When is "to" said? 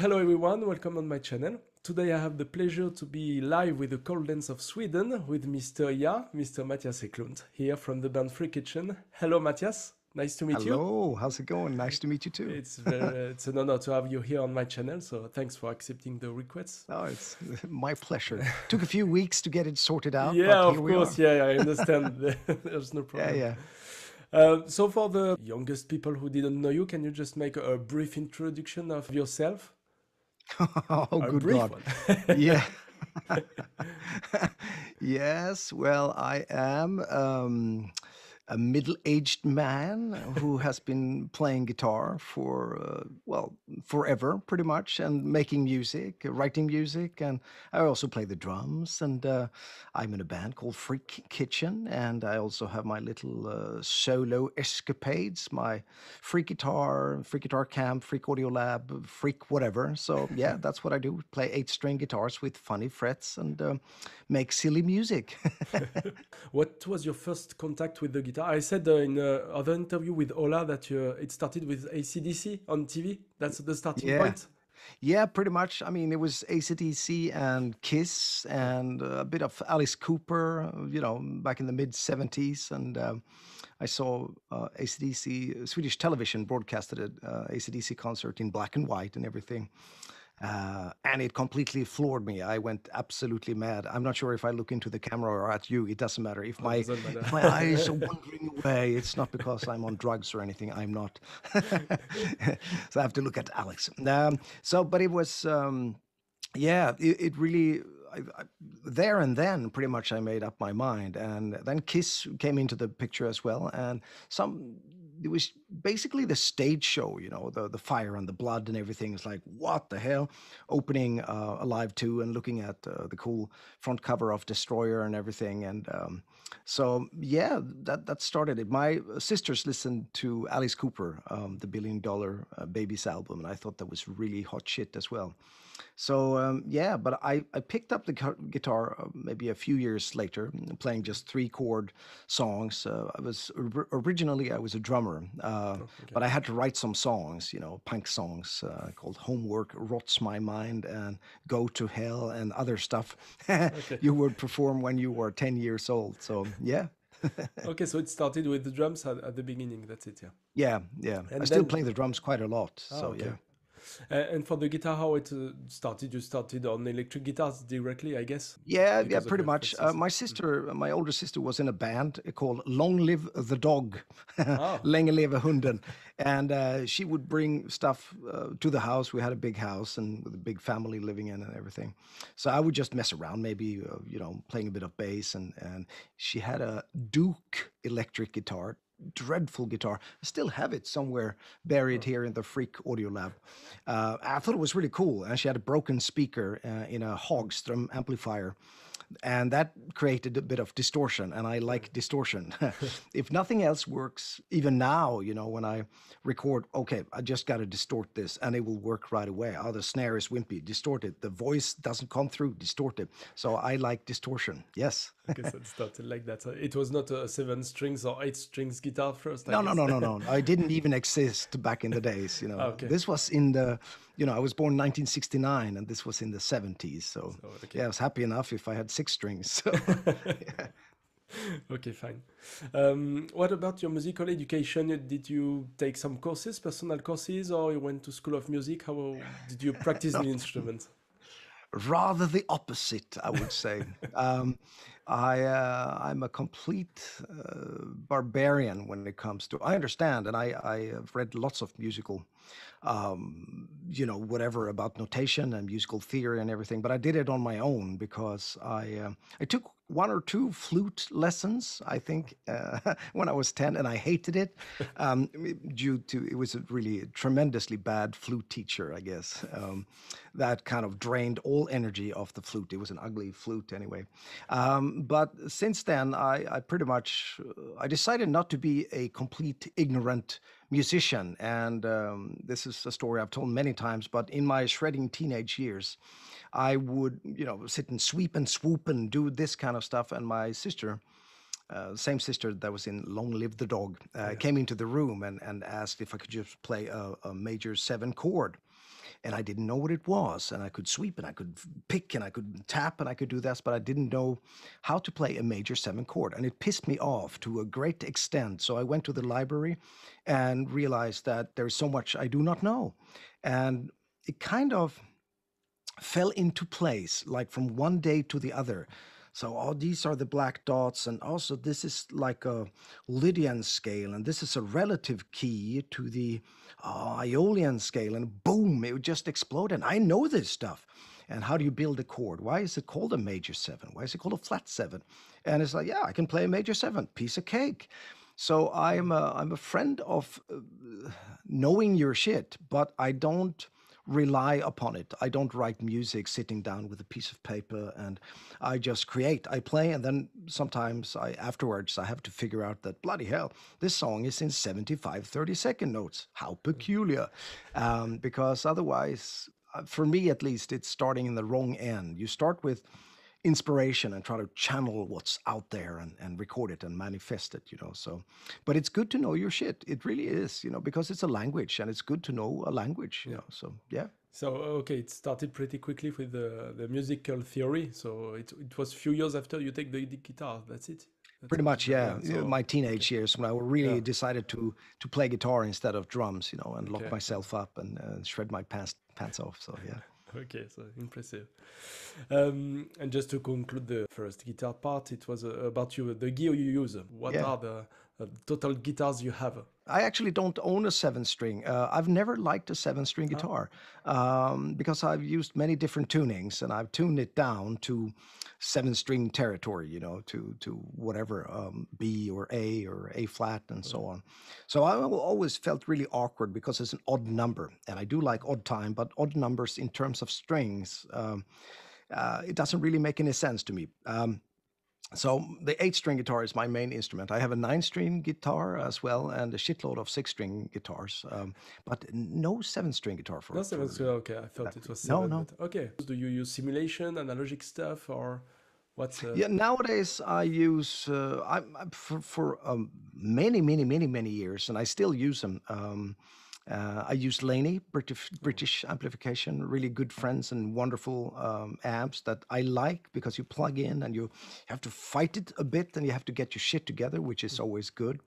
2.88-3.04, 10.36-10.46, 11.98-12.06, 13.76-13.92, 19.42-19.50, 103.14-103.20, 130.14-130.48, 146.46-146.52, 151.68-151.86, 178.60-178.70, 207.58-207.66, 238.02-238.12, 249.48-249.60, 265.98-266.26, 278.50-278.58, 304.98-305.12, 307.40-307.60, 309.04-309.12, 318.22-318.38, 325.90-326.10, 352.24-352.30, 364.36-364.48, 369.10-369.18, 372.24-372.32, 384.48-384.74, 384.98-385.08, 393.30-393.40, 407.82-408.12, 410.26-410.54, 410.60-410.72, 423.64-423.72, 454.82-454.90, 456.26-456.32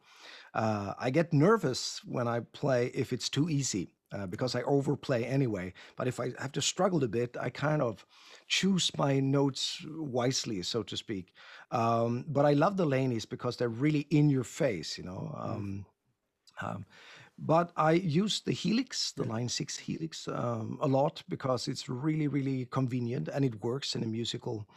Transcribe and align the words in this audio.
Uh, 0.54 0.94
I 1.00 1.10
get 1.10 1.34
nervous 1.34 2.02
when 2.06 2.28
I 2.28 2.42
play 2.42 2.88
if 2.94 3.14
it's 3.14 3.30
too 3.30 3.50
easy 3.50 3.92
uh, 4.12 4.28
because 4.28 4.56
I 4.56 4.62
overplay 4.64 5.24
anyway. 5.24 5.74
But 5.96 6.08
if 6.08 6.20
I 6.20 6.32
have 6.40 6.52
to 6.54 6.62
struggle 6.62 7.04
a 7.04 7.08
bit, 7.08 7.36
I 7.40 7.50
kind 7.50 7.82
of 7.82 8.06
choose 8.48 8.92
my 8.98 9.20
notes 9.20 9.84
wisely, 9.88 10.62
so 10.64 10.84
to 10.84 10.98
speak. 10.98 11.34
Um, 11.72 12.26
but 12.28 12.46
I 12.46 12.54
love 12.54 12.78
the 12.78 12.86
Laneys 12.86 13.28
because 13.28 13.58
they're 13.58 13.70
really 13.70 14.08
in 14.12 14.30
your 14.30 14.44
face, 14.44 14.98
you 14.98 15.04
know. 15.04 15.36
Mm. 15.38 15.50
Um, 15.50 15.86
um, 16.62 16.86
but 17.40 17.72
I 17.76 17.94
use 17.94 18.42
the 18.42 18.52
Helix, 18.52 19.12
the 19.12 19.24
Line 19.24 19.50
6 19.50 19.78
Helix, 19.78 20.28
um, 20.28 20.78
a 20.82 20.88
lot 20.88 21.24
because 21.30 21.68
it's 21.68 21.90
really, 21.90 22.28
really 22.28 22.66
convenient 22.66 23.28
and 23.28 23.44
it 23.44 23.64
works 23.64 23.96
in 23.96 24.04
a 24.04 24.08
musical 24.08 24.68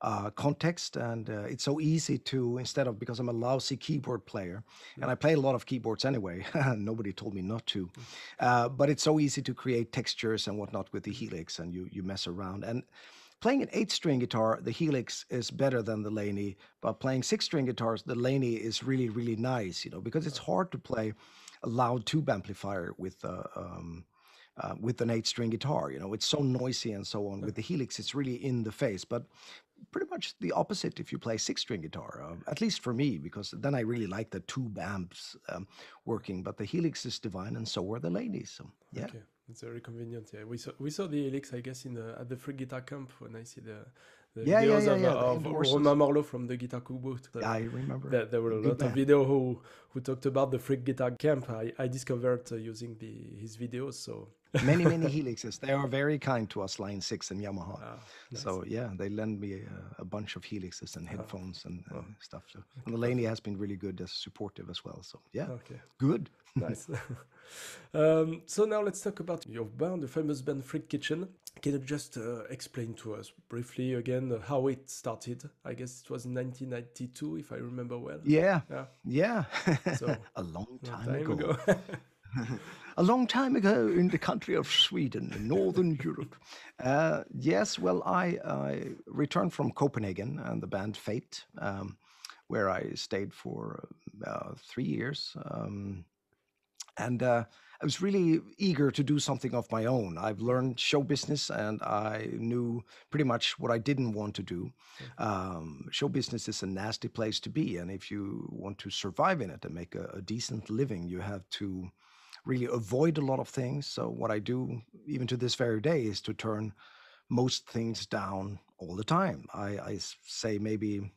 uh, 0.00 0.30
context. 0.30 0.96
And 0.96 1.28
uh, 1.28 1.42
it's 1.42 1.64
so 1.64 1.80
easy 1.80 2.18
to, 2.18 2.58
instead 2.58 2.86
of, 2.86 2.98
because 2.98 3.18
I'm 3.18 3.28
a 3.28 3.32
lousy 3.32 3.76
keyboard 3.76 4.24
player 4.26 4.62
and 5.00 5.10
I 5.10 5.14
play 5.14 5.32
a 5.32 5.40
lot 5.40 5.54
of 5.54 5.66
keyboards 5.66 6.04
anyway, 6.04 6.44
nobody 6.76 7.12
told 7.12 7.34
me 7.34 7.42
not 7.42 7.66
to. 7.68 7.86
Mm. 7.86 8.02
Uh, 8.38 8.68
but 8.68 8.90
it's 8.90 9.02
so 9.02 9.18
easy 9.18 9.42
to 9.42 9.54
create 9.54 9.92
textures 9.92 10.46
and 10.46 10.58
whatnot 10.58 10.92
with 10.92 11.02
the 11.02 11.12
Helix 11.12 11.58
and 11.58 11.74
you, 11.74 11.88
you 11.90 12.02
mess 12.02 12.26
around. 12.26 12.64
And 12.64 12.84
playing 13.40 13.62
an 13.62 13.68
eight 13.72 13.90
string 13.90 14.20
guitar, 14.20 14.58
the 14.62 14.70
Helix 14.70 15.26
is 15.30 15.50
better 15.50 15.82
than 15.82 16.02
the 16.02 16.10
Laney, 16.10 16.56
but 16.80 17.00
playing 17.00 17.22
six 17.22 17.44
string 17.44 17.66
guitars, 17.66 18.02
the 18.02 18.14
Laney 18.14 18.54
is 18.54 18.84
really, 18.84 19.08
really 19.08 19.36
nice, 19.36 19.84
you 19.84 19.90
know, 19.90 20.00
because 20.00 20.26
it's 20.26 20.38
hard 20.38 20.70
to 20.72 20.78
play 20.78 21.12
loud 21.68 22.06
tube 22.06 22.28
amplifier 22.28 22.94
with 22.98 23.24
uh, 23.24 23.44
um, 23.56 24.04
uh, 24.56 24.74
with 24.80 25.00
an 25.00 25.10
eight 25.10 25.26
string 25.26 25.50
guitar. 25.50 25.90
You 25.90 25.98
know, 25.98 26.12
it's 26.14 26.26
so 26.26 26.38
noisy 26.38 26.92
and 26.92 27.06
so 27.06 27.28
on. 27.28 27.40
With 27.40 27.54
the 27.54 27.62
Helix, 27.62 27.98
it's 27.98 28.14
really 28.14 28.36
in 28.44 28.62
the 28.62 28.72
face, 28.72 29.04
but 29.04 29.24
pretty 29.90 30.08
much 30.10 30.34
the 30.40 30.52
opposite 30.52 31.00
if 31.00 31.12
you 31.12 31.18
play 31.18 31.36
six 31.36 31.62
string 31.62 31.82
guitar, 31.82 32.22
uh, 32.24 32.50
at 32.50 32.60
least 32.60 32.80
for 32.80 32.94
me, 32.94 33.18
because 33.18 33.52
then 33.58 33.74
I 33.74 33.80
really 33.80 34.06
like 34.06 34.30
the 34.30 34.40
tube 34.40 34.78
amps 34.78 35.36
um, 35.48 35.66
working. 36.04 36.42
But 36.42 36.56
the 36.56 36.64
Helix 36.64 37.04
is 37.06 37.18
divine, 37.18 37.56
and 37.56 37.66
so 37.66 37.92
are 37.92 38.00
the 38.00 38.10
Laneys. 38.10 38.48
So 38.48 38.70
yeah. 38.92 39.04
Okay. 39.04 39.22
It's 39.50 39.60
very 39.60 39.80
convenient. 39.80 40.30
Yeah, 40.32 40.44
we 40.44 40.56
saw 40.56 40.70
we 40.78 40.90
saw 40.90 41.06
the 41.06 41.22
Helix, 41.22 41.52
I 41.52 41.60
guess, 41.60 41.84
in 41.84 41.94
the 41.94 42.16
at 42.18 42.28
the 42.28 42.36
freak 42.36 42.56
guitar 42.56 42.80
camp 42.80 43.12
when 43.18 43.36
I 43.36 43.42
see 43.42 43.60
the 43.60 43.84
yeah, 44.36 44.62
videos 44.62 44.86
yeah, 44.86 44.96
yeah, 44.96 45.08
of, 45.08 45.42
yeah, 45.44 45.50
of 45.50 45.72
Romain 45.72 45.96
Morlot 45.96 46.24
from 46.24 46.46
the 46.46 46.56
Guitar 46.56 46.80
Cookbook. 46.80 47.20
Yeah, 47.34 47.50
I 47.50 47.58
remember. 47.60 48.08
There, 48.08 48.24
there 48.26 48.42
were 48.42 48.52
a 48.52 48.60
lot 48.60 48.82
of 48.82 48.92
videos 48.92 49.26
who 49.26 49.60
who 49.90 50.00
talked 50.00 50.26
about 50.26 50.50
the 50.50 50.58
Freak 50.58 50.84
Guitar 50.84 51.12
Camp. 51.12 51.48
I, 51.50 51.72
I 51.78 51.86
discovered 51.86 52.50
uh, 52.50 52.56
using 52.56 52.96
the 52.98 53.14
his 53.40 53.56
videos. 53.56 53.94
So 53.94 54.28
many 54.64 54.84
many 54.84 55.06
helixes. 55.16 55.60
They 55.60 55.72
are 55.72 55.86
very 55.86 56.18
kind 56.18 56.48
to 56.50 56.62
us, 56.62 56.78
Line 56.78 57.00
Six 57.00 57.30
and 57.30 57.40
Yamaha. 57.40 57.78
Ah, 57.82 57.98
nice. 58.30 58.42
So 58.42 58.64
yeah, 58.66 58.90
they 58.96 59.08
lend 59.08 59.40
me 59.40 59.54
a, 59.54 60.02
a 60.02 60.04
bunch 60.04 60.36
of 60.36 60.42
helixes 60.42 60.96
and 60.96 61.06
ah. 61.06 61.12
headphones 61.12 61.64
and 61.64 61.84
uh, 61.92 61.98
oh. 61.98 62.04
stuff. 62.20 62.44
So 62.52 62.60
and 62.84 62.94
the 62.94 62.98
Laney 62.98 63.24
has 63.24 63.40
been 63.40 63.56
really 63.56 63.76
good 63.76 64.00
as 64.00 64.10
supportive 64.10 64.68
as 64.68 64.84
well. 64.84 65.02
So 65.02 65.20
yeah, 65.32 65.48
okay, 65.50 65.80
good, 65.98 66.30
nice. 66.56 66.88
um, 67.94 68.42
so 68.46 68.64
now 68.64 68.82
let's 68.82 69.00
talk 69.00 69.20
about 69.20 69.46
your 69.46 69.64
band, 69.64 70.02
the 70.02 70.08
famous 70.08 70.42
band 70.42 70.64
Freak 70.64 70.88
Kitchen. 70.88 71.28
Can 71.62 71.72
you 71.72 71.78
just 71.78 72.16
uh, 72.16 72.44
explain 72.50 72.94
to 72.94 73.14
us 73.14 73.32
briefly 73.48 73.94
again 73.94 74.32
uh, 74.32 74.40
how 74.40 74.66
it 74.66 74.90
started? 74.90 75.48
I 75.64 75.74
guess 75.74 76.02
it 76.04 76.10
was 76.10 76.24
in 76.24 76.34
1992, 76.34 77.36
if 77.36 77.52
I 77.52 77.56
remember 77.56 77.98
well. 77.98 78.20
Yeah, 78.24 78.60
yeah, 78.70 78.84
yeah. 79.04 79.44
So 79.96 80.16
a 80.36 80.42
long 80.42 80.78
time, 80.82 81.06
time 81.06 81.32
ago. 81.32 81.50
ago. 81.50 81.76
a 82.96 83.02
long 83.02 83.26
time 83.26 83.56
ago 83.56 83.88
in 83.88 84.08
the 84.08 84.18
country 84.18 84.54
of 84.54 84.66
Sweden, 84.66 85.32
in 85.34 85.48
Northern 85.48 85.98
Europe. 86.02 86.34
Uh, 86.82 87.22
yes, 87.32 87.78
well, 87.78 88.02
I, 88.04 88.38
I, 88.44 88.82
returned 89.06 89.52
from 89.52 89.70
Copenhagen 89.72 90.40
and 90.44 90.62
the 90.62 90.66
band 90.66 90.96
Fate, 90.96 91.44
um, 91.58 91.96
where 92.48 92.68
I 92.68 92.92
stayed 92.94 93.32
for 93.32 93.88
uh, 94.26 94.54
three 94.68 94.84
years. 94.84 95.36
Um, 95.50 96.04
and 96.96 97.22
uh, 97.22 97.44
I 97.80 97.84
was 97.84 98.00
really 98.00 98.40
eager 98.56 98.90
to 98.90 99.02
do 99.02 99.18
something 99.18 99.54
of 99.54 99.70
my 99.70 99.84
own. 99.84 100.16
I've 100.16 100.40
learned 100.40 100.80
show 100.80 101.02
business 101.02 101.50
and 101.50 101.82
I 101.82 102.30
knew 102.32 102.82
pretty 103.10 103.24
much 103.24 103.58
what 103.58 103.70
I 103.70 103.78
didn't 103.78 104.12
want 104.12 104.34
to 104.36 104.42
do. 104.42 104.72
Um, 105.18 105.88
show 105.90 106.08
business 106.08 106.48
is 106.48 106.62
a 106.62 106.66
nasty 106.66 107.08
place 107.08 107.40
to 107.40 107.50
be. 107.50 107.76
And 107.78 107.90
if 107.90 108.10
you 108.10 108.48
want 108.50 108.78
to 108.78 108.90
survive 108.90 109.40
in 109.40 109.50
it 109.50 109.64
and 109.64 109.74
make 109.74 109.94
a, 109.96 110.04
a 110.14 110.22
decent 110.22 110.70
living, 110.70 111.08
you 111.08 111.20
have 111.20 111.48
to 111.50 111.90
really 112.46 112.66
avoid 112.66 113.18
a 113.18 113.24
lot 113.24 113.40
of 113.40 113.48
things. 113.48 113.86
So 113.86 114.08
what 114.08 114.30
I 114.30 114.38
do, 114.38 114.80
even 115.06 115.26
to 115.26 115.36
this 115.36 115.54
very 115.54 115.80
day, 115.80 116.04
is 116.04 116.20
to 116.22 116.32
turn 116.34 116.72
most 117.28 117.68
things 117.68 118.06
down 118.06 118.58
all 118.78 118.96
the 118.96 119.04
time. 119.04 119.46
I, 119.52 119.78
I 119.78 119.98
say 119.98 120.58
maybe 120.58 121.12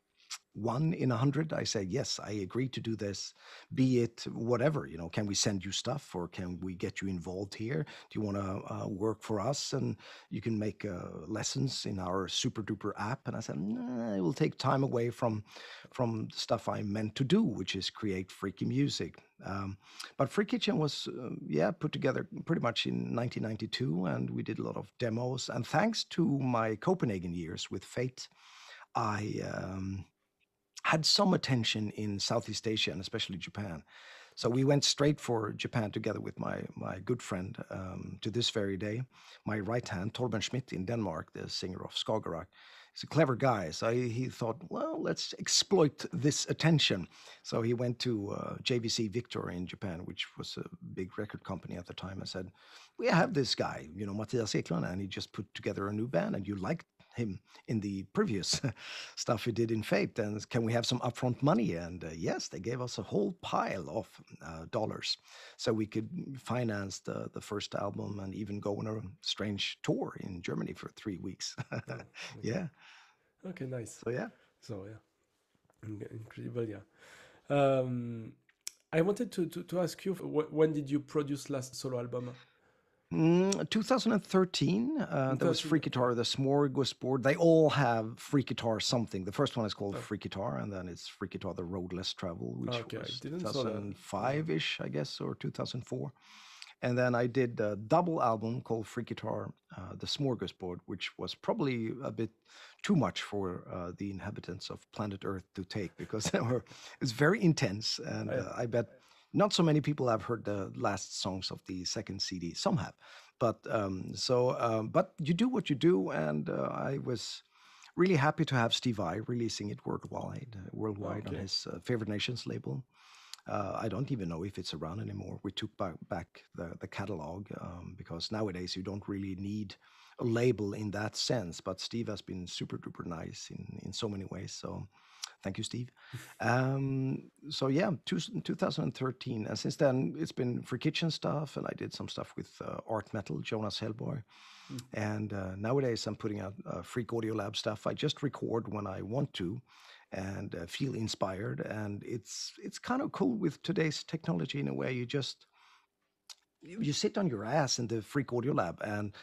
one 0.57 0.93
in 0.93 1.11
a 1.11 1.17
hundred 1.17 1.53
i 1.53 1.63
say 1.63 1.83
yes 1.83 2.19
i 2.23 2.31
agree 2.31 2.67
to 2.67 2.81
do 2.81 2.95
this. 2.95 3.33
Be 3.73 3.99
it 4.01 4.25
whatever 4.33 4.87
you 4.87 4.97
know 4.97 5.09
can 5.09 5.27
we 5.27 5.35
send 5.35 5.63
you 5.63 5.71
stuff 5.71 6.15
or 6.15 6.27
can 6.27 6.59
we 6.59 6.73
get 6.73 7.01
you 7.01 7.07
involved 7.07 7.53
here? 7.53 7.85
Do 8.09 8.19
you 8.19 8.25
want 8.25 8.37
to 8.37 8.73
uh, 8.73 8.87
work 8.87 9.21
for 9.21 9.39
us 9.39 9.73
and 9.73 9.97
you 10.29 10.41
can 10.41 10.57
make 10.57 10.85
uh, 10.85 11.25
lessons 11.27 11.85
in 11.85 11.99
our 11.99 12.27
super 12.27 12.63
duper 12.63 12.93
app? 12.97 13.27
And 13.27 13.35
i 13.35 13.39
said 13.39 13.59
nah, 13.59 14.15
it 14.15 14.21
will 14.21 14.33
take 14.33 14.57
time 14.57 14.83
away 14.83 15.09
from 15.09 15.43
from 15.91 16.27
the 16.31 16.39
stuff 16.39 16.67
i 16.67 16.81
meant 16.81 17.15
to 17.15 17.23
do 17.23 17.43
which 17.43 17.75
is 17.75 17.89
create 17.89 18.31
freaky 18.31 18.65
music. 18.65 19.23
Um, 19.45 19.77
but 20.17 20.31
freak 20.31 20.47
kitchen 20.47 20.77
was 20.79 21.07
uh, 21.07 21.29
yeah 21.47 21.71
put 21.71 21.91
together 21.91 22.27
pretty 22.45 22.61
much 22.61 22.87
in 22.87 23.15
1992 23.15 24.05
and 24.05 24.29
we 24.29 24.41
did 24.43 24.59
a 24.59 24.63
lot 24.63 24.77
of 24.77 24.91
demos. 24.97 25.49
And 25.49 25.65
thanks 25.65 26.03
to 26.15 26.39
my 26.39 26.75
copenhagen 26.75 27.33
years 27.33 27.69
with 27.69 27.85
fate 27.85 28.27
i 28.95 29.41
um, 29.53 30.05
had 30.87 31.05
some 31.05 31.33
attention 31.33 31.89
in 31.91 32.17
Southeast 32.17 32.65
Asia 32.65 32.91
and 32.91 33.01
especially 33.01 33.37
Japan. 33.37 33.83
So 34.35 34.49
we 34.49 34.63
went 34.63 34.85
straight 34.85 35.19
for 35.19 35.51
Japan 35.51 35.91
together 35.91 36.21
with 36.21 36.39
my 36.39 36.57
my 36.75 36.99
good 37.09 37.21
friend 37.21 37.57
um, 37.69 38.17
to 38.21 38.31
this 38.31 38.49
very 38.51 38.77
day. 38.77 39.01
My 39.45 39.59
right 39.59 39.87
hand, 39.89 40.13
Torben 40.13 40.41
Schmidt 40.41 40.71
in 40.71 40.85
Denmark, 40.85 41.33
the 41.33 41.49
singer 41.49 41.83
of 41.83 41.93
Skagarack. 41.93 42.47
He's 42.93 43.03
a 43.03 43.07
clever 43.07 43.35
guy. 43.35 43.71
So 43.71 43.91
he, 43.93 44.09
he 44.09 44.29
thought, 44.29 44.57
well, 44.69 44.95
let's 45.07 45.33
exploit 45.39 46.05
this 46.13 46.47
attention. 46.49 47.07
So 47.43 47.61
he 47.61 47.73
went 47.73 47.99
to 47.99 48.13
uh, 48.31 48.55
JVC 48.63 49.11
Victor 49.11 49.51
in 49.51 49.67
Japan, 49.67 49.99
which 50.05 50.25
was 50.37 50.57
a 50.57 50.69
big 50.93 51.09
record 51.19 51.43
company 51.43 51.75
at 51.77 51.85
the 51.85 51.93
time, 51.93 52.19
and 52.19 52.29
said, 52.29 52.51
we 52.97 53.07
have 53.07 53.33
this 53.33 53.55
guy, 53.55 53.89
you 53.93 54.05
know, 54.05 54.13
Mattias 54.13 54.55
Eklund, 54.55 54.85
and 54.85 55.01
he 55.01 55.07
just 55.07 55.33
put 55.33 55.45
together 55.53 55.87
a 55.87 55.93
new 55.93 56.07
band, 56.07 56.35
and 56.35 56.47
you 56.47 56.55
like 56.55 56.85
him 57.17 57.39
in 57.67 57.79
the 57.79 58.03
previous 58.13 58.61
stuff 59.15 59.45
he 59.45 59.51
did 59.51 59.71
in 59.71 59.83
Fate. 59.83 60.17
And 60.19 60.47
can 60.49 60.63
we 60.63 60.73
have 60.73 60.85
some 60.85 60.99
upfront 60.99 61.41
money? 61.41 61.73
And 61.73 62.03
uh, 62.03 62.09
yes, 62.15 62.47
they 62.47 62.59
gave 62.59 62.81
us 62.81 62.97
a 62.97 63.03
whole 63.03 63.33
pile 63.41 63.89
of 63.89 64.09
uh, 64.45 64.65
dollars 64.71 65.17
so 65.57 65.73
we 65.73 65.85
could 65.85 66.09
finance 66.37 66.99
the, 66.99 67.29
the 67.33 67.41
first 67.41 67.75
album 67.75 68.19
and 68.19 68.33
even 68.33 68.59
go 68.59 68.77
on 68.77 68.87
a 68.87 69.01
strange 69.21 69.79
tour 69.83 70.15
in 70.21 70.41
Germany 70.41 70.73
for 70.73 70.89
three 70.95 71.17
weeks. 71.17 71.55
oh, 71.71 71.79
okay. 71.89 72.03
Yeah. 72.41 72.67
Okay, 73.45 73.65
nice. 73.65 73.99
So, 74.03 74.11
yeah. 74.11 74.27
So, 74.61 74.85
yeah. 74.87 75.97
Incredible, 76.11 76.67
yeah. 76.67 76.83
Um, 77.49 78.33
I 78.91 79.01
wanted 79.01 79.31
to, 79.33 79.45
to, 79.47 79.63
to 79.63 79.81
ask 79.81 80.05
you 80.05 80.13
when 80.13 80.73
did 80.73 80.89
you 80.89 80.99
produce 80.99 81.49
last 81.49 81.75
solo 81.75 81.99
album? 81.99 82.31
Mm, 83.13 83.69
2013, 83.69 84.99
uh, 84.99 85.35
there 85.35 85.47
was 85.47 85.61
Freak 85.61 85.83
Guitar, 85.83 86.13
the 86.13 86.23
Smorgasbord. 86.23 87.23
They 87.23 87.35
all 87.35 87.69
have 87.69 88.19
Freak 88.19 88.47
Guitar 88.47 88.81
something. 88.81 89.23
The 89.23 89.31
first 89.31 89.55
one 89.55 89.65
is 89.65 89.73
called 89.73 89.95
oh. 89.95 90.01
Freak 90.01 90.21
Guitar, 90.21 90.57
and 90.57 90.71
then 90.73 90.89
it's 90.89 91.07
Freak 91.07 91.31
Guitar, 91.31 91.53
the 91.53 91.63
Road 91.63 91.93
Less 91.93 92.11
Travel, 92.11 92.55
which 92.57 92.75
okay, 92.75 92.97
was 92.97 93.21
2005 93.21 94.49
ish, 94.49 94.79
I 94.81 94.89
guess, 94.89 95.21
or 95.21 95.35
2004. 95.35 96.11
And 96.81 96.97
then 96.97 97.15
I 97.15 97.27
did 97.27 97.59
a 97.61 97.75
double 97.75 98.21
album 98.21 98.61
called 98.61 98.85
Freak 98.85 99.07
Guitar, 99.07 99.51
uh, 99.75 99.95
the 99.97 100.05
Smorgasbord, 100.05 100.79
which 100.85 101.17
was 101.17 101.33
probably 101.33 101.91
a 102.03 102.11
bit 102.11 102.29
too 102.83 102.95
much 102.95 103.21
for 103.21 103.63
uh, 103.71 103.93
the 103.97 104.11
inhabitants 104.11 104.69
of 104.69 104.79
planet 104.91 105.23
Earth 105.23 105.45
to 105.55 105.63
take 105.63 105.95
because 105.97 106.25
they 106.31 106.39
were, 106.41 106.63
it's 107.01 107.13
very 107.13 107.41
intense. 107.41 107.99
And 108.05 108.29
uh, 108.29 108.51
I 108.55 108.65
bet 108.65 108.87
not 109.33 109.53
so 109.53 109.63
many 109.63 109.81
people 109.81 110.07
have 110.07 110.23
heard 110.23 110.45
the 110.45 110.71
last 110.75 111.19
songs 111.19 111.51
of 111.51 111.59
the 111.67 111.85
second 111.85 112.21
CD. 112.21 112.53
Some 112.53 112.77
have, 112.77 112.93
but 113.39 113.59
um, 113.69 114.11
so 114.15 114.55
um, 114.59 114.89
but 114.89 115.13
you 115.19 115.33
do 115.33 115.49
what 115.49 115.69
you 115.69 115.75
do, 115.75 116.09
and 116.11 116.49
uh, 116.49 116.69
I 116.71 116.97
was 117.03 117.43
really 117.95 118.15
happy 118.15 118.45
to 118.45 118.55
have 118.55 118.73
Steve 118.73 118.97
Vai 118.97 119.19
releasing 119.27 119.69
it 119.69 119.85
worldwide, 119.85 120.55
uh, 120.55 120.69
worldwide 120.71 121.27
okay. 121.27 121.35
on 121.35 121.41
his 121.41 121.67
uh, 121.71 121.79
Favored 121.83 122.07
Nations 122.07 122.45
label. 122.45 122.83
Uh, 123.47 123.77
I 123.81 123.87
don't 123.87 124.11
even 124.11 124.27
know 124.27 124.43
if 124.43 124.57
it's 124.57 124.73
around 124.73 124.99
anymore. 124.99 125.39
We 125.43 125.51
took 125.51 125.75
back, 125.77 125.95
back 126.09 126.43
the, 126.55 126.73
the 126.79 126.87
catalog 126.87 127.47
um, 127.61 127.95
because 127.97 128.29
nowadays 128.31 128.75
you 128.75 128.83
don't 128.83 129.07
really 129.07 129.35
need 129.35 129.75
a 130.19 130.25
label 130.25 130.73
in 130.73 130.91
that 130.91 131.15
sense. 131.15 131.61
But 131.61 131.79
Steve 131.79 132.07
has 132.07 132.21
been 132.21 132.45
super 132.45 132.77
duper 132.77 133.05
nice 133.05 133.49
in, 133.49 133.79
in 133.85 133.93
so 133.93 134.09
many 134.09 134.25
ways. 134.25 134.51
So 134.51 134.87
Thank 135.47 135.59
you, 135.59 135.63
Steve. 135.63 135.93
Um, 136.41 137.31
so 137.47 137.67
yeah, 137.67 137.91
two, 138.03 138.19
2013, 138.19 139.47
and 139.47 139.57
since 139.57 139.77
then 139.77 140.13
it's 140.19 140.33
been 140.33 140.61
freak 140.61 140.81
kitchen 140.81 141.09
stuff, 141.09 141.55
and 141.55 141.65
I 141.65 141.73
did 141.77 141.93
some 141.93 142.09
stuff 142.09 142.33
with 142.35 142.51
uh, 142.61 142.79
Art 142.85 143.13
Metal, 143.13 143.39
Jonas 143.39 143.79
Hellborg, 143.79 144.23
mm. 144.69 144.81
and 144.93 145.31
uh, 145.31 145.55
nowadays 145.55 146.05
I'm 146.05 146.17
putting 146.17 146.41
out 146.41 146.53
uh, 146.69 146.81
Freak 146.81 147.13
Audio 147.13 147.33
Lab 147.33 147.55
stuff. 147.55 147.87
I 147.87 147.93
just 147.93 148.23
record 148.23 148.73
when 148.73 148.87
I 148.87 149.01
want 149.01 149.31
to, 149.35 149.61
and 150.11 150.53
uh, 150.53 150.65
feel 150.65 150.95
inspired, 150.95 151.61
and 151.61 152.03
it's 152.03 152.51
it's 152.61 152.77
kind 152.77 153.01
of 153.01 153.13
cool 153.13 153.37
with 153.37 153.61
today's 153.61 154.03
technology 154.03 154.59
in 154.59 154.67
a 154.67 154.73
way. 154.73 154.91
You 154.91 155.05
just 155.05 155.45
you 156.61 156.93
sit 156.93 157.17
on 157.17 157.27
your 157.27 157.45
ass 157.45 157.79
in 157.79 157.87
the 157.87 158.01
freak 158.01 158.33
audio 158.33 158.53
lab 158.53 158.81
and 158.81 159.13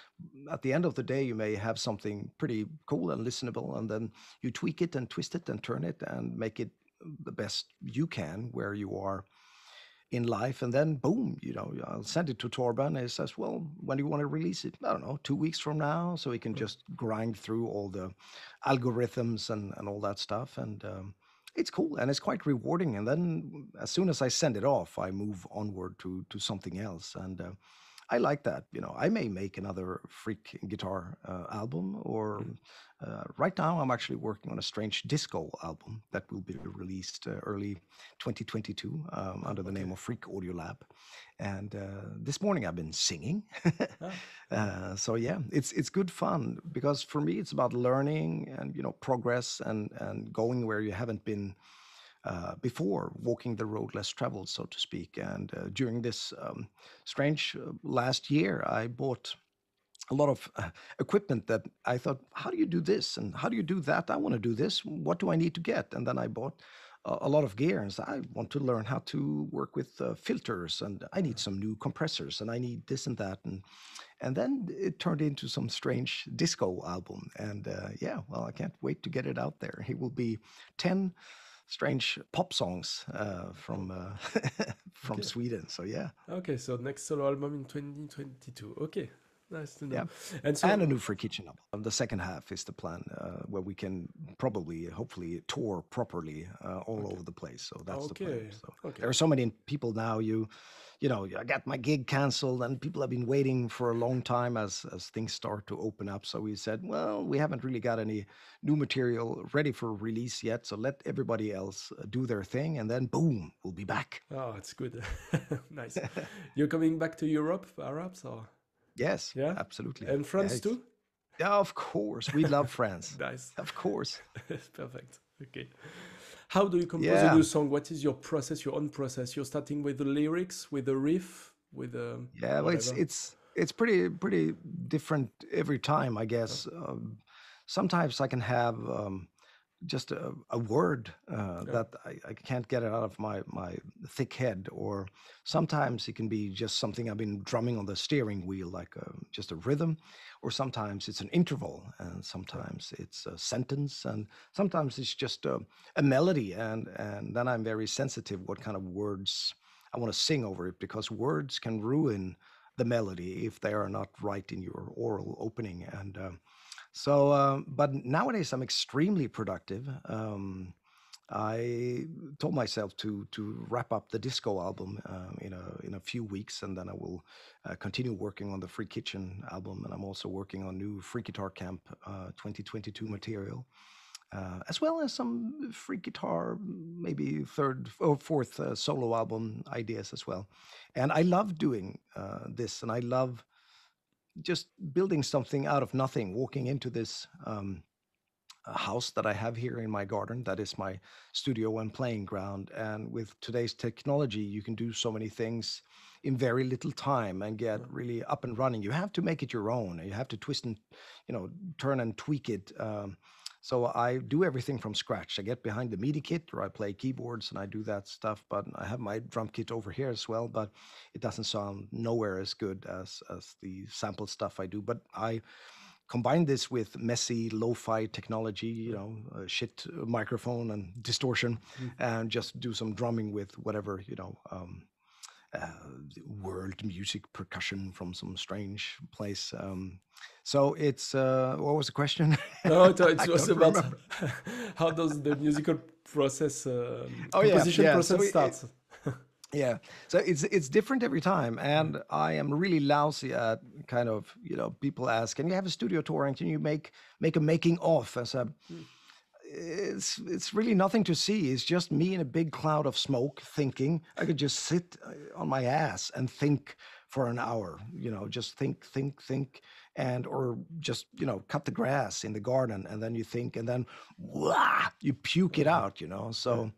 at 0.50 0.62
the 0.62 0.72
end 0.72 0.84
of 0.84 0.94
the 0.94 1.02
day 1.02 1.22
you 1.22 1.34
may 1.34 1.54
have 1.54 1.78
something 1.78 2.30
pretty 2.38 2.66
cool 2.86 3.10
and 3.10 3.26
listenable 3.26 3.78
and 3.78 3.90
then 3.90 4.10
you 4.42 4.50
tweak 4.50 4.82
it 4.82 4.94
and 4.96 5.10
twist 5.10 5.34
it 5.34 5.48
and 5.48 5.62
turn 5.62 5.84
it 5.84 6.02
and 6.06 6.36
make 6.36 6.60
it 6.60 6.70
the 7.24 7.32
best 7.32 7.74
you 7.82 8.06
can 8.06 8.48
where 8.52 8.74
you 8.74 8.96
are 8.96 9.24
in 10.12 10.24
life 10.24 10.62
and 10.62 10.72
then 10.72 10.94
boom 10.94 11.36
you 11.42 11.52
know 11.52 11.74
i'll 11.88 12.04
send 12.04 12.30
it 12.30 12.38
to 12.38 12.48
torben 12.48 12.86
and 12.86 13.00
he 13.00 13.08
says 13.08 13.36
well 13.36 13.66
when 13.80 13.98
do 13.98 14.04
you 14.04 14.08
want 14.08 14.20
to 14.20 14.26
release 14.26 14.64
it? 14.64 14.76
I 14.84 14.92
don't 14.92 15.04
know 15.04 15.18
two 15.24 15.34
weeks 15.34 15.58
from 15.58 15.78
now 15.78 16.14
so 16.14 16.30
he 16.30 16.38
can 16.38 16.54
just 16.54 16.84
grind 16.94 17.36
through 17.36 17.66
all 17.66 17.88
the 17.88 18.10
algorithms 18.66 19.50
and, 19.50 19.74
and 19.76 19.88
all 19.88 20.00
that 20.00 20.18
stuff 20.20 20.56
and 20.56 20.84
um, 20.84 21.14
it's 21.56 21.70
cool 21.70 21.96
and 21.96 22.10
it's 22.10 22.20
quite 22.20 22.46
rewarding. 22.46 22.96
And 22.96 23.06
then 23.06 23.68
as 23.80 23.90
soon 23.90 24.08
as 24.08 24.22
I 24.22 24.28
send 24.28 24.56
it 24.56 24.64
off, 24.64 24.98
I 24.98 25.10
move 25.10 25.46
onward 25.50 25.98
to 26.00 26.24
to 26.30 26.38
something 26.38 26.78
else. 26.78 27.14
And 27.14 27.40
uh, 27.40 27.50
I 28.14 28.18
like 28.18 28.44
that. 28.44 28.64
You 28.72 28.80
know, 28.80 28.94
I 28.96 29.08
may 29.08 29.28
make 29.28 29.58
another 29.58 30.00
freak 30.08 30.58
guitar 30.68 31.18
uh, 31.26 31.46
album, 31.52 31.98
or 32.02 32.40
mm. 32.40 32.56
uh, 33.04 33.24
right 33.36 33.56
now 33.58 33.80
I'm 33.80 33.90
actually 33.90 34.20
working 34.28 34.52
on 34.52 34.58
a 34.58 34.62
strange 34.62 35.02
disco 35.02 35.50
album 35.64 36.02
that 36.12 36.30
will 36.30 36.42
be 36.42 36.56
released 36.62 37.26
uh, 37.26 37.40
early 37.42 37.74
2022 38.20 39.04
um, 39.12 39.42
under 39.44 39.62
the 39.64 39.70
okay. 39.70 39.80
name 39.80 39.90
of 39.90 39.98
Freak 39.98 40.28
Audio 40.28 40.52
Lab. 40.52 40.78
And 41.40 41.74
uh, 41.74 42.06
this 42.16 42.40
morning 42.40 42.66
I've 42.66 42.76
been 42.76 42.92
singing, 42.92 43.42
oh. 44.00 44.12
Uh, 44.50 44.94
so 44.94 45.16
yeah, 45.16 45.38
it's 45.50 45.72
it's 45.72 45.90
good 45.90 46.10
fun 46.10 46.58
because 46.70 47.02
for 47.02 47.20
me 47.20 47.32
it's 47.40 47.52
about 47.52 47.72
learning 47.72 48.54
and 48.56 48.76
you 48.76 48.82
know 48.82 48.92
progress 49.00 49.60
and 49.66 49.90
and 49.98 50.32
going 50.32 50.66
where 50.66 50.80
you 50.80 50.92
haven't 50.92 51.24
been 51.24 51.54
uh, 52.24 52.54
before 52.60 53.12
walking 53.14 53.56
the 53.56 53.66
road 53.66 53.94
less 53.94 54.08
traveled, 54.08 54.48
so 54.48 54.64
to 54.64 54.78
speak. 54.78 55.18
And 55.18 55.52
uh, 55.54 55.64
during 55.72 56.02
this 56.02 56.32
um, 56.40 56.68
strange 57.04 57.56
uh, 57.56 57.72
last 57.82 58.30
year, 58.30 58.64
I 58.66 58.86
bought 58.86 59.34
a 60.10 60.14
lot 60.14 60.28
of 60.28 60.50
uh, 60.56 60.70
equipment 61.00 61.46
that 61.46 61.62
I 61.84 61.98
thought, 61.98 62.20
how 62.32 62.50
do 62.50 62.56
you 62.56 62.66
do 62.66 62.80
this? 62.80 63.16
And 63.16 63.34
how 63.34 63.48
do 63.48 63.56
you 63.56 63.62
do 63.62 63.80
that? 63.80 64.10
I 64.10 64.16
want 64.16 64.34
to 64.34 64.38
do 64.38 64.54
this. 64.54 64.84
What 64.84 65.18
do 65.18 65.30
I 65.30 65.36
need 65.36 65.54
to 65.54 65.60
get? 65.60 65.94
And 65.94 66.06
then 66.06 66.18
I 66.18 66.26
bought 66.26 66.60
a 67.04 67.28
lot 67.28 67.44
of 67.44 67.54
gear 67.56 67.80
and 67.80 67.92
so 67.92 68.02
I 68.06 68.22
want 68.32 68.50
to 68.50 68.58
learn 68.58 68.84
how 68.84 69.00
to 69.06 69.46
work 69.50 69.76
with 69.76 70.00
uh, 70.00 70.14
filters 70.14 70.80
and 70.80 71.04
I 71.12 71.20
need 71.20 71.38
some 71.38 71.58
new 71.58 71.76
compressors 71.76 72.40
and 72.40 72.50
I 72.50 72.58
need 72.58 72.86
this 72.86 73.06
and 73.06 73.16
that 73.18 73.40
and 73.44 73.62
and 74.22 74.34
then 74.34 74.68
it 74.70 74.98
turned 74.98 75.20
into 75.20 75.46
some 75.46 75.68
strange 75.68 76.26
disco 76.34 76.82
album 76.86 77.28
and 77.36 77.68
uh, 77.68 77.88
yeah 78.00 78.20
well 78.28 78.44
I 78.44 78.52
can't 78.52 78.72
wait 78.80 79.02
to 79.02 79.10
get 79.10 79.26
it 79.26 79.38
out 79.38 79.60
there 79.60 79.84
it 79.86 79.98
will 79.98 80.10
be 80.10 80.38
10 80.78 81.12
strange 81.66 82.18
pop 82.32 82.52
songs 82.52 83.04
uh, 83.12 83.52
from 83.52 83.90
uh, 83.90 84.16
from 84.92 85.14
okay. 85.14 85.22
Sweden. 85.22 85.68
So 85.68 85.82
yeah. 85.82 86.10
Okay, 86.28 86.56
so 86.56 86.76
next 86.76 87.06
solo 87.06 87.26
album 87.26 87.54
in 87.54 87.64
2022. 87.64 88.76
Okay. 88.82 89.10
Nice 89.50 89.74
to 89.74 89.84
know. 89.86 89.94
Yeah. 89.94 90.04
And, 90.42 90.56
so, 90.56 90.68
and 90.68 90.82
a 90.82 90.86
new 90.86 90.98
freak 90.98 91.18
kitchen 91.18 91.46
album. 91.46 91.82
The 91.82 91.90
second 91.90 92.20
half 92.20 92.50
is 92.50 92.64
the 92.64 92.72
plan, 92.72 93.04
uh, 93.16 93.42
where 93.46 93.62
we 93.62 93.74
can 93.74 94.08
probably, 94.38 94.86
hopefully, 94.86 95.42
tour 95.46 95.84
properly 95.90 96.48
uh, 96.64 96.78
all 96.78 97.00
okay. 97.00 97.12
over 97.12 97.22
the 97.22 97.32
place. 97.32 97.62
So 97.62 97.82
that's 97.84 98.06
okay. 98.06 98.24
the 98.24 98.30
plan. 98.30 98.52
So 98.52 98.88
okay. 98.88 99.00
there 99.00 99.08
are 99.08 99.14
so 99.14 99.26
many 99.26 99.50
people 99.66 99.92
now. 99.92 100.18
You 100.18 100.48
you 101.00 101.08
know, 101.08 101.26
I 101.38 101.44
got 101.44 101.66
my 101.66 101.76
gig 101.76 102.06
canceled 102.06 102.62
and 102.62 102.80
people 102.80 103.00
have 103.00 103.10
been 103.10 103.26
waiting 103.26 103.68
for 103.68 103.90
a 103.90 103.94
long 103.94 104.22
time 104.22 104.56
as, 104.56 104.86
as 104.92 105.08
things 105.08 105.32
start 105.32 105.66
to 105.68 105.78
open 105.78 106.08
up. 106.08 106.26
So 106.26 106.40
we 106.40 106.56
said, 106.56 106.80
well, 106.84 107.24
we 107.24 107.38
haven't 107.38 107.64
really 107.64 107.80
got 107.80 107.98
any 107.98 108.26
new 108.62 108.76
material 108.76 109.46
ready 109.52 109.72
for 109.72 109.94
release 109.94 110.42
yet. 110.42 110.66
So 110.66 110.76
let 110.76 111.02
everybody 111.06 111.52
else 111.52 111.92
uh, 111.98 112.04
do 112.08 112.26
their 112.26 112.44
thing 112.44 112.78
and 112.78 112.90
then 112.90 113.06
boom, 113.06 113.52
we'll 113.62 113.72
be 113.72 113.84
back. 113.84 114.22
Oh, 114.34 114.54
it's 114.56 114.72
good. 114.72 115.02
nice. 115.70 115.98
You're 116.54 116.68
coming 116.68 116.98
back 116.98 117.18
to 117.18 117.26
Europe, 117.26 117.66
Arabs 117.82 118.24
or? 118.24 118.48
Yes, 118.96 119.32
yeah, 119.34 119.54
absolutely. 119.56 120.06
And 120.06 120.24
France 120.24 120.54
yeah, 120.54 120.60
too? 120.60 120.82
Yeah, 121.40 121.54
of 121.54 121.74
course. 121.74 122.32
We 122.32 122.44
love 122.44 122.70
France. 122.70 123.16
nice. 123.20 123.52
Of 123.56 123.74
course. 123.74 124.20
Perfect. 124.72 125.18
Okay. 125.42 125.68
How 126.54 126.68
do 126.68 126.78
you 126.78 126.86
compose 126.86 127.08
yeah. 127.08 127.32
a 127.32 127.34
new 127.34 127.42
song? 127.42 127.68
What 127.68 127.90
is 127.90 128.04
your 128.04 128.14
process, 128.14 128.64
your 128.64 128.76
own 128.76 128.88
process? 128.88 129.34
You're 129.34 129.44
starting 129.44 129.82
with 129.82 129.98
the 129.98 130.04
lyrics, 130.04 130.70
with 130.70 130.84
the 130.84 130.96
riff, 130.96 131.52
with 131.72 131.96
um, 131.96 132.28
Yeah, 132.40 132.60
well, 132.60 132.72
it's 132.72 132.92
it's 132.92 133.34
it's 133.56 133.72
pretty 133.72 134.08
pretty 134.08 134.54
different 134.86 135.30
every 135.52 135.80
time, 135.80 136.16
I 136.16 136.26
guess. 136.26 136.68
Um, 136.68 137.18
sometimes 137.66 138.20
I 138.20 138.28
can 138.28 138.40
have 138.40 138.76
um, 138.76 139.26
just 139.86 140.12
a, 140.12 140.32
a 140.50 140.58
word 140.58 141.14
uh, 141.28 141.64
yeah. 141.64 141.76
that 141.76 141.88
I, 142.04 142.18
I 142.26 142.34
can't 142.34 142.66
get 142.68 142.82
it 142.82 142.92
out 142.92 143.02
of 143.04 143.18
my 143.18 143.42
my 143.46 143.76
thick 144.06 144.34
head, 144.34 144.68
or 144.72 145.06
sometimes 145.44 146.08
it 146.08 146.14
can 146.14 146.28
be 146.28 146.50
just 146.50 146.78
something 146.78 147.10
I've 147.10 147.16
been 147.16 147.42
drumming 147.42 147.78
on 147.78 147.86
the 147.86 147.96
steering 147.96 148.46
wheel, 148.46 148.68
like 148.68 148.96
uh 148.96 149.12
just 149.30 149.52
a 149.52 149.56
rhythm, 149.56 149.96
or 150.42 150.50
sometimes 150.50 151.08
it's 151.08 151.20
an 151.20 151.28
interval, 151.30 151.92
and 151.98 152.24
Yeah. 152.52 152.64
sometimes 152.64 152.92
it's 152.98 153.26
a 153.26 153.38
sentence, 153.38 154.04
and 154.04 154.28
sometimes 154.52 154.98
it's 154.98 155.14
just 155.14 155.44
a, 155.46 155.60
a 155.96 156.02
melody, 156.02 156.52
and 156.52 156.88
and 156.96 157.34
then 157.36 157.48
I'm 157.48 157.64
very 157.64 157.86
sensitive 157.86 158.40
what 158.42 158.60
kind 158.60 158.76
of 158.76 158.82
words 158.82 159.54
I 159.92 159.98
want 159.98 160.12
to 160.12 160.18
sing 160.18 160.44
over 160.44 160.68
it 160.68 160.78
because 160.78 161.10
words 161.10 161.58
can 161.58 161.80
ruin 161.80 162.36
the 162.76 162.84
melody 162.84 163.46
if 163.46 163.60
they 163.60 163.72
are 163.72 163.88
not 163.88 164.08
right 164.20 164.50
in 164.50 164.60
your 164.62 164.90
oral 164.96 165.36
opening. 165.38 165.84
And 165.84 166.18
um, 166.18 166.40
so, 166.94 167.32
um, 167.32 167.66
but 167.68 167.92
nowadays 167.92 168.52
I'm 168.52 168.62
extremely 168.62 169.28
productive. 169.28 169.88
Um, 170.06 170.72
I 171.30 172.06
told 172.38 172.54
myself 172.54 172.96
to 172.98 173.26
to 173.32 173.66
wrap 173.68 173.92
up 173.92 174.10
the 174.10 174.18
disco 174.18 174.60
album 174.60 175.00
um, 175.06 175.36
in 175.40 175.52
a 175.52 175.86
in 175.86 175.94
a 175.94 176.00
few 176.00 176.24
weeks, 176.24 176.62
and 176.62 176.76
then 176.78 176.88
I 176.88 176.92
will 176.92 177.24
uh, 177.64 177.74
continue 177.74 178.12
working 178.12 178.52
on 178.52 178.60
the 178.60 178.68
Freak 178.68 178.90
Kitchen 178.90 179.42
album, 179.50 179.82
and 179.84 179.92
I'm 179.92 180.04
also 180.04 180.28
working 180.28 180.64
on 180.64 180.78
new 180.78 181.00
Freak 181.00 181.26
Guitar 181.26 181.50
Camp 181.50 181.80
uh, 182.06 182.26
2022 182.36 183.06
material 183.08 183.66
uh, 184.34 184.58
as 184.68 184.80
well 184.80 185.00
as 185.00 185.12
some 185.12 185.70
freak 185.72 186.02
guitar, 186.02 186.58
maybe 186.98 187.44
third 187.44 187.88
or 188.00 188.16
fourth 188.16 188.58
uh, 188.58 188.74
solo 188.74 189.14
album 189.14 189.62
ideas 189.72 190.12
as 190.12 190.26
well. 190.26 190.48
And 190.96 191.12
I 191.12 191.22
love 191.22 191.56
doing 191.56 191.98
uh, 192.16 192.40
this, 192.48 192.82
and 192.82 192.90
I 192.90 192.98
love 192.98 193.44
just 194.42 194.68
building 194.92 195.22
something 195.22 195.66
out 195.66 195.82
of 195.82 195.94
nothing, 195.94 196.34
walking 196.34 196.66
into 196.66 196.90
this 196.90 197.26
um, 197.46 197.82
uh, 198.66 198.76
house 198.76 199.10
that 199.10 199.26
I 199.26 199.32
have 199.32 199.56
here 199.56 199.78
in 199.80 199.90
my 199.90 200.04
garden. 200.04 200.42
That 200.44 200.58
is 200.58 200.78
my 200.78 200.98
studio 201.32 201.78
and 201.78 201.92
playing 201.92 202.24
ground. 202.24 202.70
And 202.74 203.12
with 203.12 203.38
today's 203.40 203.74
technology, 203.74 204.40
you 204.40 204.62
can 204.62 204.74
do 204.74 204.92
so 204.92 205.12
many 205.12 205.28
things 205.28 205.82
in 206.22 206.36
very 206.36 206.64
little 206.64 206.92
time 206.92 207.42
and 207.42 207.58
get 207.58 207.80
really 207.90 208.24
up 208.24 208.44
and 208.44 208.56
running. 208.56 208.82
You 208.82 208.90
have 208.90 209.12
to 209.12 209.22
make 209.22 209.42
it 209.42 209.52
your 209.52 209.70
own. 209.70 210.00
You 210.04 210.12
have 210.12 210.28
to 210.28 210.36
twist 210.36 210.64
and, 210.64 210.78
you 211.28 211.34
know, 211.34 211.50
turn 211.78 212.00
and 212.00 212.16
tweak 212.16 212.48
it. 212.48 212.72
Um, 212.80 213.16
so 213.68 213.86
I 214.08 214.18
do 214.18 214.44
everything 214.44 214.78
from 214.78 214.94
scratch. 214.94 215.38
I 215.38 215.42
get 215.42 215.62
behind 215.62 215.90
the 215.90 215.96
MIDI 215.96 216.20
kit 216.20 216.42
or 216.52 216.62
I 216.62 216.68
play 216.68 216.92
keyboards 216.92 217.50
and 217.50 217.58
I 217.58 217.64
do 217.64 217.82
that 217.84 218.06
stuff. 218.06 218.44
But 218.50 218.66
I 218.74 218.84
have 218.84 219.00
my 219.00 219.20
drum 219.32 219.48
kit 219.48 219.70
over 219.72 219.90
here 219.90 220.10
as 220.10 220.28
well. 220.28 220.48
But 220.48 220.68
it 221.14 221.22
doesn't 221.22 221.44
sound 221.44 221.88
nowhere 221.90 222.38
as 222.38 222.52
good 222.52 222.84
as 223.00 223.22
as 223.36 223.56
the 223.62 223.86
sample 223.88 224.26
stuff 224.26 224.60
I 224.60 224.66
do. 224.66 224.82
But 224.82 224.98
I 225.14 225.40
combine 226.08 226.44
this 226.44 226.70
with 226.70 226.98
messy 226.98 227.48
lo-fi 227.48 228.04
technology, 228.04 228.66
you 228.88 228.92
know, 228.92 229.16
uh, 229.34 229.46
shit 229.46 229.86
uh, 229.88 230.04
microphone 230.04 230.70
and 230.70 230.92
distortion, 231.02 231.58
Mm. 231.80 231.92
and 231.98 232.30
just 232.30 232.60
do 232.60 232.72
some 232.74 232.94
drumming 232.94 233.32
with 233.32 233.50
whatever, 233.58 234.02
you 234.06 234.16
know, 234.16 234.36
um, 234.50 234.82
world 236.42 236.84
music 236.84 237.22
percussion 237.32 237.92
from 237.92 238.14
some 238.14 238.36
strange 238.36 238.98
place. 239.12 239.52
Um, 239.58 240.00
so 240.42 240.74
it's 240.74 241.14
uh, 241.14 241.56
what 241.58 241.74
was 241.76 241.86
the 241.86 241.92
question? 241.92 242.36
No, 242.64 242.84
it, 242.84 243.00
it 243.00 243.28
was 243.28 243.48
about 243.48 243.84
how 244.76 244.90
does 244.90 245.20
the 245.22 245.36
musical 245.36 245.78
process, 246.12 246.66
um, 246.66 247.28
Oh 247.32 247.42
yeah, 247.42 247.50
composition 247.52 247.84
yeah. 247.84 247.90
So 248.00 248.16
process 248.16 248.22
it, 248.22 248.28
starts. 248.28 248.64
Yeah. 249.52 249.78
So 250.08 250.18
it's 250.18 250.42
it's 250.42 250.68
different 250.68 251.02
every 251.02 251.20
time, 251.20 251.56
Mm. 251.56 251.78
and 251.78 252.02
I 252.10 252.38
am 252.38 252.52
really 252.52 252.80
lousy 252.80 253.32
at 253.32 253.60
kind 253.86 254.08
of 254.08 254.34
you 254.42 254.56
know 254.56 254.70
people 254.80 255.08
ask, 255.08 255.36
can 255.36 255.46
you 255.48 255.54
have 255.54 255.66
a 255.66 255.70
studio 255.70 256.00
tour 256.02 256.26
and 256.26 256.36
can 256.36 256.48
you 256.48 256.58
make 256.58 256.90
make 257.20 257.36
a 257.36 257.40
making 257.40 257.78
of? 257.80 258.16
As 258.16 258.34
a 258.34 258.46
Mm. 258.72 258.84
It's 259.54 260.18
it's 260.26 260.52
really 260.54 260.74
nothing 260.74 261.04
to 261.04 261.14
see. 261.14 261.52
It's 261.52 261.64
just 261.64 261.90
me 261.92 262.14
in 262.14 262.20
a 262.20 262.24
big 262.24 262.52
cloud 262.52 262.86
of 262.86 262.96
smoke 262.98 263.40
thinking. 263.40 264.02
I 264.16 264.24
could 264.24 264.36
just 264.36 264.60
sit 264.60 264.96
uh, 265.04 265.12
on 265.40 265.48
my 265.48 265.64
ass 265.64 266.10
and 266.14 266.28
think 266.30 266.76
for 267.08 267.28
an 267.28 267.38
hour. 267.38 267.80
You 267.92 268.10
know, 268.10 268.28
just 268.28 268.56
think, 268.58 268.84
think, 268.84 269.22
think, 269.22 269.62
and 269.96 270.26
or 270.26 270.58
just 270.80 271.06
you 271.14 271.26
know 271.26 271.42
cut 271.48 271.64
the 271.64 271.70
grass 271.70 272.24
in 272.24 272.32
the 272.32 272.40
garden, 272.40 272.86
and 272.88 273.02
then 273.02 273.14
you 273.14 273.24
think, 273.24 273.56
and 273.56 273.68
then 273.68 273.86
wah, 274.18 274.88
you 275.00 275.12
puke 275.14 275.58
it 275.58 275.66
Mhm. 275.66 275.72
out. 275.72 276.00
You 276.00 276.08
know, 276.08 276.32
so. 276.32 276.72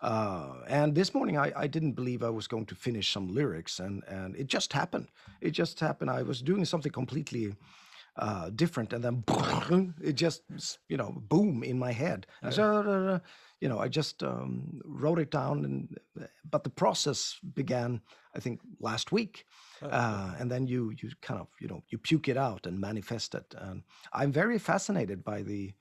Uh, 0.00 0.62
and 0.68 0.94
this 0.94 1.12
morning, 1.12 1.36
I, 1.36 1.52
I 1.56 1.66
didn't 1.66 1.94
believe 1.94 2.22
I 2.22 2.30
was 2.30 2.46
going 2.46 2.66
to 2.66 2.76
finish 2.76 3.10
some 3.10 3.34
lyrics, 3.34 3.80
and 3.80 4.04
and 4.06 4.36
it 4.36 4.46
just 4.46 4.72
happened. 4.72 5.08
It 5.40 5.50
just 5.50 5.80
happened. 5.80 6.10
I 6.10 6.22
was 6.22 6.40
doing 6.40 6.64
something 6.64 6.92
completely 6.92 7.56
uh, 8.18 8.50
different, 8.50 8.92
and 8.92 9.04
then 9.04 9.24
it 10.02 10.14
just 10.14 10.42
you 10.88 10.96
know 10.96 11.12
boom 11.28 11.62
in 11.62 11.78
my 11.78 11.92
head. 11.92 12.26
Yeah. 12.42 12.50
said, 12.50 12.64
"Uh, 12.64 12.90
uh, 12.90 13.18
you 13.60 13.68
know, 13.68 13.78
I 13.78 13.88
just 13.88 14.22
um, 14.22 14.80
wrote 14.84 15.18
it 15.18 15.30
down, 15.30 15.64
and 15.64 15.98
but 16.48 16.64
the 16.64 16.70
process 16.70 17.38
began, 17.54 18.02
I 18.34 18.40
think, 18.40 18.60
last 18.80 19.12
week, 19.12 19.46
uh, 19.82 20.34
and 20.38 20.50
then 20.50 20.66
you 20.66 20.90
you 20.90 21.10
kind 21.22 21.40
of 21.40 21.48
you 21.60 21.68
know 21.68 21.82
you 21.88 21.98
puke 21.98 22.28
it 22.28 22.36
out 22.36 22.66
and 22.66 22.80
manifest 22.80 23.34
it. 23.34 23.54
And 23.56 23.84
I'm 24.12 24.32
very 24.32 24.58
fascinated 24.58 25.24
by 25.24 25.42
the 25.42 25.74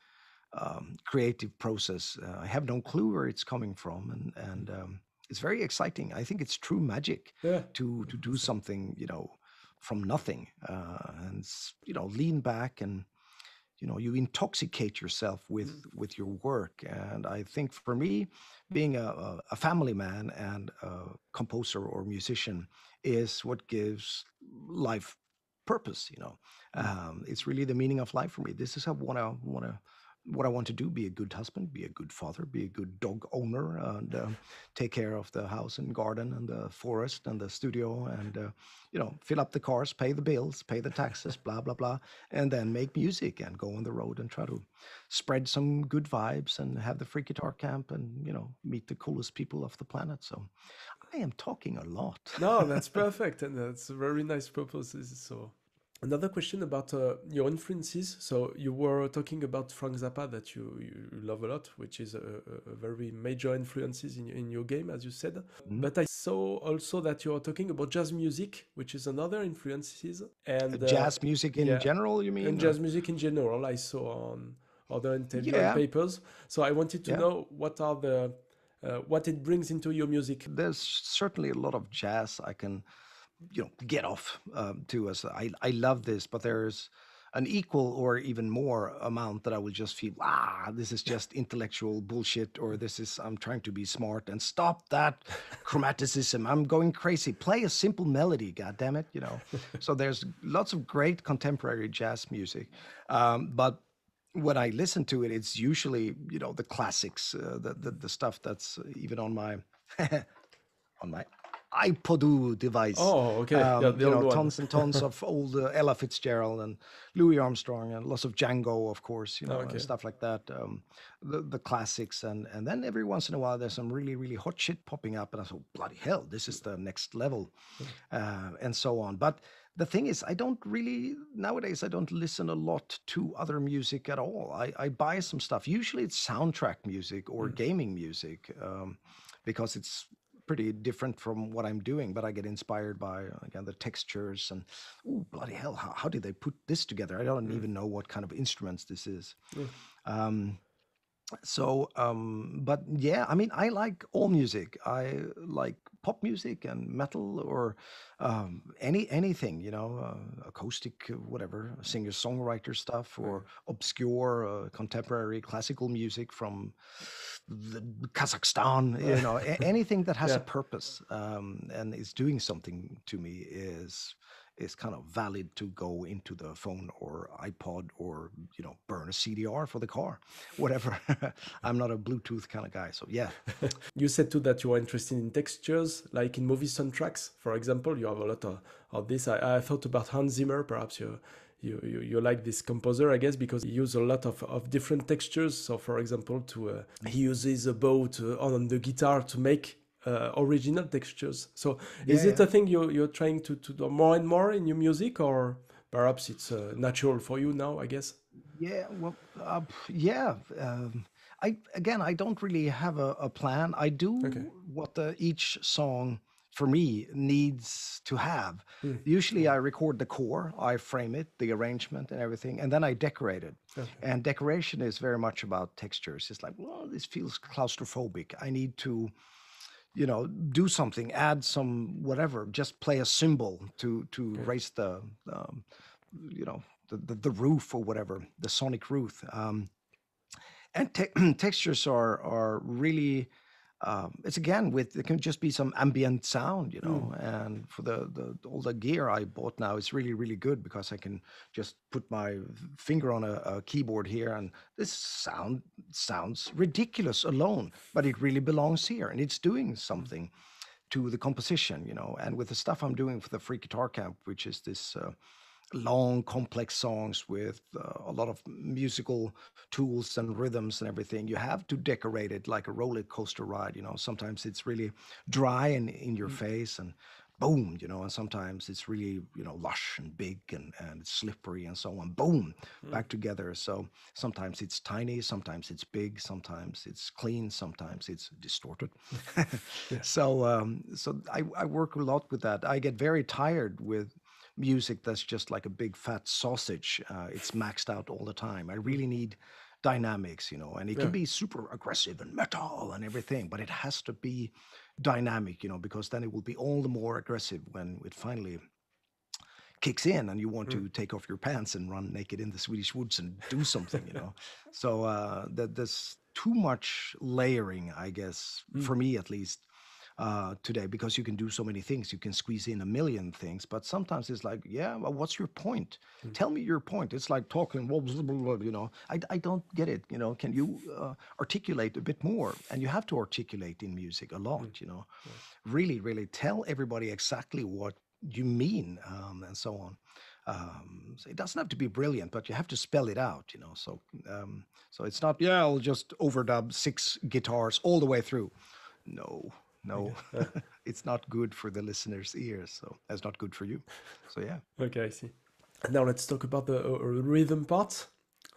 um, 0.53 0.97
creative 1.05 1.57
process. 1.59 2.17
Uh, 2.21 2.37
I 2.41 2.47
have 2.47 2.65
no 2.65 2.81
clue 2.81 3.13
where 3.13 3.27
it's 3.27 3.43
coming 3.43 3.75
from, 3.75 4.11
and 4.11 4.33
and 4.37 4.69
um, 4.69 5.01
it's 5.29 5.39
very 5.39 5.61
exciting. 5.61 6.13
I 6.13 6.23
think 6.23 6.41
it's 6.41 6.57
true 6.57 6.79
magic 6.79 7.33
Yeah. 7.43 7.63
to 7.73 8.05
to 8.05 8.17
do 8.17 8.37
something, 8.37 8.95
you 8.97 9.07
know, 9.07 9.36
from 9.79 10.03
nothing, 10.03 10.47
uh, 10.67 10.97
and 11.25 11.45
you 11.85 11.93
know, 11.93 12.05
lean 12.05 12.41
back 12.41 12.81
and 12.81 13.05
you 13.79 13.87
know 13.87 13.97
you 13.99 14.15
intoxicate 14.15 15.01
yourself 15.01 15.49
with 15.49 15.69
Mm. 15.69 15.95
with 15.95 16.17
your 16.17 16.27
work. 16.43 16.83
And 16.87 17.25
I 17.25 17.43
think 17.43 17.73
for 17.73 17.95
me, 17.95 18.27
being 18.71 18.95
a, 18.95 19.39
a 19.51 19.55
family 19.55 19.93
man 19.93 20.31
and 20.31 20.71
a 20.81 21.15
composer 21.33 21.83
or 21.85 22.03
musician 22.03 22.67
is 23.03 23.45
what 23.45 23.67
gives 23.67 24.25
life 24.67 25.15
purpose. 25.65 26.09
You 26.11 26.19
know, 26.23 26.39
Mm. 26.75 26.85
um, 26.85 27.23
it's 27.27 27.47
really 27.47 27.65
the 27.65 27.75
meaning 27.75 27.99
of 27.99 28.13
life 28.13 28.31
for 28.31 28.41
me. 28.41 28.53
This 28.53 28.77
is 28.77 28.85
how 28.85 28.93
what 28.93 29.17
I 29.17 29.29
want 29.43 29.65
to 29.65 29.79
what 30.31 30.45
I 30.45 30.49
want 30.49 30.67
to 30.67 30.73
do: 30.73 30.89
be 30.89 31.07
a 31.07 31.09
good 31.09 31.33
husband, 31.33 31.73
be 31.73 31.85
a 31.85 31.89
good 31.89 32.11
father, 32.11 32.45
be 32.45 32.65
a 32.65 32.67
good 32.67 32.99
dog 32.99 33.27
owner, 33.31 33.77
and 33.77 34.13
um, 34.15 34.37
take 34.75 34.91
care 34.91 35.15
of 35.15 35.31
the 35.31 35.47
house 35.47 35.77
and 35.77 35.93
garden 35.93 36.33
and 36.33 36.47
the 36.47 36.69
forest 36.69 37.27
and 37.27 37.39
the 37.39 37.49
studio, 37.49 38.05
and 38.05 38.37
uh, 38.37 38.49
you 38.91 38.99
know, 38.99 39.13
fill 39.23 39.39
up 39.39 39.51
the 39.51 39.59
cars, 39.59 39.93
pay 39.93 40.11
the 40.11 40.21
bills, 40.21 40.63
pay 40.63 40.79
the 40.79 40.89
taxes, 40.89 41.37
blah 41.43 41.61
blah 41.61 41.73
blah, 41.73 41.99
and 42.31 42.51
then 42.51 42.71
make 42.71 42.95
music 42.95 43.39
and 43.39 43.57
go 43.57 43.75
on 43.75 43.83
the 43.83 43.91
road 43.91 44.19
and 44.19 44.29
try 44.29 44.45
to 44.45 44.61
spread 45.09 45.47
some 45.47 45.85
good 45.87 46.03
vibes 46.05 46.59
and 46.59 46.77
have 46.77 46.97
the 46.99 47.05
freak 47.05 47.25
guitar 47.25 47.53
camp 47.53 47.91
and 47.91 48.25
you 48.25 48.33
know 48.33 48.49
meet 48.63 48.87
the 48.87 48.95
coolest 48.95 49.33
people 49.33 49.63
of 49.63 49.77
the 49.77 49.85
planet. 49.85 50.23
So 50.23 50.47
I 51.13 51.17
am 51.17 51.31
talking 51.37 51.77
a 51.77 51.85
lot. 51.85 52.19
No, 52.39 52.65
that's 52.65 52.89
perfect, 53.03 53.41
and 53.41 53.57
that's 53.57 53.89
a 53.89 53.95
very 53.95 54.23
nice 54.23 54.49
purposes. 54.49 55.13
So, 55.17 55.51
another 56.01 56.29
question 56.29 56.63
about 56.63 56.93
uh, 56.93 57.15
your 57.29 57.47
influences. 57.47 58.17
So, 58.19 58.53
you 58.55 58.73
were 58.73 59.07
talking 59.07 59.43
about 59.43 59.71
Frank 59.71 59.95
Zappa 59.95 60.29
that 60.31 60.55
you, 60.55 60.77
you 60.81 61.09
love 61.11 61.43
a 61.43 61.47
lot, 61.47 61.69
which 61.77 61.99
is 61.99 62.15
a, 62.15 62.41
a 62.71 62.75
very 62.75 63.11
major 63.11 63.55
influences 63.55 64.17
in, 64.17 64.29
in 64.29 64.49
your 64.49 64.63
game, 64.63 64.89
as 64.89 65.03
you 65.03 65.11
said. 65.11 65.35
Mm. 65.35 65.81
But 65.81 65.97
I 65.97 66.05
saw 66.05 66.57
also 66.57 67.01
that 67.01 67.25
you 67.25 67.35
are 67.35 67.39
talking 67.39 67.69
about 67.69 67.89
jazz 67.91 68.11
music, 68.13 68.67
which 68.75 68.95
is 68.95 69.07
another 69.07 69.41
influences, 69.43 70.23
and 70.45 70.81
uh, 70.83 70.87
Jazz 70.87 71.21
music 71.23 71.57
in 71.57 71.67
yeah, 71.67 71.77
general, 71.77 72.21
you 72.23 72.31
mean? 72.31 72.47
and 72.47 72.59
jazz 72.59 72.79
music 72.79 73.09
in 73.09 73.17
general. 73.17 73.65
I 73.65 73.75
saw 73.75 74.31
on 74.31 74.55
other 74.89 75.15
interview 75.15 75.53
Yeah, 75.53 75.73
papers. 75.73 76.21
So, 76.47 76.61
I 76.63 76.71
wanted 76.71 77.03
to 77.05 77.11
yeah. 77.11 77.17
know 77.17 77.47
what 77.49 77.81
are 77.81 77.95
the 77.95 78.33
uh, 78.83 78.97
what 79.07 79.27
it 79.27 79.43
brings 79.43 79.71
into 79.71 79.91
your 79.91 80.07
music. 80.07 80.45
There's 80.47 80.77
certainly 80.77 81.49
a 81.49 81.53
lot 81.57 81.73
of 81.73 81.89
jazz 81.89 82.39
I 82.43 82.53
can, 82.53 82.83
you 83.51 83.63
know, 83.63 83.69
get 83.85 84.05
off 84.05 84.39
um, 84.53 84.85
to. 84.89 85.09
us. 85.09 85.25
I, 85.25 85.51
I 85.61 85.71
love 85.71 86.03
this, 86.05 86.27
but 86.27 86.41
there's 86.41 86.89
an 87.33 87.45
equal 87.45 87.93
or 87.93 88.17
even 88.17 88.49
more 88.49 88.93
amount 89.01 89.43
that 89.43 89.53
I 89.53 89.57
will 89.57 89.71
just 89.71 89.95
feel, 89.95 90.13
ah, 90.21 90.69
this 90.71 90.91
is 90.91 91.03
just 91.03 91.33
intellectual 91.33 92.01
bullshit, 92.01 92.57
or 92.59 92.77
this 92.77 92.99
is 92.99 93.19
I'm 93.23 93.37
trying 93.37 93.61
to 93.61 93.71
be 93.71 93.85
smart 93.85 94.29
and 94.29 94.41
stop 94.41 94.89
that 94.89 95.23
chromaticism. 95.65 96.49
I'm 96.49 96.63
going 96.63 96.91
crazy. 96.91 97.33
Play 97.33 97.63
a 97.63 97.69
simple 97.69 98.05
melody, 98.05 98.51
god 98.51 98.77
damn 98.77 98.95
it, 98.95 99.05
you 99.13 99.21
know. 99.21 99.39
so 99.79 99.93
there's 99.93 100.25
lots 100.43 100.73
of 100.73 100.87
great 100.87 101.23
contemporary 101.23 101.89
jazz 101.89 102.31
music, 102.31 102.69
um, 103.09 103.51
but 103.53 103.81
when 104.33 104.57
I 104.57 104.69
listen 104.69 105.03
to 105.05 105.23
it, 105.23 105.31
it's 105.31 105.57
usually 105.57 106.15
you 106.29 106.39
know 106.39 106.53
the 106.53 106.63
classics, 106.63 107.35
uh, 107.35 107.57
the, 107.61 107.73
the 107.73 107.91
the 107.91 108.09
stuff 108.09 108.41
that's 108.41 108.79
even 108.95 109.19
on 109.19 109.33
my 109.33 109.57
on 111.01 111.11
my 111.11 111.25
iPod 111.73 112.57
device. 112.57 112.95
Oh, 112.97 113.41
okay. 113.41 113.55
Um, 113.55 113.83
yeah, 113.83 113.89
you 113.89 114.09
know, 114.09 114.31
tons 114.31 114.59
and 114.59 114.69
tons 114.69 115.01
of 115.01 115.21
old 115.23 115.55
uh, 115.55 115.65
Ella 115.73 115.95
Fitzgerald 115.95 116.61
and 116.61 116.77
Louis 117.15 117.39
Armstrong 117.39 117.93
and 117.93 118.05
lots 118.05 118.23
of 118.23 118.35
Django, 118.35 118.89
of 118.89 119.01
course, 119.03 119.41
you 119.41 119.47
know, 119.47 119.59
okay. 119.59 119.71
and 119.71 119.81
stuff 119.81 120.03
like 120.03 120.19
that. 120.19 120.41
Um, 120.49 120.83
the 121.21 121.41
the 121.41 121.59
classics, 121.59 122.23
and 122.23 122.47
and 122.53 122.65
then 122.65 122.83
every 122.83 123.03
once 123.03 123.27
in 123.29 123.35
a 123.35 123.39
while 123.39 123.57
there's 123.57 123.73
some 123.73 123.91
really 123.91 124.15
really 124.15 124.35
hot 124.35 124.59
shit 124.59 124.85
popping 124.85 125.17
up, 125.17 125.33
and 125.33 125.41
I 125.41 125.45
thought, 125.45 125.63
bloody 125.73 125.97
hell, 125.99 126.25
this 126.29 126.47
is 126.47 126.61
the 126.61 126.77
next 126.77 127.15
level, 127.15 127.51
uh, 128.11 128.51
and 128.61 128.75
so 128.75 128.99
on. 128.99 129.17
But 129.17 129.39
the 129.75 129.85
thing 129.85 130.07
is, 130.07 130.23
I 130.27 130.33
don't 130.33 130.59
really 130.65 131.15
nowadays. 131.35 131.83
I 131.83 131.89
don't 131.89 132.11
listen 132.11 132.49
a 132.49 132.55
lot 132.55 132.97
to 133.07 133.35
other 133.35 133.59
music 133.59 134.09
at 134.09 134.19
all. 134.19 134.51
I, 134.53 134.73
I 134.79 134.89
buy 134.89 135.19
some 135.19 135.39
stuff. 135.39 135.67
Usually, 135.67 136.03
it's 136.03 136.25
soundtrack 136.25 136.77
music 136.85 137.29
or 137.29 137.49
mm. 137.49 137.55
gaming 137.55 137.93
music 137.93 138.55
um, 138.61 138.97
because 139.45 139.75
it's 139.75 140.07
pretty 140.47 140.71
different 140.71 141.19
from 141.19 141.51
what 141.51 141.65
I'm 141.65 141.79
doing. 141.79 142.13
But 142.13 142.25
I 142.25 142.31
get 142.31 142.45
inspired 142.45 142.97
by 142.97 143.25
again 143.43 143.65
the 143.65 143.73
textures 143.73 144.49
and 144.51 144.63
oh 145.07 145.25
bloody 145.31 145.53
hell, 145.53 145.75
how, 145.75 145.93
how 145.95 146.09
did 146.09 146.23
they 146.23 146.31
put 146.31 146.55
this 146.67 146.85
together? 146.85 147.19
I 147.19 147.23
don't 147.23 147.49
mm. 147.49 147.55
even 147.55 147.73
know 147.73 147.85
what 147.85 148.07
kind 148.07 148.23
of 148.23 148.31
instruments 148.31 148.85
this 148.85 149.05
is. 149.07 149.35
Mm. 149.55 149.67
Um, 150.05 150.59
so 151.43 151.89
um 151.97 152.61
but 152.63 152.83
yeah 152.95 153.25
i 153.27 153.35
mean 153.35 153.49
i 153.53 153.67
like 153.67 154.05
all 154.13 154.29
music 154.29 154.77
i 154.85 155.19
like 155.35 155.75
pop 156.07 156.23
music 156.23 156.63
and 156.63 156.87
metal 156.87 157.41
or 157.41 157.75
um 158.21 158.61
any 158.79 159.03
anything 159.09 159.59
you 159.59 159.71
know 159.71 159.89
uh, 160.07 160.47
acoustic 160.47 160.95
whatever 161.33 161.77
singer 161.81 162.11
songwriter 162.11 162.73
stuff 162.73 163.19
or 163.19 163.43
obscure 163.67 164.47
uh, 164.47 164.69
contemporary 164.69 165.41
classical 165.41 165.89
music 165.89 166.31
from 166.31 166.71
the 167.49 167.81
kazakhstan 168.19 168.83
you 169.05 169.21
know 169.27 169.35
anything 169.73 170.01
that 170.05 170.15
has 170.15 170.31
yeah. 170.31 170.37
a 170.37 170.39
purpose 170.57 171.01
um 171.09 171.67
and 171.73 171.93
is 171.93 172.13
doing 172.13 172.39
something 172.39 172.77
to 173.05 173.17
me 173.17 173.33
is 173.51 174.15
is 174.57 174.75
kind 174.75 174.95
of 174.95 175.03
valid 175.05 175.55
to 175.55 175.67
go 175.67 176.03
into 176.03 176.33
the 176.35 176.53
phone 176.55 176.89
or 176.99 177.29
iPod 177.43 177.89
or 177.97 178.31
you 178.57 178.63
know 178.63 178.75
burn 178.87 179.09
a 179.09 179.11
CDR 179.11 179.67
for 179.67 179.79
the 179.79 179.87
car, 179.87 180.19
whatever. 180.57 180.99
I'm 181.63 181.77
not 181.77 181.91
a 181.91 181.97
Bluetooth 181.97 182.47
kind 182.49 182.65
of 182.65 182.71
guy, 182.71 182.91
so 182.91 183.05
yeah. 183.09 183.29
you 183.95 184.07
said 184.07 184.31
too 184.31 184.39
that 184.41 184.63
you 184.63 184.73
are 184.73 184.77
interested 184.77 185.17
in 185.17 185.31
textures, 185.31 186.03
like 186.11 186.37
in 186.37 186.45
movie 186.45 186.65
soundtracks, 186.65 187.31
for 187.39 187.55
example. 187.55 187.97
You 187.97 188.07
have 188.07 188.19
a 188.19 188.25
lot 188.25 188.45
of, 188.45 188.59
of 188.91 189.07
this. 189.07 189.27
I, 189.27 189.57
I 189.57 189.61
thought 189.61 189.85
about 189.85 190.09
Hans 190.09 190.33
Zimmer. 190.33 190.63
Perhaps 190.63 190.99
you. 190.99 191.19
You, 191.59 191.79
you, 191.81 192.01
you 192.01 192.21
like 192.21 192.43
this 192.43 192.61
composer, 192.61 193.09
I 193.11 193.17
guess, 193.17 193.35
because 193.35 193.63
he 193.63 193.71
uses 193.71 193.95
a 193.95 194.01
lot 194.01 194.27
of, 194.27 194.43
of 194.43 194.69
different 194.69 195.07
textures. 195.07 195.57
So, 195.57 195.79
for 195.79 195.97
example, 195.97 196.41
to 196.41 196.69
uh, 196.69 196.83
he 197.07 197.21
uses 197.21 197.65
a 197.65 197.73
bow 197.73 198.05
to, 198.05 198.39
on 198.39 198.67
the 198.67 198.77
guitar 198.77 199.23
to 199.23 199.39
make 199.39 199.79
uh, 200.07 200.31
original 200.37 200.85
textures. 200.85 201.49
So 201.53 201.77
yeah, 202.05 202.15
is 202.15 202.25
it 202.25 202.37
yeah. 202.39 202.45
a 202.45 202.47
thing 202.47 202.67
you, 202.67 202.89
you're 202.89 203.13
trying 203.21 203.39
to, 203.41 203.55
to 203.55 203.73
do 203.73 203.89
more 203.89 204.15
and 204.15 204.27
more 204.27 204.53
in 204.53 204.67
your 204.67 204.77
music 204.77 205.19
or 205.19 205.57
perhaps 205.91 206.29
it's 206.29 206.51
uh, 206.51 206.73
natural 206.75 207.19
for 207.19 207.39
you 207.39 207.53
now, 207.53 207.79
I 207.79 207.87
guess? 207.87 208.13
Yeah, 208.59 208.85
well, 208.99 209.15
uh, 209.43 209.61
yeah. 209.89 210.35
Um, 210.59 211.05
I 211.43 211.57
Again, 211.75 212.01
I 212.01 212.13
don't 212.13 212.41
really 212.41 212.67
have 212.67 212.97
a, 212.97 213.15
a 213.27 213.29
plan. 213.29 213.73
I 213.77 213.89
do 213.89 214.25
okay. 214.25 214.45
what 214.73 214.95
the, 214.95 215.15
each 215.19 215.59
song 215.61 216.19
for 216.57 216.65
me 216.65 217.07
needs 217.13 218.01
to 218.05 218.15
have. 218.15 218.65
Mm. 218.83 218.99
Usually 219.05 219.47
I 219.47 219.55
record 219.55 219.99
the 219.99 220.07
core, 220.07 220.55
I 220.57 220.77
frame 220.77 221.13
it, 221.13 221.27
the 221.37 221.51
arrangement 221.51 222.11
and 222.11 222.19
everything, 222.19 222.59
and 222.59 222.71
then 222.71 222.83
I 222.83 222.93
decorate 222.95 223.43
it. 223.43 223.55
Okay. 223.77 223.87
And 224.01 224.23
decoration 224.23 224.81
is 224.81 224.97
very 224.97 225.19
much 225.19 225.43
about 225.43 225.77
textures. 225.77 226.29
It's 226.31 226.41
like, 226.41 226.55
well, 226.57 226.89
this 226.91 227.05
feels 227.05 227.37
claustrophobic. 227.37 228.33
I 228.41 228.49
need 228.49 228.75
to 228.77 229.07
you 229.97 230.05
know 230.05 230.27
do 230.27 230.67
something 230.67 231.11
add 231.13 231.43
some 231.43 232.03
whatever 232.03 232.45
just 232.51 232.79
play 232.79 232.99
a 232.99 233.05
symbol 233.05 233.59
to 233.77 234.07
to 234.11 234.33
okay. 234.33 234.43
raise 234.43 234.69
the 234.71 235.01
um, 235.33 235.63
you 236.29 236.45
know 236.45 236.61
the, 236.89 236.97
the, 236.97 237.15
the 237.15 237.31
roof 237.31 237.73
or 237.73 237.83
whatever 237.83 238.21
the 238.39 238.49
sonic 238.49 238.91
roof 238.91 239.23
um, 239.33 239.69
and 240.75 240.93
te- 240.93 241.33
textures 241.37 241.87
are 241.87 242.21
are 242.21 242.59
really 242.63 243.27
um, 243.81 244.15
it's 244.23 244.37
again 244.37 244.71
with 244.71 244.95
it 244.95 245.05
can 245.05 245.19
just 245.19 245.39
be 245.39 245.51
some 245.51 245.71
ambient 245.77 246.25
sound, 246.25 246.73
you 246.73 246.79
know. 246.81 247.13
Mm. 247.13 247.45
And 247.45 247.69
for 247.69 247.83
the, 247.83 248.09
the 248.11 248.49
all 248.49 248.61
the 248.61 248.73
gear 248.73 249.09
I 249.09 249.23
bought 249.25 249.59
now, 249.59 249.77
it's 249.77 249.93
really 249.93 250.13
really 250.13 250.35
good 250.35 250.63
because 250.63 250.91
I 250.91 250.97
can 250.97 251.21
just 251.53 251.75
put 251.91 252.09
my 252.09 252.37
finger 252.77 253.13
on 253.13 253.23
a, 253.23 253.33
a 253.45 253.61
keyboard 253.61 254.07
here, 254.07 254.33
and 254.33 254.51
this 254.77 254.91
sound 254.91 255.61
sounds 255.91 256.51
ridiculous 256.55 257.23
alone, 257.23 257.71
but 257.93 258.05
it 258.05 258.19
really 258.19 258.39
belongs 258.39 258.87
here, 258.87 259.09
and 259.09 259.19
it's 259.19 259.37
doing 259.37 259.75
something 259.75 260.31
to 260.89 261.09
the 261.09 261.17
composition, 261.17 261.85
you 261.85 261.93
know. 261.93 262.17
And 262.19 262.35
with 262.35 262.47
the 262.47 262.55
stuff 262.55 262.81
I'm 262.81 262.95
doing 262.95 263.21
for 263.21 263.29
the 263.29 263.39
freak 263.39 263.61
Guitar 263.61 263.89
Camp, 263.89 264.17
which 264.25 264.47
is 264.47 264.61
this. 264.61 264.95
Uh, 264.95 265.11
long 265.73 266.23
complex 266.23 266.75
songs 266.75 267.27
with 267.27 267.61
uh, 267.77 267.93
a 268.05 268.11
lot 268.11 268.29
of 268.29 268.41
musical 268.47 269.35
tools 269.69 270.17
and 270.17 270.37
rhythms 270.37 270.81
and 270.81 270.87
everything 270.87 271.27
you 271.27 271.35
have 271.35 271.67
to 271.67 271.75
decorate 271.75 272.31
it 272.31 272.47
like 272.47 272.67
a 272.67 272.71
roller 272.71 273.03
coaster 273.03 273.43
ride 273.43 273.75
you 273.75 273.81
know 273.81 273.95
sometimes 273.97 274.45
it's 274.45 274.65
really 274.65 274.91
dry 275.29 275.67
and 275.67 275.89
in 275.89 276.15
your 276.15 276.29
mm. 276.29 276.37
face 276.37 276.79
and 276.79 276.93
boom 277.39 277.77
you 277.79 277.87
know 277.87 278.01
and 278.01 278.11
sometimes 278.11 278.67
it's 278.69 278.89
really 278.89 279.19
you 279.35 279.43
know 279.43 279.55
lush 279.61 279.97
and 279.99 280.15
big 280.17 280.39
and, 280.51 280.73
and 280.79 281.05
slippery 281.05 281.65
and 281.65 281.77
so 281.77 281.99
on 281.99 282.09
boom 282.11 282.53
mm. 282.85 282.91
back 282.91 283.07
together 283.09 283.53
so 283.53 283.85
sometimes 284.13 284.61
it's 284.61 284.79
tiny 284.79 285.21
sometimes 285.21 285.69
it's 285.69 285.83
big 285.83 286.19
sometimes 286.19 286.85
it's 286.87 287.09
clean 287.09 287.49
sometimes 287.49 288.09
it's 288.09 288.29
distorted 288.39 288.89
yeah. 289.91 290.01
so 290.01 290.45
um 290.45 290.83
so 290.95 291.19
I, 291.31 291.43
I 291.55 291.65
work 291.65 291.95
a 291.95 291.99
lot 291.99 292.31
with 292.31 292.41
that 292.41 292.67
i 292.67 292.79
get 292.79 292.95
very 292.95 293.23
tired 293.23 293.79
with 293.81 294.13
music 294.57 295.03
that's 295.03 295.23
just 295.23 295.51
like 295.51 295.65
a 295.65 295.69
big 295.69 295.95
fat 295.95 296.27
sausage. 296.27 297.01
Uh, 297.09 297.27
it's 297.31 297.51
maxed 297.51 297.89
out 297.89 298.09
all 298.09 298.25
the 298.25 298.33
time. 298.33 298.69
I 298.69 298.75
really 298.75 299.07
need 299.07 299.35
dynamics, 299.83 300.51
you 300.51 300.57
know, 300.57 300.73
and 300.73 300.89
it 300.89 300.97
yeah. 300.97 301.03
can 301.03 301.11
be 301.11 301.25
super 301.25 301.69
aggressive 301.71 302.21
and 302.21 302.33
metal 302.33 302.93
and 302.93 303.05
everything, 303.05 303.47
but 303.47 303.59
it 303.59 303.69
has 303.69 304.01
to 304.03 304.13
be 304.13 304.51
dynamic, 305.01 305.63
you 305.63 305.69
know, 305.69 305.77
because 305.77 306.09
then 306.09 306.23
it 306.23 306.31
will 306.31 306.41
be 306.41 306.55
all 306.55 306.81
the 306.81 306.89
more 306.89 307.17
aggressive 307.17 307.61
when 307.71 307.99
it 308.05 308.13
finally 308.13 308.59
kicks 309.81 310.07
in 310.07 310.29
and 310.29 310.39
you 310.39 310.49
want 310.49 310.69
mm. 310.69 310.71
to 310.71 310.89
take 310.89 311.13
off 311.13 311.29
your 311.29 311.37
pants 311.37 311.75
and 311.75 311.91
run 311.91 312.11
naked 312.11 312.39
in 312.39 312.49
the 312.49 312.57
Swedish 312.57 312.95
woods 312.95 313.19
and 313.19 313.37
do 313.49 313.63
something, 313.63 314.03
you 314.07 314.13
know. 314.13 314.33
so 314.71 315.03
uh, 315.03 315.45
that 315.51 315.75
there's 315.75 316.17
too 316.33 316.53
much 316.53 317.15
layering, 317.21 317.93
I 317.95 318.09
guess, 318.09 318.63
mm. 318.75 318.83
for 318.83 318.95
me 318.95 319.17
at 319.17 319.29
least, 319.29 319.66
uh, 320.19 320.55
today 320.63 320.87
because 320.87 321.17
you 321.17 321.23
can 321.23 321.35
do 321.35 321.49
so 321.49 321.63
many 321.63 321.81
things. 321.81 322.11
You 322.11 322.17
can 322.17 322.33
squeeze 322.33 322.67
in 322.67 322.81
a 322.81 322.85
million 322.85 323.31
things, 323.31 323.65
but 323.65 323.85
sometimes 323.85 324.29
it's 324.29 324.43
like, 324.43 324.61
yeah, 324.65 324.95
well, 324.95 325.13
what's 325.13 325.37
your 325.37 325.47
point? 325.47 325.99
Mm-hmm. 326.19 326.31
Tell 326.31 326.49
me 326.49 326.61
your 326.61 326.79
point. 326.79 327.13
It's 327.13 327.29
like 327.29 327.49
talking, 327.49 327.87
blah, 327.87 327.99
blah, 327.99 328.21
blah, 328.21 328.57
you 328.65 328.71
know. 328.71 328.91
I, 329.09 329.19
I 329.29 329.37
don't 329.37 329.63
get 329.75 329.89
it. 329.89 330.03
You 330.09 330.17
know, 330.17 330.33
can 330.35 330.53
you 330.53 330.79
uh, 330.97 331.13
articulate 331.39 331.97
a 331.97 332.01
bit 332.01 332.23
more? 332.23 332.55
And 332.71 332.81
you 332.81 332.87
have 332.87 333.05
to 333.07 333.17
articulate 333.17 333.83
in 333.83 333.93
music 333.93 334.31
a 334.31 334.37
lot. 334.37 334.61
Mm-hmm. 334.61 334.83
You 334.83 334.87
know, 334.87 335.05
really, 335.65 335.99
really 335.99 336.25
tell 336.27 336.65
everybody 336.67 337.11
exactly 337.11 337.63
what 337.63 337.93
you 338.21 338.43
mean 338.43 338.99
um, 339.07 339.43
and 339.45 339.55
so 339.55 339.77
on. 339.77 339.97
Um, 340.47 341.15
so 341.17 341.29
it 341.29 341.35
doesn't 341.35 341.59
have 341.59 341.69
to 341.69 341.75
be 341.75 341.87
brilliant, 341.87 342.31
but 342.31 342.47
you 342.47 342.55
have 342.55 342.67
to 342.67 342.77
spell 342.77 343.09
it 343.09 343.17
out, 343.17 343.53
you 343.53 343.59
know. 343.59 343.73
So, 343.75 343.99
um, 344.29 344.63
so 344.89 345.03
it's 345.03 345.21
not, 345.21 345.39
yeah, 345.39 345.59
I'll 345.59 345.77
just 345.77 346.17
overdub 346.19 346.73
six 346.73 347.17
guitars 347.27 347.81
all 347.83 347.99
the 347.99 348.05
way 348.05 348.21
through. 348.21 348.49
No, 349.05 349.51
no 349.87 350.11
it's 350.85 351.05
not 351.05 351.27
good 351.29 351.53
for 351.53 351.69
the 351.71 351.81
listener's 351.81 352.35
ears 352.35 352.71
so 352.71 352.97
that's 353.07 353.23
not 353.23 353.37
good 353.37 353.55
for 353.55 353.65
you. 353.65 353.81
So 354.27 354.41
yeah. 354.41 354.59
Okay 354.79 355.03
i 355.05 355.09
see. 355.09 355.31
Now 355.89 356.03
let's 356.03 356.25
talk 356.25 356.43
about 356.43 356.65
the 356.65 356.79
uh, 356.83 356.97
rhythm 356.97 357.65
part. 357.65 358.07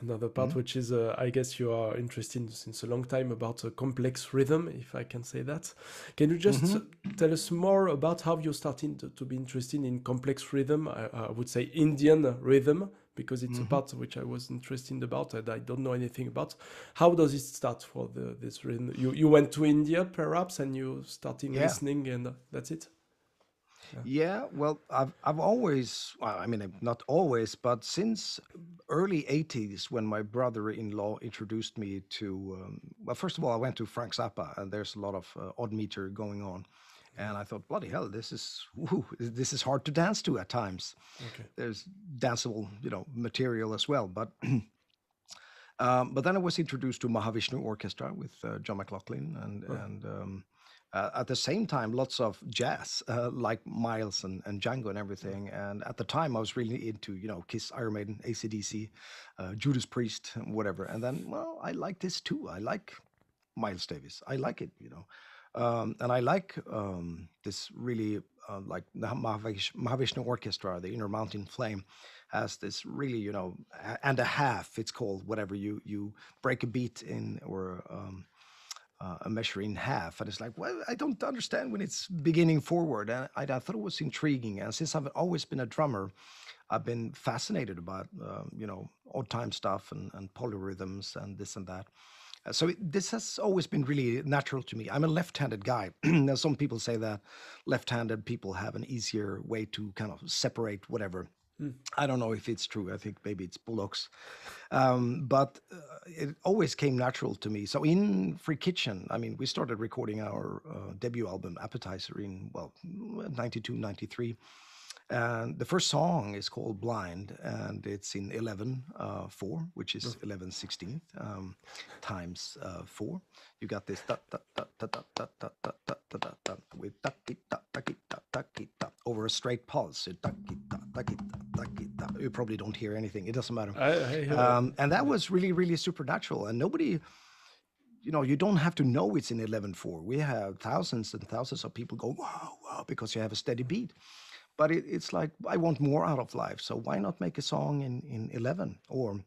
Another 0.00 0.28
part 0.28 0.50
mm-hmm. 0.50 0.58
which 0.58 0.76
is 0.76 0.92
uh, 0.92 1.14
i 1.18 1.28
guess 1.28 1.60
you 1.60 1.70
are 1.72 1.96
interested 1.96 2.50
since 2.54 2.82
a 2.82 2.86
long 2.86 3.04
time 3.04 3.30
about 3.32 3.64
a 3.64 3.70
complex 3.70 4.32
rhythm 4.32 4.68
if 4.68 4.94
i 4.94 5.04
can 5.04 5.22
say 5.22 5.42
that. 5.42 5.72
Can 6.16 6.30
you 6.30 6.38
just 6.38 6.62
mm-hmm. 6.62 7.10
tell 7.16 7.32
us 7.32 7.50
more 7.50 7.88
about 7.88 8.22
how 8.22 8.38
you 8.38 8.52
started 8.52 8.98
to, 9.00 9.10
to, 9.10 9.24
be 9.24 9.36
interested 9.36 9.84
in 9.84 10.00
complex 10.00 10.52
rhythm? 10.52 10.88
I, 10.88 11.08
I 11.12 11.30
would 11.30 11.48
say 11.48 11.62
indian 11.62 12.22
rhythm 12.40 12.90
because 13.14 13.42
it's 13.42 13.54
mm-hmm. 13.54 13.64
a 13.64 13.80
part 13.80 13.92
which 13.94 14.16
I 14.16 14.24
was 14.24 14.50
interested 14.50 15.02
about 15.02 15.34
and 15.34 15.48
I 15.48 15.58
don't 15.58 15.80
know 15.80 15.92
anything 15.92 16.28
about. 16.28 16.54
How 16.94 17.10
does 17.14 17.34
it 17.34 17.40
start 17.40 17.82
for 17.82 18.08
the 18.08 18.36
this? 18.40 18.64
You 18.64 19.12
you 19.12 19.28
went 19.28 19.52
to 19.52 19.64
India 19.64 20.04
perhaps 20.04 20.60
and 20.60 20.74
you 20.74 21.02
starting 21.04 21.54
yeah. 21.54 21.62
listening 21.62 22.08
and 22.08 22.34
that's 22.52 22.70
it. 22.70 22.88
Yeah. 23.92 24.00
yeah. 24.04 24.46
well, 24.52 24.80
I've 24.90 25.12
I've 25.24 25.40
always, 25.40 26.14
well, 26.20 26.38
I 26.38 26.46
mean, 26.46 26.72
not 26.80 27.02
always, 27.08 27.54
but 27.54 27.84
since 27.84 28.40
early 28.88 29.22
'80s, 29.24 29.90
when 29.90 30.06
my 30.06 30.22
brother-in-law 30.22 31.18
introduced 31.22 31.78
me 31.78 32.02
to, 32.10 32.58
um, 32.62 32.80
well, 33.04 33.16
first 33.16 33.38
of 33.38 33.44
all, 33.44 33.52
I 33.52 33.56
went 33.56 33.76
to 33.76 33.86
Frank 33.86 34.14
Zappa, 34.14 34.56
and 34.58 34.70
there's 34.70 34.94
a 34.94 35.00
lot 35.00 35.14
of 35.14 35.26
uh, 35.40 35.50
odd 35.58 35.72
meter 35.72 36.08
going 36.08 36.42
on, 36.42 36.66
and 37.16 37.36
I 37.36 37.44
thought, 37.44 37.68
bloody 37.68 37.88
hell, 37.88 38.08
this 38.08 38.32
is 38.32 38.66
whew, 38.74 39.04
this 39.18 39.52
is 39.52 39.62
hard 39.62 39.84
to 39.84 39.90
dance 39.90 40.22
to 40.22 40.38
at 40.38 40.48
times. 40.48 40.96
Okay. 41.32 41.48
There's 41.56 41.84
danceable, 42.18 42.68
you 42.82 42.90
know, 42.90 43.06
material 43.14 43.74
as 43.74 43.88
well, 43.88 44.06
but. 44.08 44.32
um, 45.78 46.14
but 46.14 46.24
then 46.24 46.36
I 46.36 46.38
was 46.38 46.58
introduced 46.58 47.00
to 47.02 47.08
Mahavishnu 47.08 47.62
Orchestra 47.62 48.12
with 48.14 48.32
uh, 48.44 48.58
John 48.58 48.78
McLaughlin 48.78 49.36
and 49.42 49.64
and 49.64 50.04
um, 50.04 50.44
uh, 50.92 51.10
at 51.14 51.26
the 51.26 51.36
same 51.36 51.66
time, 51.66 51.92
lots 51.92 52.18
of 52.18 52.40
jazz, 52.48 53.02
uh, 53.08 53.30
like 53.30 53.64
Miles 53.64 54.24
and, 54.24 54.42
and 54.44 54.60
Django 54.60 54.88
and 54.88 54.98
everything. 54.98 55.48
And 55.50 55.84
at 55.84 55.96
the 55.96 56.04
time, 56.04 56.36
I 56.36 56.40
was 56.40 56.56
really 56.56 56.88
into, 56.88 57.14
you 57.14 57.28
know, 57.28 57.44
Kiss, 57.46 57.70
Iron 57.76 57.92
Maiden, 57.92 58.20
ACDC, 58.26 58.90
uh, 59.38 59.54
Judas 59.54 59.86
Priest, 59.86 60.32
whatever. 60.46 60.84
And 60.84 61.02
then, 61.02 61.26
well, 61.28 61.60
I 61.62 61.72
like 61.72 62.00
this 62.00 62.20
too. 62.20 62.48
I 62.48 62.58
like 62.58 62.92
Miles 63.56 63.86
Davis. 63.86 64.20
I 64.26 64.36
like 64.36 64.62
it, 64.62 64.70
you 64.80 64.90
know. 64.90 65.06
Um, 65.54 65.96
and 66.00 66.12
I 66.12 66.20
like 66.20 66.54
um, 66.70 67.28
this 67.44 67.70
really, 67.74 68.20
uh, 68.48 68.60
like 68.66 68.84
the 68.94 69.08
Mahavish, 69.08 69.74
Mahavishnu 69.74 70.24
Orchestra, 70.24 70.80
the 70.80 70.92
Inner 70.94 71.08
Mountain 71.08 71.46
Flame, 71.46 71.84
has 72.28 72.56
this 72.56 72.86
really, 72.86 73.18
you 73.18 73.32
know, 73.32 73.56
and 74.02 74.18
a 74.18 74.24
half. 74.24 74.78
It's 74.78 74.92
called 74.92 75.26
whatever 75.26 75.54
you 75.54 75.80
you 75.84 76.14
break 76.42 76.62
a 76.62 76.66
beat 76.66 77.02
in 77.02 77.40
or 77.44 77.82
um, 77.90 78.24
uh, 79.00 79.16
a 79.22 79.30
measure 79.30 79.60
in 79.60 79.74
half, 79.74 80.20
and 80.20 80.28
it's 80.28 80.40
like, 80.40 80.56
well, 80.56 80.82
I 80.86 80.94
don't 80.94 81.22
understand 81.24 81.72
when 81.72 81.80
it's 81.80 82.06
beginning 82.06 82.60
forward. 82.60 83.10
And 83.10 83.28
I, 83.34 83.42
I 83.42 83.58
thought 83.58 83.74
it 83.74 83.78
was 83.80 84.00
intriguing. 84.00 84.60
And 84.60 84.74
since 84.74 84.94
I've 84.94 85.06
always 85.08 85.44
been 85.44 85.60
a 85.60 85.66
drummer, 85.66 86.12
I've 86.70 86.84
been 86.84 87.12
fascinated 87.12 87.78
about 87.78 88.06
uh, 88.24 88.42
you 88.56 88.66
know 88.66 88.90
odd 89.12 89.28
time 89.28 89.50
stuff 89.52 89.90
and, 89.90 90.10
and 90.14 90.32
polyrhythms 90.34 91.16
and 91.16 91.36
this 91.36 91.56
and 91.56 91.66
that. 91.66 91.86
Uh, 92.46 92.52
so 92.52 92.68
it, 92.68 92.92
this 92.92 93.10
has 93.10 93.38
always 93.38 93.66
been 93.66 93.84
really 93.84 94.22
natural 94.24 94.62
to 94.62 94.76
me. 94.76 94.88
I'm 94.90 95.04
a 95.04 95.08
left-handed 95.08 95.64
guy. 95.64 95.90
now 96.04 96.34
some 96.34 96.56
people 96.56 96.78
say 96.78 96.96
that 96.96 97.20
left-handed 97.66 98.24
people 98.24 98.52
have 98.54 98.74
an 98.74 98.84
easier 98.86 99.40
way 99.44 99.66
to 99.66 99.92
kind 99.92 100.10
of 100.10 100.30
separate 100.30 100.88
whatever. 100.88 101.28
Mm. 101.60 101.74
I 101.98 102.06
don't 102.06 102.18
know 102.18 102.32
if 102.32 102.48
it's 102.48 102.66
true. 102.66 102.92
I 102.92 102.96
think 102.96 103.18
maybe 103.24 103.44
it's 103.44 103.58
bullocks, 103.58 104.08
um, 104.70 105.26
but 105.26 105.60
uh, 105.70 105.76
it 106.06 106.34
always 106.42 106.74
came 106.74 106.96
natural 106.96 107.34
to 107.34 107.50
me. 107.50 107.66
So 107.66 107.84
in 107.84 108.36
Freak 108.36 108.60
Kitchen, 108.60 109.06
I 109.10 109.18
mean, 109.18 109.36
we 109.38 109.44
started 109.44 109.76
recording 109.76 110.22
our 110.22 110.62
uh, 110.68 110.94
debut 110.98 111.28
album 111.28 111.58
Appetizer 111.62 112.18
in 112.20 112.50
well, 112.54 112.72
92, 112.82 113.74
93 113.74 114.36
and 115.10 115.58
the 115.58 115.64
first 115.64 115.88
song 115.88 116.34
is 116.36 116.48
called 116.48 116.80
Blind, 116.80 117.36
and 117.42 117.84
it's 117.84 118.14
in 118.14 118.30
11 118.30 118.84
uh, 118.96 119.26
4, 119.26 119.66
which 119.74 119.96
is 119.96 120.16
11 120.22 120.50
16th 120.50 121.00
um, 121.18 121.56
times 122.00 122.56
uh, 122.62 122.82
4. 122.84 123.20
You 123.60 123.66
got 123.66 123.86
this 123.86 124.02
with 126.76 126.92
over 129.04 129.26
a 129.26 129.30
straight 129.30 129.66
pulse. 129.66 130.06
You 132.18 132.30
probably 132.30 132.56
don't 132.56 132.76
hear 132.76 132.96
anything, 132.96 133.26
it 133.26 133.34
doesn't 133.34 133.54
matter. 133.54 133.72
Um, 134.36 134.74
and 134.78 134.92
that 134.92 135.04
was 135.04 135.30
really, 135.30 135.50
really 135.50 135.76
supernatural, 135.76 136.46
and 136.46 136.58
nobody 136.58 137.00
you 138.02 138.12
know, 138.12 138.22
you 138.22 138.36
don't 138.36 138.56
have 138.56 138.74
to 138.76 138.82
know 138.84 139.14
it's 139.16 139.30
in 139.30 139.40
eleven 139.40 139.74
four. 139.74 140.00
We 140.00 140.18
have 140.20 140.58
thousands 140.58 141.12
and 141.12 141.26
thousands 141.28 141.64
of 141.64 141.74
people 141.74 141.98
go, 141.98 142.14
wow, 142.18 142.52
wow, 142.64 142.84
because 142.86 143.14
you 143.14 143.20
have 143.20 143.32
a 143.32 143.36
steady 143.36 143.62
beat 143.62 143.92
but 144.60 144.70
it, 144.70 144.84
it's 144.86 145.14
like 145.14 145.30
I 145.48 145.56
want 145.56 145.80
more 145.80 146.04
out 146.04 146.18
of 146.18 146.34
life. 146.34 146.60
So 146.60 146.76
why 146.76 146.98
not 146.98 147.18
make 147.18 147.38
a 147.38 147.42
song 147.42 147.80
in 147.80 148.02
in 148.16 148.30
11 148.32 148.78
or 148.90 149.18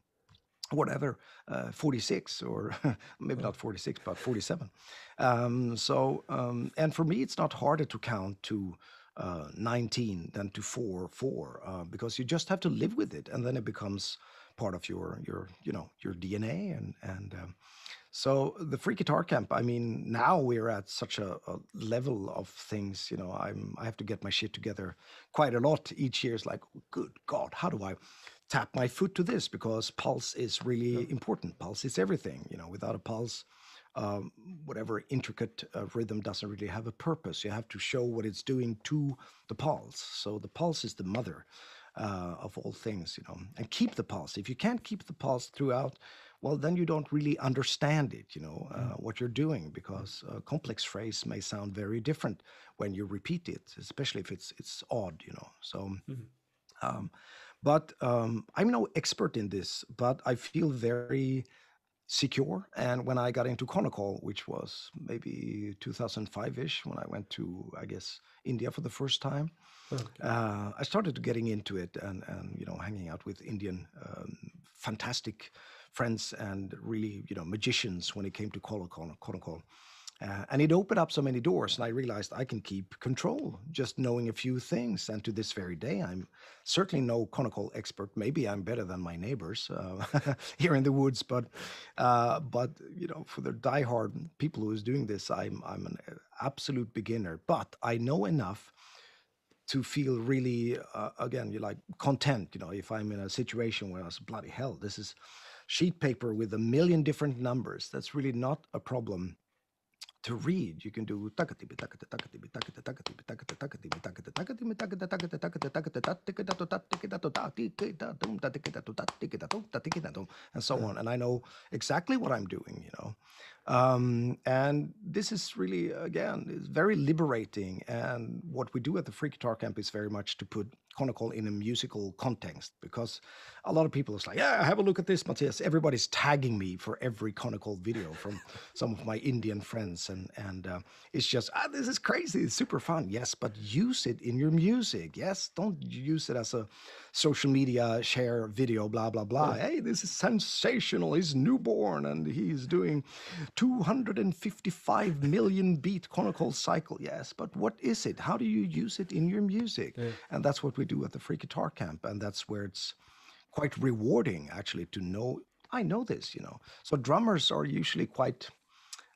whatever, 0.70 1.18
uh, 1.48 1.72
46 1.72 2.44
or 2.44 2.76
maybe 3.20 3.42
not 3.42 3.56
46, 3.56 4.02
but 4.06 4.16
47. 4.16 4.70
Um, 5.18 5.76
so 5.76 6.24
um, 6.30 6.72
and 6.78 6.94
for 6.94 7.04
me, 7.04 7.24
it's 7.24 7.40
not 7.40 7.52
harder 7.54 7.86
to 7.86 7.98
count 7.98 8.44
to 8.44 8.76
uh, 9.18 9.48
19 9.58 10.30
than 10.34 10.52
to 10.52 10.62
four 10.62 11.10
four 11.12 11.62
uh, 11.66 11.84
because 11.84 12.20
you 12.20 12.26
just 12.26 12.50
have 12.50 12.60
to 12.60 12.70
live 12.70 12.96
with 12.96 13.14
it, 13.16 13.30
and 13.30 13.44
then 13.44 13.58
it 13.58 13.66
becomes 13.66 14.20
part 14.58 14.76
of 14.76 14.88
your 14.88 15.20
your 15.26 15.50
you 15.64 15.72
know 15.72 15.90
your 16.02 16.14
DNA 16.14 16.78
and 16.78 16.94
and 17.02 17.34
um, 17.34 17.56
so 18.16 18.56
the 18.60 18.78
freak 18.78 19.00
guitar 19.00 19.24
camp, 19.24 19.52
I 19.52 19.64
mean, 19.64 20.04
now 20.06 20.38
we're 20.38 20.70
at 20.70 20.88
such 20.88 21.18
a, 21.18 21.38
a, 21.48 21.58
level 21.74 22.30
of 22.30 22.48
things, 22.48 23.10
you 23.10 23.18
know, 23.18 23.32
I'm 23.32 23.74
I 23.80 23.86
have 23.86 23.98
to 23.98 24.04
get 24.04 24.24
my 24.24 24.30
shit 24.30 24.54
together 24.54 24.96
quite 25.32 25.56
a 25.56 25.60
lot 25.60 25.92
each 25.98 26.24
year. 26.24 26.36
It's 26.36 26.46
like, 26.46 26.62
good 26.92 27.10
God, 27.26 27.56
how 27.56 27.70
do 27.70 27.84
I 27.84 27.96
tap 28.50 28.70
my 28.76 28.88
foot 28.88 29.16
to 29.16 29.24
this? 29.24 29.48
Because 29.48 29.90
pulse 29.90 30.36
is 30.36 30.64
really 30.64 31.10
important. 31.10 31.58
Pulse 31.58 31.86
is 31.86 31.98
everything, 31.98 32.48
you 32.52 32.58
know, 32.58 32.68
without 32.68 32.94
a 32.94 33.00
pulse, 33.00 33.46
um, 33.96 34.32
whatever 34.64 35.04
intricate 35.10 35.64
uh, 35.76 35.88
rhythm 35.96 36.22
doesn't 36.22 36.48
really 36.48 36.68
have 36.68 36.86
a 36.86 36.92
purpose. 36.92 37.44
You 37.44 37.50
have 37.50 37.68
to 37.70 37.80
show 37.80 38.04
what 38.04 38.28
it's 38.28 38.44
doing 38.44 38.78
to 38.84 39.18
the 39.48 39.56
pulse. 39.56 39.98
So 39.98 40.38
the 40.38 40.50
pulse 40.50 40.86
is 40.86 40.94
the 40.94 41.04
mother 41.04 41.48
uh, 41.96 42.36
of 42.40 42.58
all 42.58 42.72
things, 42.72 43.18
you 43.18 43.24
know, 43.28 43.40
and 43.58 43.70
keep 43.70 43.96
the 43.96 44.04
pulse. 44.04 44.38
If 44.38 44.50
you 44.50 44.56
can't 44.56 44.84
keep 44.84 45.06
the 45.06 45.14
pulse 45.14 45.48
throughout, 45.48 46.00
well, 46.42 46.58
then 46.58 46.76
you 46.76 46.86
don't 46.86 47.12
really 47.12 47.38
understand 47.40 48.14
it, 48.14 48.36
you 48.36 48.42
know, 48.42 48.68
uh, 48.74 48.78
mm. 48.78 49.00
what 49.00 49.20
you're 49.20 49.30
doing, 49.30 49.72
because 49.72 50.24
a 50.30 50.42
complex 50.42 50.84
phrase 50.84 51.26
may 51.26 51.40
sound 51.40 51.74
very 51.74 52.02
different 52.02 52.44
when 52.78 52.94
you 52.94 53.06
repeat 53.06 53.48
it, 53.48 53.74
especially 53.78 54.22
if 54.22 54.32
it's 54.32 54.54
it's 54.58 54.84
odd, 54.90 55.24
you 55.26 55.34
know. 55.34 55.50
So, 55.62 55.78
mm-hmm. 56.10 56.24
um, 56.82 57.12
but 57.62 57.94
um, 58.02 58.46
I'm 58.56 58.70
no 58.70 58.88
expert 58.96 59.38
in 59.38 59.50
this, 59.50 59.86
but 59.96 60.22
I 60.26 60.36
feel 60.36 60.70
very 60.70 61.46
secure. 62.14 62.68
And 62.76 63.06
when 63.08 63.18
I 63.18 63.32
got 63.32 63.48
into 63.48 63.66
Konnakol, 63.66 64.22
which 64.22 64.48
was 64.48 64.92
maybe 65.10 65.76
2005-ish, 65.82 66.86
when 66.86 67.00
I 67.00 67.06
went 67.08 67.28
to, 67.32 67.72
I 67.82 67.86
guess, 67.86 68.20
India 68.46 68.70
for 68.70 68.82
the 68.82 68.90
first 68.90 69.22
time, 69.22 69.50
okay. 69.92 70.06
uh, 70.22 70.72
I 70.78 70.84
started 70.84 71.22
getting 71.24 71.48
into 71.48 71.78
it 71.78 71.98
and 72.08 72.24
and 72.28 72.56
you 72.60 72.66
know 72.68 72.78
hanging 72.78 73.10
out 73.10 73.26
with 73.26 73.42
Indian 73.42 73.88
um, 74.06 74.38
fantastic 74.76 75.52
friends 75.94 76.34
and 76.34 76.76
really, 76.82 77.24
you 77.30 77.36
know, 77.36 77.46
magicians 77.46 78.16
when 78.16 78.26
it 78.26 78.34
came 78.34 78.52
to 78.52 78.60
Konnakol. 78.60 79.62
Uh, 80.24 80.46
and 80.52 80.62
it 80.62 80.72
opened 80.72 81.00
up 81.00 81.12
so 81.12 81.22
many 81.22 81.42
doors, 81.42 81.76
and 81.76 81.84
I 81.84 81.90
realized 81.90 82.32
I 82.34 82.46
can 82.46 82.62
keep 82.62 82.98
control 83.02 83.60
just 83.72 84.00
knowing 84.00 84.30
a 84.30 84.34
few 84.34 84.58
things. 84.58 85.10
And 85.10 85.22
to 85.26 85.34
this 85.34 85.52
very 85.52 85.76
day, 85.76 86.02
I'm 86.02 86.28
certainly 86.64 87.04
no 87.06 87.26
Konnakol 87.26 87.72
expert. 87.76 88.10
Maybe 88.16 88.48
I'm 88.48 88.62
better 88.62 88.86
than 88.86 89.02
my 89.02 89.18
neighbors 89.18 89.70
uh, 89.70 90.06
here 90.58 90.76
in 90.76 90.84
the 90.84 90.94
woods, 90.94 91.24
but 91.24 91.46
uh, 91.98 92.40
but 92.40 92.72
you 92.96 93.08
know, 93.08 93.26
for 93.28 93.42
the 93.42 93.52
diehard 93.52 94.30
people 94.38 94.64
who 94.64 94.72
is 94.72 94.82
doing 94.84 95.08
this, 95.08 95.30
I'm 95.30 95.62
I'm 95.66 95.86
an 95.88 95.98
absolute 96.42 96.94
beginner. 96.94 97.42
But 97.46 97.76
I 97.84 97.98
know 97.98 98.24
enough 98.24 98.72
to 99.68 99.84
feel 99.84 100.20
really, 100.20 100.78
uh, 100.94 101.10
again, 101.20 101.52
you're 101.52 101.62
like 101.62 101.78
content. 101.98 102.50
You 102.54 102.62
know, 102.62 102.70
if 102.70 102.92
I'm 102.92 103.12
in 103.12 103.20
a 103.20 103.30
situation 103.30 103.90
where 103.90 104.02
I 104.02 104.06
was 104.06 104.20
bloody 104.20 104.50
hell, 104.50 104.78
this 104.82 104.98
is 104.98 105.16
sheet 105.68 106.00
paper 106.00 106.34
with 106.34 106.54
a 106.54 106.58
million 106.58 107.04
different 107.04 107.40
numbers. 107.40 107.90
That's 107.92 108.16
really 108.16 108.32
not 108.34 108.68
a 108.74 108.80
problem 108.80 109.36
to 110.24 110.36
read. 110.36 110.84
You 110.84 110.92
can 110.92 111.06
do 111.06 111.32
and 120.54 120.64
so 120.64 120.78
on. 120.84 120.98
And 120.98 121.10
I 121.10 121.16
know 121.16 121.44
exactly 121.72 122.18
what 122.18 122.32
I'm 122.32 122.46
doing, 122.46 122.84
you 122.84 122.92
know. 123.00 123.16
Um, 123.66 124.38
and 124.46 124.94
this 125.02 125.32
is 125.32 125.56
really, 125.56 125.92
again, 125.92 126.48
is 126.50 126.68
very 126.68 126.96
liberating. 126.96 127.84
And 127.88 128.42
what 128.52 128.74
we 128.74 128.82
do 128.82 128.98
at 128.98 129.06
the 129.06 129.12
Freak 129.12 129.34
Guitar 129.34 129.56
Camp 129.56 129.80
is 129.80 129.90
very 129.90 130.10
much 130.10 130.38
to 130.38 130.46
put 130.46 130.74
Konnakol 130.98 131.34
in 131.34 131.48
a 131.48 131.52
musical 131.52 132.14
context 132.14 132.74
because 132.82 133.22
a 133.66 133.72
lot 133.72 133.86
of 133.86 133.92
people 133.92 134.16
is 134.16 134.28
like, 134.28 134.38
yeah, 134.38 134.64
have 134.64 134.80
a 134.80 134.82
look 134.82 135.00
at 135.00 135.08
this, 135.08 135.24
Mattias. 135.24 135.62
Everybody's 135.62 136.08
tagging 136.08 136.58
me 136.58 136.76
for 136.76 136.98
every 137.02 137.32
Konnakol 137.32 137.80
video 137.80 138.12
from 138.14 138.40
some 138.74 138.94
of 138.94 139.06
my 139.06 139.18
Indian 139.18 139.62
friends, 139.62 140.10
and 140.10 140.30
and 140.36 140.68
uh, 140.68 140.80
it's 141.14 141.26
just 141.26 141.50
ah, 141.56 141.68
this 141.72 141.88
is 141.88 141.98
crazy. 141.98 142.42
It's 142.42 142.54
super 142.54 142.80
fun. 142.80 143.08
Yes, 143.10 143.36
but 143.36 143.56
use 143.58 144.06
it 144.06 144.22
in 144.22 144.38
your 144.38 144.52
music. 144.52 145.16
Yes, 145.16 145.50
don't 145.56 145.82
use 145.82 146.30
it 146.30 146.36
as 146.36 146.54
a 146.54 146.68
social 147.12 147.50
media 147.50 148.02
share 148.04 148.48
video. 148.48 148.90
Blah 148.90 149.10
blah 149.10 149.24
blah. 149.26 149.54
Hey, 149.54 149.80
this 149.80 150.04
is 150.04 150.12
sensational. 150.12 151.14
He's 151.14 151.34
newborn 151.36 152.06
and 152.06 152.28
he's 152.28 152.68
doing 152.68 153.04
255 153.56 155.24
million 155.24 155.76
beat 155.78 156.10
Konnakol 156.10 156.54
cycle. 156.54 156.98
Yes, 157.00 157.34
but 157.34 157.56
what 157.56 157.76
is 157.80 158.06
it? 158.06 158.20
How 158.20 158.38
do 158.38 158.46
you 158.46 158.62
use 158.62 159.00
it 159.00 159.12
in 159.12 159.28
your 159.28 159.42
music? 159.42 159.96
Yeah. 159.98 160.10
And 160.32 160.44
that's 160.44 160.62
what 160.64 160.78
we 160.78 160.83
do 160.86 161.04
at 161.06 161.12
the 161.12 161.20
Freak 161.20 161.42
Guitar 161.42 161.70
Camp, 161.70 162.06
and 162.06 162.22
that's 162.22 162.48
where 162.48 162.64
it's 162.66 162.94
quite 163.52 163.78
rewarding 163.78 164.50
actually 164.52 164.86
to 164.88 165.02
know 165.02 165.40
I 165.74 165.82
know 165.82 166.04
this, 166.04 166.36
you 166.36 166.42
know. 166.42 166.60
So 166.84 166.96
drummers 166.96 167.50
are 167.50 167.66
usually 167.66 168.06
quite 168.06 168.48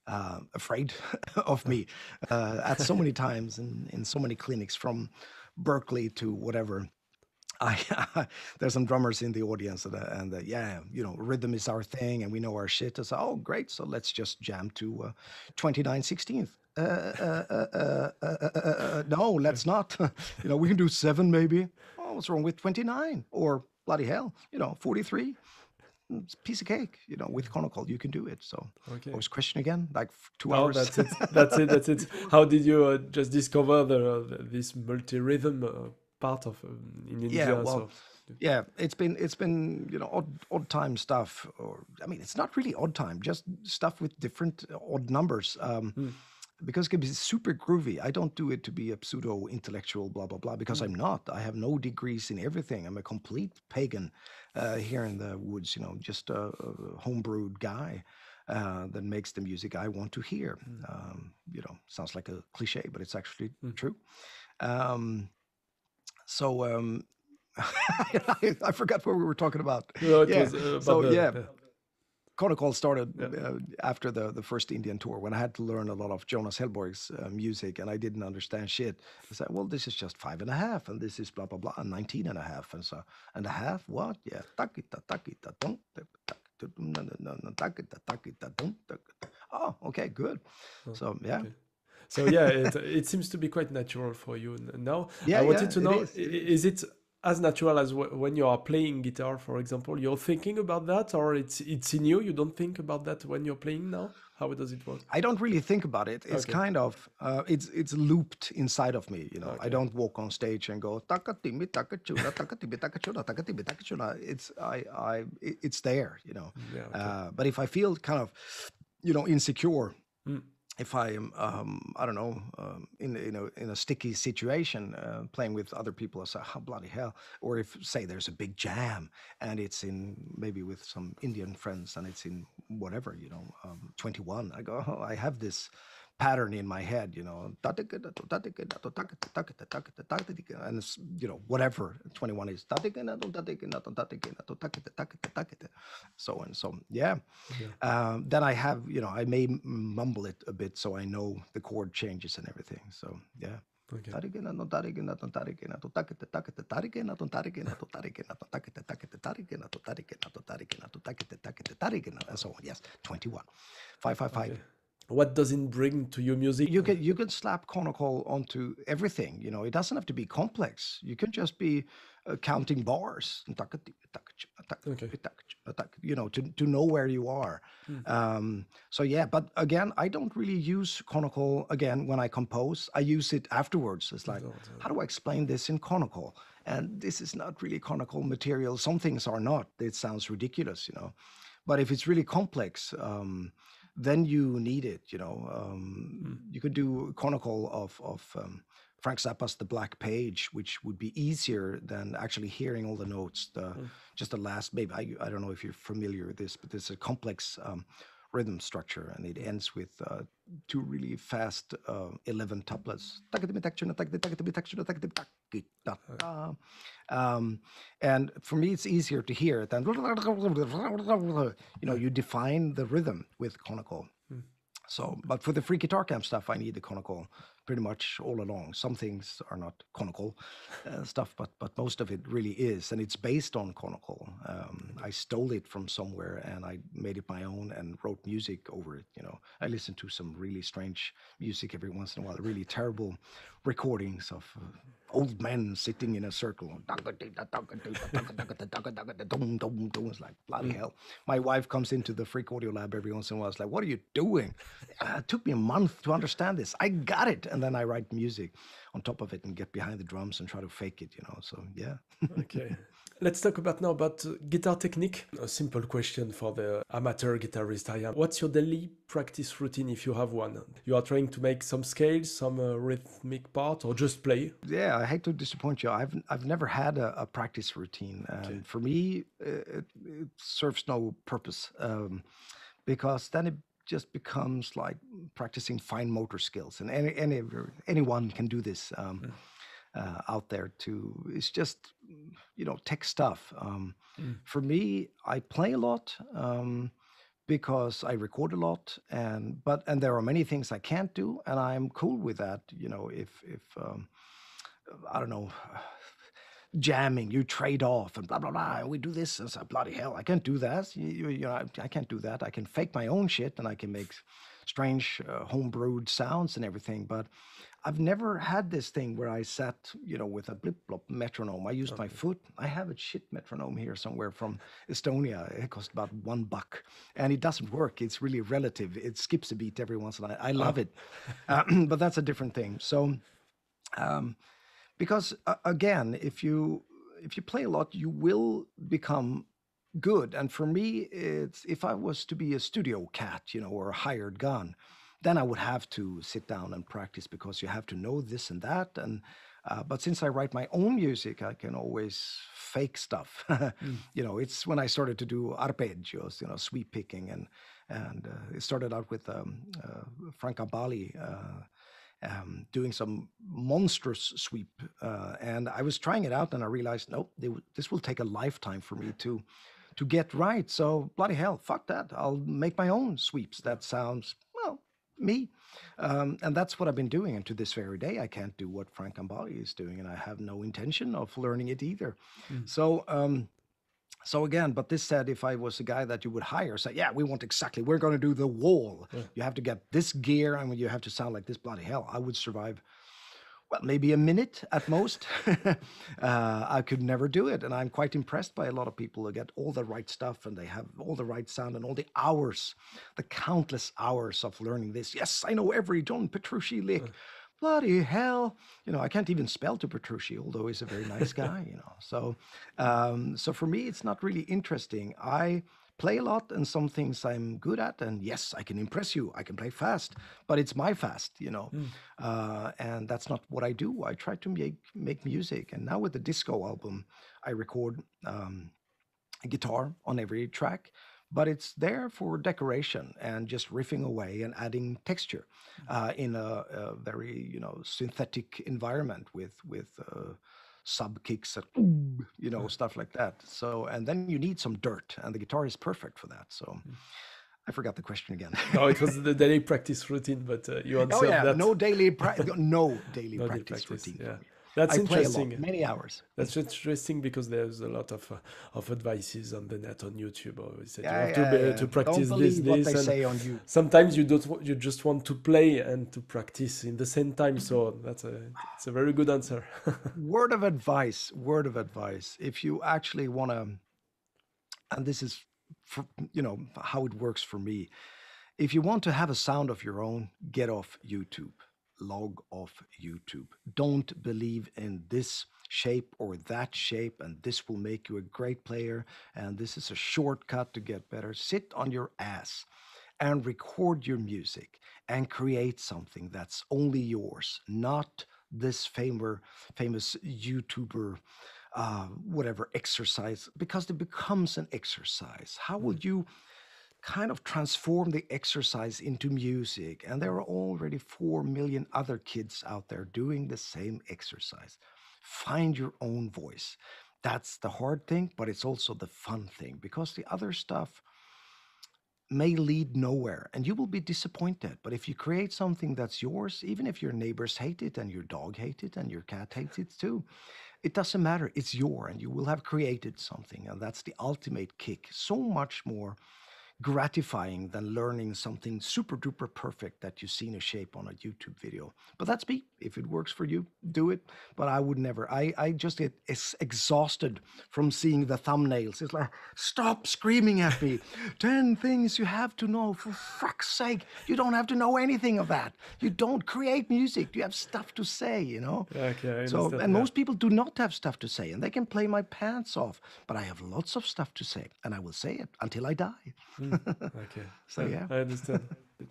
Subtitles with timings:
[0.07, 0.91] uh, afraid
[1.35, 1.85] of me
[2.31, 5.09] uh, at so many times in, in so many clinics from
[5.61, 6.89] Berklee to whatever.
[7.61, 7.79] I,
[8.15, 8.25] uh,
[8.59, 11.67] there's some drummers in the audience and, uh, and uh, yeah, you know, rhythm is
[11.67, 13.03] our thing and we know our shit.
[13.03, 13.71] Say, oh, great.
[13.71, 15.11] So let's just jam to uh,
[15.55, 16.49] 29 16th.
[16.77, 19.95] Uh, no, let's not.
[20.43, 21.67] you know, we can do seven maybe.
[21.97, 23.25] Oh, what's wrong with 29?
[23.31, 25.35] Or bloody hell, you know, 43.
[26.11, 26.99] mm, piece of cake.
[27.07, 28.39] You know, with Konnakol, you can do it.
[28.41, 29.11] So, Okay.
[29.11, 29.87] the question again?
[29.93, 30.75] Like two Oh, hours.
[30.75, 31.07] that's it.
[31.31, 31.69] That's it.
[31.69, 32.07] That's it.
[32.31, 35.89] How did you uh, just discover the, this multi-rhythm uh,
[36.19, 37.45] part of um, in India?
[37.45, 41.85] yeah, well, so, yeah, it's been it's been you know odd odd time stuff, or
[42.03, 45.57] I mean, it's not really odd time, just stuff with different uh, odd numbers.
[45.61, 46.09] Um, Hmm.
[46.65, 47.99] Because it can be super groovy.
[48.03, 50.55] I don't do it to be a pseudo intellectual, blah blah blah.
[50.55, 50.85] Because Hmm.
[50.85, 51.29] I'm not.
[51.29, 52.87] I have no degrees in everything.
[52.87, 54.11] I'm a complete pagan
[54.55, 55.75] uh, here in the woods.
[55.75, 58.03] You know, just a, a homebrewed guy
[58.47, 60.57] uh, that makes the music I want to hear.
[60.65, 60.83] Hmm.
[60.89, 63.95] Um, you know, sounds like a cliche, but it's actually true.
[64.59, 65.29] Um,
[66.27, 67.01] so um,
[67.57, 69.91] I, I forgot what we were talking about.
[70.01, 70.41] No, yeah.
[70.43, 71.47] was, uh, about so the- yeah, the-
[72.37, 75.95] Konnakol started uh, after the the first Indian tour when I had to learn a
[75.95, 78.95] lot of Jonas Hellborg's uh, music and I didn't understand shit.
[79.31, 81.57] I said, well, this is just five and a half and this is blah blah
[81.57, 83.01] blah and 19 and a half and so
[83.33, 84.17] and a half what?
[84.31, 85.79] Yeah, takita takita don't.
[89.51, 90.39] Oh, okay, good.
[90.93, 91.53] So yeah, okay.
[92.09, 95.09] So yeah, it, it seems to be quite natural for you now.
[95.25, 96.83] Yeah, I wanted yeah, to know: is, it is it
[97.23, 99.99] as natural as w- when you are playing guitar, for example?
[99.99, 102.21] You're thinking about that, or it's it's in you?
[102.21, 104.09] You don't think about that when you're playing now?
[104.39, 105.01] How does it work?
[105.11, 106.25] I don't really think about it.
[106.25, 106.53] It's Okay.
[106.53, 109.29] kind of uh, it's it's looped inside of me.
[109.31, 114.17] You know, I don't walk on stage and go takatimi takachuna takatimi takachuna takatimi takachuna.
[114.21, 116.19] It's I I it's there.
[116.25, 116.99] You know, Yeah, okay.
[116.99, 118.31] uh, but if I feel kind of
[119.01, 119.95] you know insecure.
[120.27, 120.41] Mm.
[120.79, 124.93] If I am, um, I don't know, um, in in a in a sticky situation,
[124.93, 128.31] uh, playing with other people, I say, "Oh bloody hell!" Or if say there's a
[128.31, 129.09] big jam
[129.41, 133.93] and it's in maybe with some Indian friends and it's in whatever, you know, um,
[133.97, 134.51] 21.
[134.55, 135.69] I go, oh, I have this
[136.19, 137.51] pattern in my head, you know,
[140.67, 142.65] and it's, you know, whatever 21 is.
[146.17, 147.17] So and so, yeah.
[147.81, 151.37] Um, then I have, you know, I may mumble it a bit so I know
[151.53, 152.81] the chord changes and everything.
[152.91, 153.57] So, yeah.
[153.93, 154.11] Okay.
[162.27, 162.55] And so on.
[162.63, 163.43] Yes, 21.
[164.01, 164.76] 555.
[165.09, 166.69] What does it bring to your music?
[166.69, 169.39] You can you can slap Konnakol onto everything.
[169.41, 170.99] You know, it doesn't have to be complex.
[171.01, 171.85] You can just be
[172.25, 173.43] uh, counting bars.
[174.85, 175.09] Okay.
[176.01, 177.61] You know, to to know where you are.
[178.05, 182.89] Um, so yeah, but again, I don't really use Konnakol again when I compose.
[182.93, 184.11] I use it afterwards.
[184.13, 184.43] It's like,
[184.79, 186.33] how do I explain this in Konnakol?
[186.65, 188.77] And this is not really Konnakol material.
[188.77, 189.67] Some things are not.
[189.79, 191.13] It sounds ridiculous, you know.
[191.65, 193.53] But if it's really complex, um,
[193.97, 195.01] then you need it.
[195.09, 198.61] You know, um, you could do Konnakol of of um,
[199.01, 203.49] Frank Zappa's The Black Page, which would be easier than actually hearing all the notes.
[203.53, 203.75] The
[204.15, 206.91] just the last, maybe I I don't know if you're familiar with this, but there's
[206.91, 207.85] a complex um,
[208.31, 210.21] rhythm structure, and it ends with uh,
[210.67, 213.19] two really fast uh, eleven tuplets.
[217.09, 217.59] Um,
[218.01, 219.83] and for me, it's easier to hear than
[221.81, 224.07] you know you define the rhythm with Konnakol.
[224.87, 227.27] So, but for the freak guitar camp stuff, I need the Konnakol
[227.65, 228.73] pretty much all along.
[228.73, 230.33] Some things are not Konnakol
[230.85, 234.27] uh, stuff, but but most of it really is, and it's based on Konnakol.
[234.47, 238.61] Um, I stole it from somewhere and I made it my own and wrote music
[238.71, 239.05] over it.
[239.15, 242.65] You know, I listen to some really strange music every once in a while, really
[242.65, 243.15] terrible
[243.65, 244.77] recordings of uh,
[245.11, 246.69] old men sitting in a circle.
[250.09, 250.95] It's like bloody hell.
[251.27, 253.49] My wife comes into the freak audio lab every once in a while.
[253.49, 254.53] It's like, what are you doing?
[255.01, 256.75] "Ah, it took me a month to understand this.
[256.79, 258.53] I got it, and then I write music
[258.93, 261.15] on top of it and get behind the drums and try to fake it.
[261.15, 261.97] You know, so yeah.
[262.39, 262.75] Okay.
[263.19, 265.25] Let's talk about now about uh, guitar technique.
[265.41, 268.13] A simple question for the amateur guitarist I am.
[268.13, 270.61] What's your daily practice routine if you have one?
[270.85, 274.53] You are trying to make some scales, some uh, rhythmic part, or just play?
[274.67, 275.89] Yeah, I hate to disappoint you.
[275.89, 281.15] I've I've never had a, a practice routine, and for me, it, it serves no
[281.25, 282.21] purpose um,
[282.85, 283.55] because then it
[283.87, 284.97] just becomes like
[285.33, 287.41] practicing fine motor skills, and any any
[287.87, 289.33] anyone can do this um,
[289.97, 291.13] uh, out there too.
[291.33, 291.77] It's just
[292.55, 293.53] you know tech stuff.
[293.59, 293.95] Um,
[294.43, 296.15] For me, I play a lot.
[296.33, 296.91] Um,
[297.47, 301.39] because I record a lot and but and there are many things I can't do
[301.45, 304.09] and I'm cool with that you know if if um,
[305.09, 305.49] I don't know
[306.79, 309.93] jamming you trade off and blah blah blah and we do this and so bloody
[309.93, 312.49] hell I can't do that you, you, you know I, I can't do that I
[312.49, 314.11] can fake my own shit and I can make
[314.67, 317.05] strange uh, homebrewed sounds and everything.
[317.05, 317.27] But
[317.85, 321.67] I've never had this thing where I sat, you know, with a blip blop metronome.
[321.67, 322.39] I used my foot.
[322.57, 324.59] I have a shit metronome here somewhere from
[324.89, 325.51] Estonia.
[325.57, 326.83] It cost about one buck,
[327.15, 328.01] and it doesn't work.
[328.01, 328.97] It's really relative.
[328.97, 330.37] It skips a beat every once in a while.
[330.41, 330.89] I love it,
[331.47, 332.77] uh, but that's a different thing.
[332.81, 333.15] So,
[333.95, 334.35] um,
[334.97, 336.83] because uh, again, if you
[337.21, 339.45] if you play a lot, you will become
[339.99, 340.33] good.
[340.33, 343.89] And for me, it's if I was to be a studio cat, you know, or
[343.89, 344.75] a hired gun
[345.21, 348.49] then I would have to sit down and practice because you have to know this
[348.49, 348.97] and that.
[348.97, 349.21] And
[349.67, 353.43] uh, but since I write my own music, I can always fake stuff.
[353.49, 353.97] mm.
[354.13, 357.47] You know, it's when I started to do arpeggios, you know, sweep picking, and
[357.89, 361.15] and uh, it started out with um, uh, Frank Gambale.
[361.19, 361.63] Uh,
[362.23, 367.11] um, doing some monstrous sweep, uh, and I was trying it out, and I realized,
[367.11, 367.31] nope,
[367.75, 369.41] this will take a lifetime for me to
[369.97, 370.69] to get right.
[370.69, 372.11] So bloody hell, fuck that!
[372.15, 373.61] I'll make my own sweeps.
[373.61, 374.35] That sounds
[375.19, 375.49] me.
[375.99, 377.35] Um, and that's what I've been doing.
[377.35, 380.15] And to this very day, I can't do what Frank Gambale is doing, and I
[380.15, 382.15] have no intention of learning it either.
[382.51, 382.67] Mm.
[382.67, 383.49] So, um,
[384.23, 386.91] so again, but this said, if I was a guy that you would hire, say,
[386.93, 389.07] yeah, we want exactly, we're going to do the wall.
[389.13, 389.21] Yeah.
[389.35, 392.07] You have to get this gear, and you have to sound like this bloody hell.
[392.11, 392.81] I would survive
[393.69, 395.27] well, maybe a minute at most.
[395.47, 397.63] uh, I could never do it.
[397.63, 400.45] And I'm quite impressed by a lot of people who get all the right stuff
[400.45, 402.75] and they have all the right sound and all the hours,
[403.15, 405.13] the countless hours of learning this.
[405.13, 407.03] Yes, I know every John Petrucci lick.
[407.03, 407.11] Uh.
[407.59, 408.55] Bloody hell.
[408.85, 411.75] You know, I can't even spell to Petrucci, although he's a very nice guy, you
[411.75, 411.93] know.
[411.99, 412.35] So,
[412.77, 415.15] um, so for me, it's not really interesting.
[415.19, 415.63] I
[415.97, 418.01] play a lot and some things I'm good at.
[418.01, 419.31] And yes, I can impress you.
[419.35, 420.15] I can play fast,
[420.47, 421.69] but it's my fast, you know.
[421.73, 421.87] Mm.
[422.19, 424.03] Uh, and that's not what I do.
[424.03, 425.73] I try to make make music.
[425.73, 427.05] And now with the disco album,
[427.43, 428.71] I record um,
[429.43, 430.91] a guitar on every track.
[431.29, 435.45] But it's there for decoration and just riffing away and adding texture
[435.81, 435.85] mm.
[435.89, 440.33] uh, in a, a, very, you know, synthetic environment with with uh,
[440.87, 445.15] sub kicks and you know stuff like that so and then you need some dirt
[445.23, 446.93] and the guitar is perfect for that so mm.
[447.69, 448.53] I forgot the question again.
[448.73, 451.57] no, it was the daily practice routine, but uh, you oh, answered oh, yeah, that.
[451.57, 454.25] No daily, pra- no daily no practice, practice, routine.
[454.25, 454.37] Yeah.
[454.77, 455.49] That's I interesting.
[455.49, 456.21] Lot, many hours.
[456.35, 458.35] That's interesting because there's a lot of uh,
[458.75, 460.59] of advices on the net on YouTube.
[460.59, 461.75] Always yeah, you have yeah, to, yeah.
[461.77, 462.93] to practice Don't this, what this.
[462.93, 463.59] They say on you.
[463.65, 464.63] Sometimes you don't.
[464.63, 467.59] You just want to play and to practice in the same time.
[467.59, 468.35] So that's a
[468.75, 469.65] it's a very good answer.
[470.15, 471.31] word of advice.
[471.33, 472.37] Word of advice.
[472.39, 473.61] If you actually want to,
[474.95, 475.43] and this is,
[475.85, 477.89] for, you know, how it works for me.
[478.59, 481.53] If you want to have a sound of your own, get off YouTube
[481.99, 483.47] log off YouTube.
[483.75, 488.63] Don't believe in this shape or that shape, and this will make you a great
[488.63, 491.33] player, and this is a shortcut to get better.
[491.33, 492.65] Sit on your ass
[493.19, 494.79] and record your music
[495.09, 499.39] and create something that's only yours, not this famous
[499.75, 501.17] famous YouTuber
[501.75, 505.57] uh, whatever exercise, because it becomes an exercise.
[505.59, 506.03] How will mm.
[506.03, 506.25] you
[507.07, 510.03] kind of transform the exercise into music.
[510.05, 514.77] And there are already 4 million other kids out there doing the same exercise.
[515.21, 516.75] Find your own voice.
[517.23, 521.01] That's the hard thing, but it's also the fun thing because the other stuff
[522.29, 524.77] may lead nowhere and you will be disappointed.
[524.83, 528.23] But if you create something that's yours, even if your neighbors hate it and your
[528.23, 530.25] dog hates it and your cat hates it too,
[530.83, 531.53] it doesn't matter.
[531.55, 533.65] It's your and you will have created something.
[533.69, 535.07] And that's the ultimate kick.
[535.09, 536.17] So much more
[536.81, 541.11] gratifying than learning something super duper perfect that you see in a shape on a
[541.11, 541.93] YouTube video.
[542.17, 542.65] But that's me.
[542.79, 544.21] If it works for you, do it.
[544.55, 545.31] But I would never.
[545.31, 546.13] I, I just get
[546.59, 547.39] exhausted
[547.71, 549.01] from seeing the thumbnails.
[549.01, 550.99] It's like, stop screaming at me.
[551.39, 552.93] 10 things you have to know.
[552.93, 555.73] For fuck's sake, you don't have to know anything of that.
[555.99, 557.35] You don't create music.
[557.35, 558.87] You have stuff to say, you know?
[558.95, 559.47] Okay.
[559.47, 562.21] so, and most people do not have stuff to say, and they can play my
[562.21, 563.01] pants off.
[563.25, 565.95] But I have lots of stuff to say, and I will say it until I
[565.95, 566.33] die.
[566.71, 567.11] Mm.
[567.23, 567.45] okay.
[567.67, 568.61] So yeah, I understand.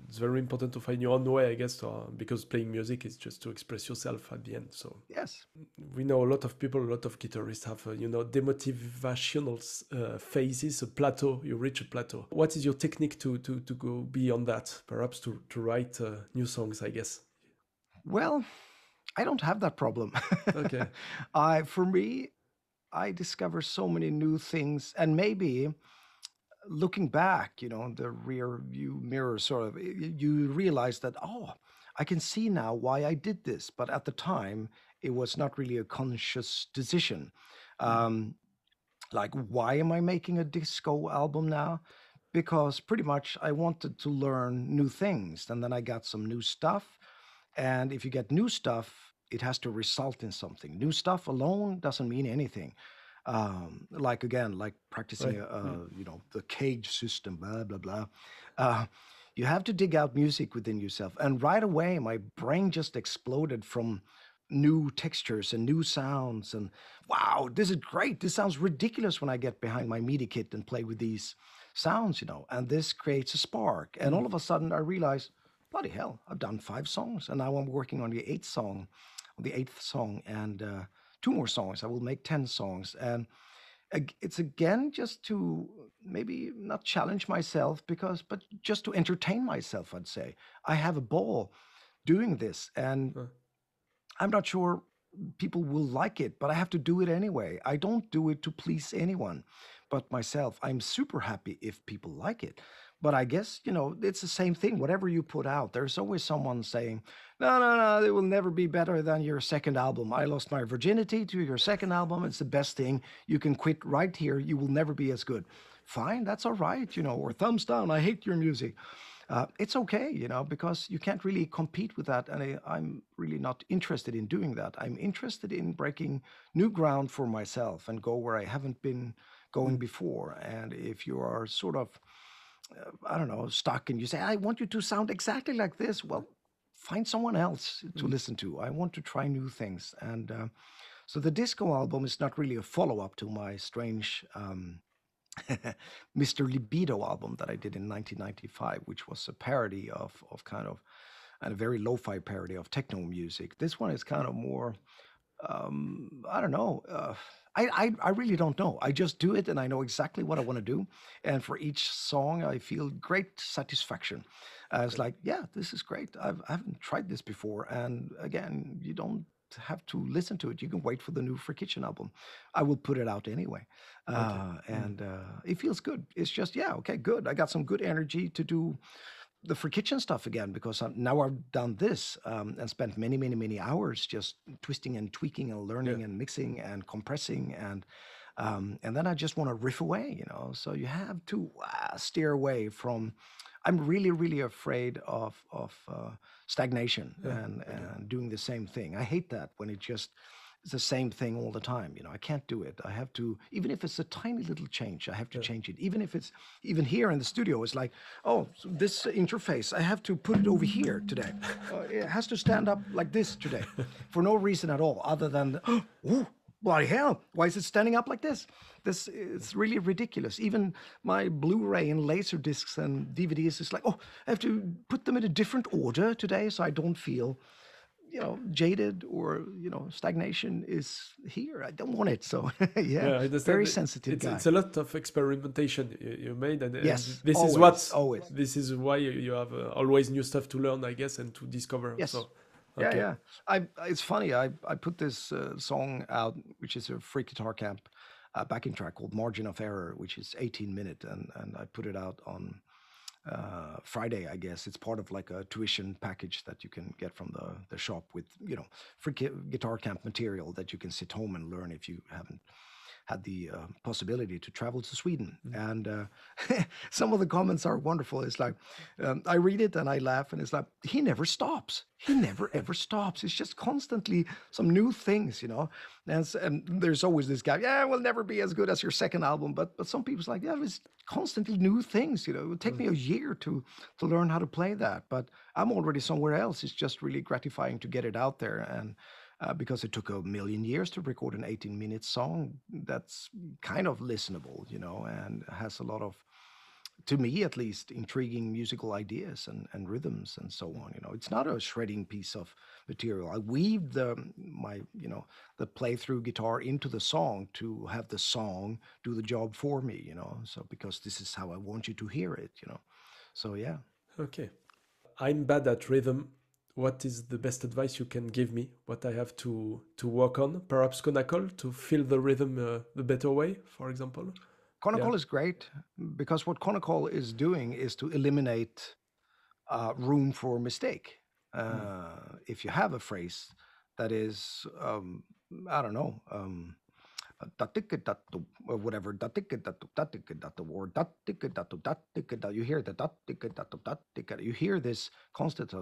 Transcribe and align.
it's 0.09 0.19
very 0.19 0.41
important 0.41 0.73
to 0.73 0.81
find 0.81 1.01
your 1.01 1.13
own 1.13 1.25
way, 1.25 1.51
I 1.51 1.55
guess, 1.55 1.77
to, 1.77 1.89
uh, 1.89 2.11
because 2.17 2.45
playing 2.45 2.73
music 2.73 3.05
is 3.05 3.17
just 3.17 3.43
to 3.43 3.51
express 3.51 3.89
yourself 3.89 4.33
at 4.33 4.45
the 4.45 4.57
end. 4.57 4.69
So 4.71 4.97
yes, 5.09 5.47
we 5.95 6.05
know 6.05 6.25
a 6.25 6.29
lot 6.29 6.45
of 6.45 6.59
people, 6.59 6.81
a 6.81 6.91
lot 6.91 7.05
of 7.05 7.19
guitarists 7.19 7.65
have, 7.65 7.87
uh, 7.87 7.93
you 7.93 8.09
know, 8.09 8.25
demotivational 8.25 9.85
uh, 9.93 10.19
phases, 10.19 10.83
a 10.83 10.87
plateau. 10.87 11.41
You 11.45 11.57
reach 11.57 11.81
a 11.81 11.85
plateau. 11.85 12.27
What 12.31 12.57
is 12.57 12.65
your 12.65 12.75
technique 12.75 13.19
to 13.21 13.39
to 13.39 13.61
to 13.61 13.75
go 13.75 14.03
beyond 14.03 14.47
that? 14.49 14.83
Perhaps 14.87 15.21
to 15.21 15.41
to 15.51 15.61
write 15.61 16.01
uh, 16.01 16.17
new 16.35 16.47
songs, 16.47 16.83
I 16.83 16.91
guess. 16.91 17.21
Well, 18.05 18.45
I 19.17 19.25
don't 19.25 19.41
have 19.41 19.61
that 19.61 19.77
problem. 19.77 20.13
okay. 20.55 20.87
I 21.35 21.63
for 21.63 21.85
me, 21.85 22.31
I 22.93 23.13
discover 23.13 23.63
so 23.63 23.89
many 23.89 24.11
new 24.11 24.39
things, 24.39 24.95
and 24.97 25.17
maybe 25.17 25.73
looking 26.69 27.09
back, 27.09 27.63
you 27.63 27.69
know, 27.69 27.93
the 27.95 28.11
rear 28.11 28.61
view 28.69 29.01
mirror 29.03 29.39
sort 29.39 29.69
of, 29.69 29.79
you 29.81 30.49
realize 30.49 30.99
that, 31.01 31.15
oh, 31.23 31.55
I 31.97 32.05
can 32.05 32.21
see 32.21 32.49
now 32.49 32.75
why 32.75 33.05
I 33.05 33.15
did 33.15 33.43
this. 33.45 33.71
But 33.71 33.91
at 33.91 34.05
the 34.05 34.13
time, 34.13 34.69
it 35.03 35.15
was 35.15 35.37
not 35.37 35.59
really 35.59 35.79
a 35.79 35.85
conscious 35.85 36.67
decision. 36.75 37.33
Mm. 37.81 37.87
Um, 37.87 38.35
like, 39.13 39.33
why 39.35 39.75
am 39.75 39.93
I 39.93 40.01
making 40.01 40.39
a 40.39 40.45
disco 40.45 41.09
album 41.11 41.49
now? 41.49 41.81
because 42.37 42.81
pretty 42.81 43.03
much 43.03 43.39
I 43.41 43.51
wanted 43.51 43.99
to 44.01 44.11
learn 44.11 44.77
new 44.77 44.91
things. 44.91 45.49
And 45.49 45.65
then 45.65 45.73
I 45.73 45.81
got 45.81 46.05
some 46.05 46.27
new 46.27 46.43
stuff. 46.43 46.99
And 47.57 47.95
if 47.95 48.05
you 48.05 48.11
get 48.11 48.31
new 48.31 48.51
stuff, 48.51 49.15
it 49.31 49.41
has 49.41 49.59
to 49.61 49.71
result 49.71 50.23
in 50.23 50.31
something. 50.31 50.79
New 50.79 50.93
stuff 50.93 51.29
alone 51.29 51.79
doesn't 51.81 52.11
mean 52.11 52.27
anything. 52.27 52.75
Um, 53.27 53.89
like 53.91 54.23
again, 54.25 54.57
like 54.57 54.75
practicing, 54.91 55.39
Right. 55.41 55.49
uh, 55.51 55.87
you 55.97 56.05
know, 56.05 56.21
the 56.33 56.43
cage 56.43 56.89
system, 56.97 57.37
blah 57.37 57.65
blah 57.65 57.79
blah. 57.79 58.07
Uh, 58.57 58.87
you 59.35 59.45
have 59.45 59.65
to 59.65 59.73
dig 59.73 59.95
out 59.95 60.15
music 60.15 60.55
within 60.55 60.81
yourself, 60.81 61.13
and 61.21 61.43
right 61.43 61.63
away, 61.63 61.99
my 61.99 62.19
brain 62.37 62.71
just 62.71 62.97
exploded 62.97 63.65
from 63.65 64.01
new 64.49 64.91
textures 64.93 65.53
and 65.53 65.67
new 65.67 65.83
sounds. 65.83 66.55
And 66.55 66.71
wow, 67.09 67.49
this 67.53 67.69
is 67.71 67.77
great. 67.77 68.21
This 68.21 68.35
sounds 68.35 68.59
ridiculous 68.59 69.21
when 69.21 69.29
I 69.29 69.37
get 69.37 69.61
behind 69.61 69.89
my 69.89 70.01
MIDI 70.01 70.27
kit 70.27 70.55
and 70.55 70.67
play 70.67 70.85
with 70.85 70.99
these 70.99 71.35
sounds, 71.75 72.21
you 72.21 72.27
know. 72.29 72.47
And 72.51 72.69
this 72.69 72.93
creates 72.93 73.35
a 73.35 73.39
spark. 73.39 73.97
And 74.01 74.15
all 74.15 74.25
of 74.25 74.35
a 74.35 74.41
sudden, 74.41 74.73
I 74.73 74.79
realize, 74.79 75.31
bloody 75.73 75.89
hell, 75.89 76.21
I've 76.29 76.39
done 76.39 76.61
five 76.61 76.87
songs, 76.89 77.29
and 77.29 77.39
now 77.39 77.57
I'm 77.57 77.67
working 77.67 78.01
on 78.01 78.11
the 78.11 78.23
eighth 78.31 78.47
song, 78.47 78.87
the 79.39 79.53
eighth 79.53 79.83
song, 79.83 80.23
and 80.27 80.63
uh, 80.63 80.83
two 81.27 81.33
more 81.35 81.49
songs. 81.49 81.85
I 81.85 81.89
will 81.89 82.05
make 82.11 82.23
ten 82.25 82.47
songs, 82.47 82.97
and 83.01 83.27
it's 84.23 84.39
again 84.41 84.93
just 84.93 85.25
to 85.25 85.69
maybe 86.05 86.53
not 86.57 86.85
challenge 86.85 87.29
myself 87.29 87.85
because, 87.89 88.23
but 88.23 88.43
just 88.63 88.85
to 88.87 88.95
entertain 88.95 89.45
myself. 89.47 89.95
I'd 89.95 90.09
say 90.09 90.37
I 90.67 90.77
have 90.77 90.97
a 90.99 91.09
ball 91.17 91.53
doing 92.07 92.37
this, 92.39 92.71
and 92.77 93.15
Huh. 93.17 93.27
I'm 94.21 94.31
not 94.31 94.47
sure 94.47 94.83
people 95.39 95.65
will 95.65 95.87
like 95.87 96.21
it, 96.21 96.39
but 96.41 96.51
I 96.51 96.55
have 96.55 96.71
to 96.71 96.79
do 96.79 97.03
it 97.03 97.09
anyway. 97.09 97.61
I 97.67 97.77
don't 97.77 98.11
do 98.13 98.31
it 98.31 98.43
to 98.45 98.53
please 98.53 98.95
anyone 98.95 99.45
but 99.91 100.11
myself. 100.13 100.59
I'm 100.63 100.81
super 100.81 101.21
happy 101.21 101.59
if 101.63 101.85
people 101.87 102.13
like 102.13 102.45
it. 102.45 102.61
But 103.03 103.15
I 103.15 103.25
guess, 103.25 103.61
you 103.65 103.73
know, 103.73 103.97
it's 104.03 104.21
the 104.21 104.29
same 104.29 104.55
thing. 104.55 104.79
Whatever 104.79 105.09
you 105.09 105.23
put 105.23 105.47
out, 105.47 105.73
there's 105.73 105.99
always 105.99 106.25
someone 106.25 106.63
saying, 106.63 107.03
no, 107.39 107.59
no, 107.59 107.77
no, 107.77 108.07
it 108.07 108.11
will 108.11 108.23
never 108.23 108.51
be 108.51 108.67
better 108.67 109.03
than 109.03 109.23
your 109.23 109.41
second 109.41 109.77
album. 109.77 110.13
I 110.13 110.25
lost 110.25 110.51
my 110.51 110.65
virginity 110.65 111.27
to 111.27 111.41
your 111.41 111.59
second 111.59 111.93
album. 111.93 112.25
It's 112.25 112.39
the 112.39 112.47
best 112.47 112.77
thing. 112.77 113.03
You 113.27 113.39
can 113.39 113.55
quit 113.55 113.85
right 113.85 114.15
here. 114.17 114.39
You 114.39 114.57
will 114.57 114.69
never 114.69 114.95
be 114.95 115.11
as 115.11 115.25
good. 115.25 115.45
Fine, 115.85 116.25
that's 116.25 116.47
all 116.47 116.55
right, 116.55 116.97
you 116.97 117.03
know, 117.03 117.15
or 117.15 117.33
thumbs 117.33 117.65
down. 117.65 117.91
I 117.91 118.01
hate 118.01 118.27
your 118.27 118.37
music 118.37 118.75
uh, 119.29 119.47
it's 119.59 119.75
okay, 119.75 120.11
you 120.11 120.29
know, 120.29 120.45
because 120.45 120.87
you 120.89 120.99
can't 120.99 121.25
really 121.25 121.47
compete 121.47 121.97
with 121.97 122.07
that. 122.07 122.29
And 122.29 122.43
I, 122.43 122.59
I'm 122.67 123.03
really 123.17 123.39
not 123.39 123.65
interested 123.69 124.15
in 124.15 124.27
doing 124.27 124.55
that. 124.55 124.75
I'm 124.79 124.97
interested 124.99 125.53
in 125.53 125.73
breaking 125.73 126.23
new 126.55 126.71
ground 126.71 127.11
for 127.11 127.27
myself 127.27 127.89
and 127.89 128.01
go 128.01 128.17
where 128.17 128.37
I 128.37 128.45
haven't 128.45 128.81
been 128.83 129.15
going 129.51 129.79
before. 129.79 130.39
And 130.43 130.73
if 130.73 131.07
you 131.07 131.19
are 131.21 131.47
sort 131.47 131.77
of, 131.77 131.89
uh, 132.73 132.91
I 133.07 133.19
don't 133.19 133.29
know, 133.29 133.49
stuck 133.49 133.91
and 133.91 134.01
you 134.01 134.07
say, 134.07 134.19
I 134.19 134.37
want 134.37 134.61
you 134.61 134.67
to 134.67 134.81
sound 134.81 135.11
exactly 135.11 135.55
like 135.55 135.77
this, 135.77 136.05
well, 136.05 136.27
find 136.75 137.07
someone 137.07 137.37
else 137.37 137.85
to 137.97 138.07
listen 138.07 138.37
to. 138.37 138.61
I 138.61 138.71
want 138.71 138.93
to 138.95 139.01
try 139.01 139.27
new 139.29 139.49
things. 139.49 139.95
And 140.01 140.31
uh, 140.31 140.49
so 141.07 141.21
the 141.21 141.31
disco 141.31 141.75
album 141.75 142.05
is 142.05 142.21
not 142.21 142.39
really 142.39 142.57
a 142.57 142.63
follow 142.63 143.01
up 143.01 143.17
to 143.17 143.29
my 143.29 143.57
strange. 143.57 144.25
Um, 144.35 144.81
Mr. 146.17 146.51
Libido 146.51 147.05
album 147.05 147.37
that 147.39 147.51
I 147.51 147.57
did 147.57 147.77
in 147.77 147.87
1995, 147.87 148.81
which 148.87 149.07
was 149.07 149.29
a 149.29 149.35
parody 149.35 149.91
of 149.91 150.25
of 150.31 150.43
kind 150.45 150.67
of 150.67 150.81
and 151.43 151.53
a 151.53 151.57
very 151.57 151.79
lo-fi 151.79 152.19
parody 152.19 152.55
of 152.55 152.71
techno 152.71 153.01
music. 153.01 153.59
This 153.59 153.79
one 153.79 153.91
is 153.91 154.03
kind 154.03 154.27
of 154.27 154.35
more 154.35 154.75
um, 155.47 156.11
I 156.31 156.41
don't 156.41 156.51
know. 156.51 156.83
Uh, 156.89 157.15
I, 157.57 157.69
I 157.85 157.93
I 158.09 158.11
really 158.11 158.37
don't 158.37 158.59
know. 158.59 158.79
I 158.83 158.93
just 158.93 159.19
do 159.19 159.35
it, 159.35 159.49
and 159.49 159.59
I 159.59 159.67
know 159.67 159.83
exactly 159.83 160.23
what 160.25 160.39
I 160.39 160.43
want 160.43 160.59
to 160.59 160.63
do. 160.75 160.87
And 161.25 161.43
for 161.43 161.57
each 161.59 161.91
song, 161.91 162.45
I 162.45 162.59
feel 162.59 162.91
great 162.91 163.41
satisfaction. 163.41 164.25
Uh, 164.73 164.83
it's 164.87 164.99
like, 164.99 165.15
yeah, 165.23 165.43
this 165.55 165.73
is 165.73 165.83
great. 165.83 166.11
I've, 166.21 166.41
I 166.49 166.53
haven't 166.53 166.81
tried 166.81 167.09
this 167.09 167.23
before. 167.23 167.65
And 167.71 168.11
again, 168.21 168.79
you 168.83 168.95
don't 168.95 169.25
have 169.59 169.85
to 169.87 170.05
listen 170.13 170.37
to 170.39 170.51
it. 170.51 170.61
You 170.61 170.69
can 170.69 170.83
wait 170.83 171.01
for 171.01 171.13
the 171.13 171.23
new 171.23 171.37
Freak 171.37 171.59
Kitchen 171.59 171.85
album. 171.85 172.11
I 172.55 172.63
will 172.63 172.77
put 172.77 172.99
it 172.99 173.09
out 173.09 173.29
anyway. 173.29 173.65
Okay. 174.09 174.19
Uh, 174.19 174.43
Mm. 174.69 174.85
and 174.85 175.03
uh, 175.03 175.41
it 175.45 175.59
feels 175.59 175.81
good. 175.81 176.05
It's 176.17 176.31
just, 176.31 176.57
yeah, 176.57 176.73
okay, 176.75 176.97
good. 176.97 177.27
I 177.29 177.35
got 177.35 177.51
some 177.51 177.65
good 177.65 177.81
energy 177.83 178.29
to 178.31 178.45
do 178.45 178.77
the 179.47 179.55
Freak 179.55 179.75
Kitchen 179.75 180.01
stuff 180.01 180.27
again 180.27 180.53
because 180.53 180.83
I'm, 180.83 180.95
now 180.97 181.21
I've 181.21 181.51
done 181.53 181.77
this 181.77 182.19
um, 182.25 182.57
and 182.59 182.69
spent 182.69 182.99
many, 182.99 183.17
many, 183.17 183.35
many 183.35 183.59
hours 183.61 184.07
just 184.07 184.37
twisting 184.63 184.97
and 184.97 185.13
tweaking 185.13 185.51
and 185.51 185.69
learning 185.69 186.03
and 186.03 186.17
mixing 186.19 186.61
and 186.61 186.87
compressing 186.87 187.55
and 187.55 187.85
um, 188.39 188.79
and 188.83 188.95
then 188.95 189.07
I 189.07 189.15
just 189.15 189.39
want 189.39 189.49
to 189.49 189.55
riff 189.55 189.81
away, 189.81 190.15
you 190.19 190.27
know. 190.29 190.51
So 190.53 190.75
you 190.75 190.87
have 190.87 191.25
to 191.27 191.51
uh, 191.65 191.97
steer 191.97 192.33
away 192.33 192.69
from. 192.69 193.15
I'm 193.65 193.79
really, 193.87 194.11
really 194.11 194.41
afraid 194.41 194.99
of 195.07 195.43
of 195.51 195.75
uh, 195.89 196.11
stagnation 196.47 197.15
Yeah. 197.25 197.31
and 197.39 197.65
and 197.67 198.09
doing 198.09 198.29
the 198.29 198.37
same 198.39 198.67
thing. 198.67 198.95
I 198.95 199.03
hate 199.05 199.31
that 199.31 199.51
when 199.57 199.71
it 199.71 199.79
just 199.79 200.11
the 200.65 200.79
same 200.79 201.11
thing 201.11 201.37
all 201.37 201.53
the 201.53 201.61
time. 201.61 201.93
You 201.97 202.03
know, 202.03 202.11
I 202.11 202.19
can't 202.19 202.47
do 202.47 202.63
it. 202.63 202.81
I 202.85 202.91
have 202.91 203.13
to, 203.15 203.39
even 203.53 203.71
if 203.71 203.85
it's 203.85 203.99
a 203.99 204.05
tiny 204.05 204.43
little 204.43 204.67
change, 204.67 205.09
I 205.09 205.15
have 205.15 205.31
to 205.31 205.41
change 205.41 205.69
it. 205.69 205.77
Even 205.79 206.03
if 206.03 206.15
it's 206.15 206.33
even 206.63 206.85
here 206.85 207.11
in 207.11 207.19
the 207.19 207.25
studio, 207.25 207.63
it's 207.63 207.75
like, 207.75 207.93
oh, 208.25 208.49
so 208.55 208.69
this 208.71 209.05
interface, 209.05 209.73
I 209.73 209.81
have 209.81 210.03
to 210.05 210.17
put 210.17 210.39
it 210.39 210.47
over 210.49 210.65
here 210.65 211.03
today. 211.07 211.33
Uh, 211.73 211.77
it 211.91 212.07
has 212.07 212.27
to 212.29 212.37
stand 212.37 212.69
up 212.69 212.81
like 212.93 213.13
this 213.13 213.37
today, 213.37 213.63
for 214.11 214.23
no 214.23 214.35
reason 214.35 214.71
at 214.71 214.81
all, 214.81 215.01
other 215.05 215.29
than, 215.29 215.61
oh, 216.09 216.27
bloody 216.63 216.87
hell, 216.87 217.21
why 217.35 217.47
is 217.47 217.57
it 217.57 217.63
standing 217.63 217.95
up 217.95 218.09
like 218.09 218.23
this? 218.23 218.47
This 218.83 219.09
it's 219.13 219.55
really 219.55 219.79
ridiculous. 219.79 220.41
Even 220.41 220.75
my 221.05 221.29
Blu-ray 221.29 221.91
and 221.91 222.07
laser 222.07 222.39
discs 222.39 222.79
and 222.79 223.07
DVDs 223.15 223.61
is 223.61 223.73
like, 223.73 223.83
oh, 223.85 223.99
I 224.27 224.31
have 224.33 224.41
to 224.41 224.75
put 224.89 225.05
them 225.05 225.17
in 225.17 225.25
a 225.25 225.29
different 225.29 225.67
order 225.73 226.15
today, 226.15 226.49
so 226.49 226.65
I 226.65 226.71
don't 226.71 226.97
feel 226.97 227.39
you 228.11 228.21
know 228.21 228.39
jaded 228.51 229.05
or 229.11 229.43
you 229.59 229.71
know 229.71 229.87
stagnation 229.91 230.65
is 230.67 231.15
here 231.29 231.63
i 231.65 231.71
don't 231.71 231.93
want 231.93 232.09
it 232.09 232.25
so 232.25 232.51
yeah, 232.77 233.21
Yeah, 233.21 233.39
very 233.39 233.67
sensitive 233.67 234.15
it's, 234.15 234.25
guy 234.25 234.35
it's 234.35 234.47
a 234.47 234.51
lot 234.51 234.77
of 234.77 234.95
experimentation 234.95 235.97
you, 236.01 236.29
you 236.29 236.35
made, 236.35 236.63
and, 236.63 236.75
and 236.77 236.85
Yes, 236.85 237.21
this 237.25 237.37
is 237.37 237.57
always, 237.57 237.59
what 237.59 237.91
always. 237.95 238.23
this 238.31 238.57
is 238.57 238.75
why 238.75 238.97
you 238.97 239.11
you 239.11 239.33
have 239.33 239.53
uh, 239.53 239.81
always 239.81 240.11
new 240.11 240.23
stuff 240.23 240.49
to 240.51 240.59
learn, 240.59 240.85
I 240.85 240.93
guess, 240.93 241.19
and 241.19 241.35
to 241.35 241.47
discover. 241.47 241.95
Yes. 241.99 242.13
So, 242.13 242.29
yeah 242.79 242.95
yeah 242.95 243.15
i 243.49 243.63
it's 243.87 244.03
funny 244.03 244.35
i 244.35 244.51
i 244.69 244.75
put 244.75 244.99
this 244.99 245.33
uh, 245.33 245.59
song 245.59 246.05
out 246.11 246.37
which 246.59 246.77
is 246.77 246.91
a 246.91 247.01
freak 247.01 247.29
guitar 247.29 247.55
camp 247.55 247.81
uh, 248.35 248.45
backing 248.45 248.75
track 248.75 248.95
called 248.97 249.15
margin 249.15 249.47
of 249.47 249.61
error 249.63 249.95
which 249.97 250.19
is 250.19 250.35
18 250.39 250.75
minute 250.75 251.03
and 251.05 251.31
and 251.37 251.57
i 251.57 251.65
put 251.73 251.87
it 251.87 251.97
out 251.97 252.21
on 252.27 252.61
uh, 253.31 253.77
Friday, 253.83 254.27
I 254.27 254.37
guess. 254.37 254.67
It's 254.67 254.77
part 254.77 254.99
of 254.99 255.11
like 255.11 255.31
a 255.31 255.45
tuition 255.45 255.97
package 256.01 256.45
that 256.45 256.63
you 256.63 256.71
can 256.71 256.95
get 256.99 257.15
from 257.15 257.33
the 257.35 257.57
the 257.71 257.79
shop 257.79 258.05
with 258.13 258.27
you 258.47 258.57
know 258.57 258.67
freak 258.99 259.29
guitar 259.51 259.79
camp 259.79 260.05
material 260.05 260.53
that 260.53 260.73
you 260.73 260.79
can 260.79 260.91
sit 260.91 261.13
home 261.13 261.35
and 261.35 261.51
learn 261.51 261.73
if 261.73 261.89
you 261.89 262.01
haven't 262.11 262.41
had 263.07 263.23
the 263.23 263.51
uh, 263.55 263.67
possibility 263.85 264.39
to 264.39 264.51
travel 264.51 264.83
to 264.83 264.97
Sweden. 264.97 265.39
And 265.55 265.87
uh, 265.87 266.05
some 266.91 267.13
of 267.13 267.21
the 267.21 267.27
comments 267.27 267.65
are 267.65 267.79
wonderful. 267.79 268.23
It's 268.23 268.41
like, 268.41 268.55
um, 269.03 269.23
I 269.27 269.37
read 269.37 269.61
it 269.61 269.77
and 269.77 269.89
I 269.89 269.99
laugh, 269.99 270.33
and 270.33 270.43
it's 270.43 270.53
like, 270.53 270.67
he 270.83 271.01
never 271.01 271.25
stops. 271.25 271.85
He 271.99 272.15
never 272.15 272.51
ever 272.53 272.75
stops. 272.75 273.23
It's 273.23 273.33
just 273.33 273.57
constantly 273.57 274.27
some 274.51 274.71
new 274.71 274.91
things, 274.93 275.41
you 275.41 275.49
know. 275.49 275.71
And, 276.09 276.27
and 276.43 276.65
there's 276.67 277.05
always 277.05 277.29
this 277.29 277.43
guy, 277.43 277.59
yeah, 277.59 277.85
we'll 277.85 278.01
never 278.01 278.25
be 278.25 278.41
as 278.41 278.53
good 278.53 278.69
as 278.69 278.83
your 278.83 278.91
second 278.91 279.23
album. 279.25 279.55
But 279.55 279.77
but 279.77 279.87
some 279.87 280.03
people's 280.03 280.29
like, 280.29 280.43
yeah, 280.43 280.57
it's 280.61 280.81
constantly 281.07 281.57
new 281.57 281.83
things, 281.83 282.27
you 282.27 282.35
know. 282.35 282.41
It 282.41 282.49
would 282.49 282.61
take 282.61 282.77
me 282.77 282.89
a 282.89 282.93
year 282.93 283.35
to 283.37 283.65
to 283.99 284.07
learn 284.07 284.29
how 284.29 284.41
to 284.41 284.47
play 284.47 284.75
that. 284.75 285.05
But 285.09 285.31
I'm 285.55 285.73
already 285.73 286.01
somewhere 286.01 286.35
else. 286.35 286.65
It's 286.65 286.73
just 286.73 287.03
really 287.03 287.21
gratifying 287.21 287.79
to 287.79 287.89
get 287.89 288.05
it 288.05 288.17
out 288.17 288.41
there 288.41 288.59
and 288.59 288.97
uh, 289.41 289.53
because 289.53 289.85
it 289.85 289.93
took 289.93 290.11
a 290.11 290.23
million 290.23 290.65
years 290.65 290.91
to 290.91 291.01
record 291.01 291.35
an 291.35 291.45
18 291.45 291.79
minute 291.79 292.05
song 292.05 292.55
that's 292.85 293.29
kind 293.63 293.87
of 293.87 294.01
listenable, 294.01 294.71
you 294.71 294.79
know, 294.79 295.07
and 295.09 295.45
has 295.53 295.79
a 295.79 295.83
lot 295.83 296.01
of, 296.01 296.17
to 297.05 297.19
me 297.19 297.43
at 297.43 297.57
least, 297.57 297.91
intriguing 297.91 298.51
musical 298.51 298.95
ideas 298.95 299.49
and, 299.49 299.69
and 299.73 299.89
rhythms 299.89 300.39
and 300.41 300.51
so 300.51 300.69
on. 300.69 300.93
You 300.95 301.01
know, 301.03 301.13
it's 301.13 301.31
not 301.31 301.47
a 301.47 301.61
shredding 301.61 302.07
piece 302.07 302.35
of 302.35 302.55
material. 302.89 303.31
I 303.31 303.39
weave 303.39 303.93
the 303.93 304.17
my 304.37 304.81
you 304.95 305.09
know 305.09 305.27
the 305.59 305.67
playthrough 305.67 306.25
guitar 306.25 306.63
into 306.63 306.89
the 306.89 306.99
song 306.99 307.49
to 307.55 307.87
have 307.87 308.09
the 308.09 308.19
song 308.19 308.79
do 309.05 309.15
the 309.15 309.23
job 309.23 309.55
for 309.55 309.83
me. 309.83 310.03
You 310.07 310.15
know, 310.15 310.39
so 310.45 310.65
because 310.71 311.01
this 311.01 311.21
is 311.21 311.35
how 311.35 311.53
I 311.53 311.59
want 311.59 311.87
you 311.87 311.95
to 311.95 312.07
hear 312.07 312.33
it. 312.33 312.53
You 312.63 312.73
know, 312.73 312.81
so 313.35 313.55
yeah. 313.55 313.77
Okay. 314.19 314.49
I'm 315.19 315.45
bad 315.45 315.67
at 315.69 315.89
rhythm. 315.89 316.31
What 316.77 317.07
is 317.07 317.25
the 317.33 317.39
best 317.39 317.65
advice 317.65 317.99
you 317.99 318.05
can 318.05 318.27
give 318.27 318.53
me? 318.53 318.65
What 318.85 319.05
I 319.07 319.13
have 319.13 319.35
to 319.45 319.81
to 320.01 320.07
work 320.21 320.39
on? 320.39 320.61
Perhaps 320.69 321.01
Konnakol 321.01 321.45
to 321.57 321.73
feel 321.73 322.05
the 322.05 322.21
rhythm 322.21 322.53
uh, 322.59 322.81
the 322.95 323.03
better 323.13 323.31
way, 323.31 323.51
for 323.77 323.89
example. 323.89 324.27
Konnakol 324.85 325.15
is 325.15 325.25
great 325.25 325.71
because 326.17 326.47
what 326.47 326.61
Konnakol 326.61 327.11
is 327.11 327.33
doing 327.33 327.73
is 327.73 327.97
to 327.97 328.11
eliminate 328.11 328.95
uh, 329.71 329.93
room 329.97 330.33
for 330.33 330.59
mistake. 330.61 331.07
Uh, 331.55 332.37
If 332.47 332.59
you 332.65 332.71
have 332.71 332.93
a 332.93 333.01
phrase 333.01 333.39
that 333.97 334.13
is, 334.13 334.67
um, 334.89 335.23
I 335.77 335.81
don't 335.83 335.95
know, 335.95 336.23
um, 336.31 336.77
or 338.69 338.77
whatever, 338.77 339.17
or 340.69 340.91
you 342.53 342.63
hear 342.63 342.83
the 342.83 342.95
you 344.41 344.53
hear 344.53 344.81
this 344.81 345.11
constant 345.35 345.73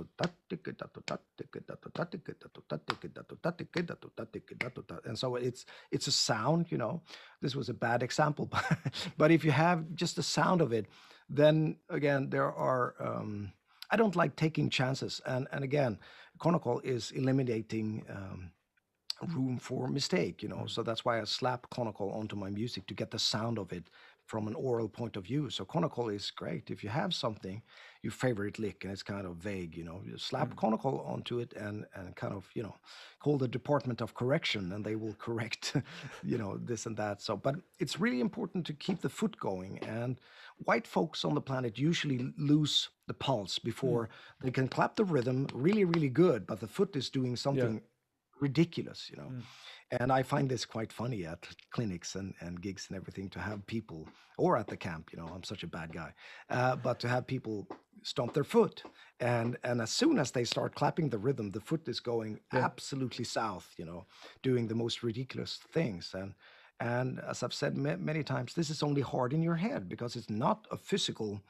and 5.04 5.18
so 5.18 5.36
it's 5.36 5.66
it's 5.92 6.06
a 6.08 6.12
sound, 6.12 6.66
you 6.70 6.78
know. 6.78 7.02
This 7.40 7.54
was 7.56 7.68
a 7.68 7.74
bad 7.74 8.02
example, 8.02 8.50
but 9.18 9.30
if 9.30 9.44
you 9.44 9.52
have 9.52 9.94
just 9.94 10.16
the 10.16 10.22
sound 10.22 10.60
of 10.60 10.72
it, 10.72 10.86
then 11.28 11.76
again 11.88 12.30
there 12.30 12.52
are 12.52 12.94
um, 13.00 13.52
I 13.90 13.96
don't 13.96 14.16
like 14.16 14.36
taking 14.36 14.70
chances, 14.70 15.20
and 15.26 15.48
and 15.52 15.64
again, 15.64 15.98
Konnakol 16.38 16.84
is 16.84 17.12
eliminating. 17.12 18.04
Um, 18.10 18.50
room 19.26 19.58
for 19.58 19.88
mistake, 19.88 20.42
you 20.42 20.48
know. 20.48 20.64
Mm. 20.64 20.70
So 20.70 20.82
that's 20.82 21.04
why 21.04 21.20
I 21.20 21.24
slap 21.24 21.68
Konnakol 21.70 22.14
onto 22.14 22.36
my 22.36 22.50
music 22.50 22.86
to 22.86 22.94
get 22.94 23.10
the 23.10 23.18
sound 23.18 23.58
of 23.58 23.72
it 23.72 23.90
from 24.26 24.48
an 24.48 24.54
oral 24.54 24.88
point 24.88 25.16
of 25.16 25.24
view. 25.24 25.50
So 25.50 25.64
Konnakol 25.64 26.14
is 26.14 26.30
great. 26.30 26.70
If 26.70 26.82
you 26.82 26.88
have 26.88 27.12
something, 27.12 27.60
your 28.02 28.12
favorite 28.12 28.58
lick, 28.58 28.84
and 28.84 28.92
it's 28.92 29.02
kind 29.02 29.26
of 29.26 29.36
vague, 29.36 29.76
you 29.76 29.84
know, 29.84 30.00
you 30.04 30.16
slap 30.16 30.48
mm. 30.48 30.56
Konnakol 30.56 31.06
onto 31.06 31.40
it 31.40 31.52
and 31.54 31.84
and 31.94 32.16
kind 32.16 32.32
of, 32.32 32.48
you 32.54 32.62
know, 32.62 32.74
call 33.20 33.36
the 33.36 33.48
Department 33.48 34.00
of 34.00 34.14
Correction 34.14 34.72
and 34.72 34.84
they 34.84 34.96
will 34.96 35.14
correct, 35.14 35.76
you 36.22 36.38
know, 36.38 36.56
this 36.56 36.86
and 36.86 36.96
that. 36.96 37.20
So, 37.20 37.36
but 37.36 37.56
it's 37.78 38.00
really 38.00 38.20
important 38.20 38.66
to 38.66 38.72
keep 38.72 39.00
the 39.02 39.10
foot 39.10 39.38
going. 39.38 39.78
And 39.80 40.18
white 40.64 40.86
folks 40.86 41.24
on 41.24 41.34
the 41.34 41.40
planet 41.40 41.78
usually 41.78 42.32
lose 42.38 42.88
the 43.06 43.14
pulse 43.14 43.58
before 43.58 44.04
mm. 44.04 44.44
they 44.44 44.50
can 44.50 44.68
clap 44.68 44.96
the 44.96 45.04
rhythm 45.04 45.46
really, 45.52 45.84
really 45.84 46.08
good, 46.08 46.46
but 46.46 46.60
the 46.60 46.68
foot 46.68 46.96
is 46.96 47.10
doing 47.10 47.36
something 47.36 47.74
yeah 47.74 47.90
ridiculous, 48.48 49.00
you 49.10 49.16
know. 49.20 49.30
Mm. 49.34 49.42
And 50.00 50.08
I 50.18 50.22
find 50.22 50.46
this 50.48 50.64
quite 50.74 50.92
funny 50.92 51.20
at 51.32 51.40
clinics 51.76 52.10
and, 52.18 52.34
and 52.44 52.60
gigs 52.66 52.86
and 52.88 52.96
everything 53.00 53.28
to 53.30 53.38
have 53.38 53.58
people, 53.66 54.00
or 54.44 54.50
at 54.60 54.68
the 54.72 54.76
camp, 54.88 55.04
you 55.12 55.18
know, 55.18 55.28
I'm 55.34 55.44
such 55.52 55.62
a 55.62 55.74
bad 55.78 55.88
guy, 56.00 56.10
uh, 56.50 56.76
but 56.86 56.96
to 57.00 57.08
have 57.08 57.26
people 57.34 57.56
stomp 58.02 58.32
their 58.34 58.48
foot. 58.56 58.76
And, 59.20 59.50
and 59.68 59.80
as 59.80 59.92
soon 60.00 60.18
as 60.18 60.30
they 60.30 60.44
start 60.44 60.74
clapping 60.74 61.08
the 61.10 61.22
rhythm, 61.26 61.50
the 61.50 61.66
foot 61.68 61.88
is 61.88 62.00
going 62.00 62.32
yeah. 62.52 62.64
absolutely 62.68 63.24
south, 63.24 63.68
you 63.80 63.86
know, 63.90 64.00
doing 64.42 64.68
the 64.68 64.80
most 64.84 65.02
ridiculous 65.02 65.60
things. 65.72 66.14
And, 66.14 66.34
and 66.80 67.20
as 67.30 67.42
I've 67.42 67.54
said 67.54 67.76
many 67.76 68.22
times, 68.24 68.52
this 68.52 68.70
is 68.70 68.82
only 68.82 69.00
hard 69.12 69.32
in 69.32 69.42
your 69.42 69.58
head 69.66 69.88
because 69.88 70.16
it's 70.16 70.30
not 70.30 70.66
a 70.70 70.76
physical 70.76 71.40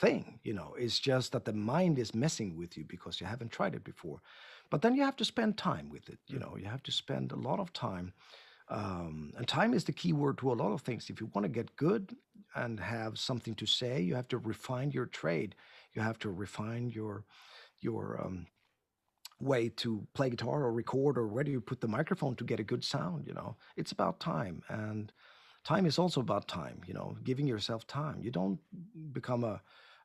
thing, 0.00 0.40
you 0.48 0.54
know, 0.58 0.74
it's 0.78 1.00
just 1.00 1.32
that 1.32 1.44
the 1.44 1.52
mind 1.52 1.98
is 1.98 2.14
messing 2.14 2.50
with 2.60 2.76
you 2.76 2.84
because 2.84 3.20
you 3.20 3.26
haven't 3.26 3.52
tried 3.52 3.74
it 3.74 3.84
before. 3.84 4.20
But 4.70 4.82
then 4.82 4.94
you 4.94 5.02
have 5.02 5.16
to 5.16 5.24
spend 5.24 5.56
time 5.56 5.88
with 5.90 6.08
it. 6.08 6.18
You 6.26 6.38
know, 6.38 6.56
you 6.58 6.66
have 6.66 6.82
to 6.84 6.92
spend 6.92 7.32
a 7.32 7.36
lot 7.36 7.60
of 7.60 7.72
time. 7.72 8.12
Um, 8.68 9.32
and 9.36 9.46
time 9.46 9.74
is 9.74 9.84
the 9.84 9.92
key 9.92 10.12
word 10.12 10.38
to 10.38 10.52
a 10.52 10.54
lot 10.54 10.72
of 10.72 10.80
things. 10.82 11.10
If 11.10 11.20
you 11.20 11.30
want 11.34 11.44
to 11.44 11.50
get 11.50 11.76
good 11.76 12.16
and 12.54 12.80
have 12.80 13.18
something 13.18 13.54
to 13.56 13.66
say, 13.66 14.00
you 14.00 14.14
have 14.14 14.28
to 14.28 14.38
refine 14.38 14.90
your 14.90 15.06
trade. 15.06 15.54
You 15.92 16.02
have 16.02 16.18
to 16.20 16.30
refine 16.30 16.90
your 16.90 17.24
your 17.80 18.20
um, 18.24 18.46
way 19.40 19.68
to 19.68 20.06
play 20.14 20.30
guitar 20.30 20.62
or 20.62 20.72
record 20.72 21.18
or 21.18 21.26
where 21.28 21.44
do 21.44 21.50
you 21.50 21.60
put 21.60 21.80
the 21.80 21.88
microphone 21.88 22.34
to 22.36 22.44
get 22.44 22.60
a 22.60 22.64
good 22.64 22.84
sound. 22.84 23.26
You 23.26 23.34
know, 23.34 23.56
it's 23.76 23.92
about 23.92 24.20
time, 24.20 24.62
and 24.68 25.12
time 25.64 25.86
is 25.86 25.98
also 25.98 26.20
about 26.20 26.48
time. 26.48 26.80
You 26.86 26.94
know, 26.94 27.16
giving 27.24 27.46
yourself 27.46 27.86
time. 27.86 28.22
You 28.22 28.30
don't 28.30 28.58
become 29.12 29.44
a 29.44 29.60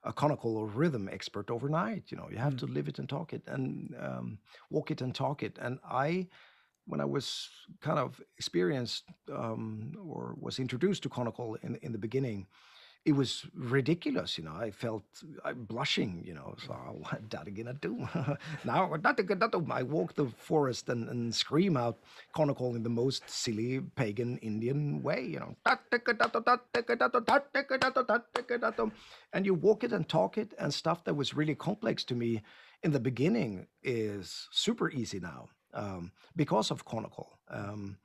a 0.10 0.14
Konnakol 0.14 0.56
or 0.56 0.68
rhythm 0.68 1.08
expert 1.12 1.52
overnight. 1.52 2.06
You 2.10 2.18
know, 2.18 2.28
you 2.32 2.38
have 2.38 2.56
mm. 2.56 2.60
to 2.60 2.66
live 2.66 2.88
it 2.88 3.00
and 3.00 3.08
talk 3.08 3.32
it 3.32 3.44
and 3.48 3.96
um, 4.02 4.40
walk 4.72 4.90
it 4.92 5.02
and 5.02 5.14
talk 5.14 5.44
it. 5.44 5.58
And 5.62 5.78
I, 5.86 6.28
when 6.88 7.00
I 7.00 7.06
was 7.06 7.50
kind 7.80 8.00
of 8.00 8.20
experienced 8.38 9.04
um, 9.32 9.94
or 10.04 10.36
was 10.40 10.60
introduced 10.60 11.04
to 11.04 11.10
Konnakol 11.10 11.64
in 11.64 11.76
in 11.86 11.92
the 11.92 12.04
beginning, 12.08 12.48
it 13.06 13.14
was 13.14 13.46
ridiculous, 13.54 14.38
you 14.38 14.44
know. 14.44 14.56
I 14.56 14.72
felt 14.72 15.04
I'm 15.46 15.64
blushing, 15.64 16.22
you 16.26 16.34
know. 16.34 16.56
So 16.66 16.74
what 16.74 17.22
that 17.30 17.54
gonna 17.56 17.74
do? 17.74 18.08
now 18.66 18.94
I 19.72 19.84
walk 19.84 20.16
the 20.16 20.28
forest 20.28 20.90
and, 20.90 21.10
and 21.10 21.34
scream 21.34 21.78
out 21.78 22.00
Konnakol 22.36 22.76
in 22.76 22.84
the 22.84 22.90
most 22.90 23.30
silly 23.30 23.80
pagan 23.96 24.38
Indian 24.40 25.02
way, 25.02 25.24
you 25.24 25.40
know. 25.40 25.56
And 29.34 29.46
you 29.46 29.54
walk 29.54 29.84
it 29.84 29.94
and 29.94 30.08
talk 30.08 30.38
it, 30.38 30.54
and 30.60 30.74
stuff 30.74 31.04
that 31.06 31.14
was 31.16 31.34
really 31.34 31.56
complex 31.56 32.04
to 32.06 32.16
me 32.16 32.42
in 32.84 32.92
the 32.92 33.00
beginning 33.00 33.68
is 33.84 34.48
super 34.52 34.90
easy 34.92 35.20
now 35.20 35.50
um, 35.74 36.12
because 36.36 36.72
of 36.72 36.86
Konnakol. 36.86 37.28
Um, 37.50 37.98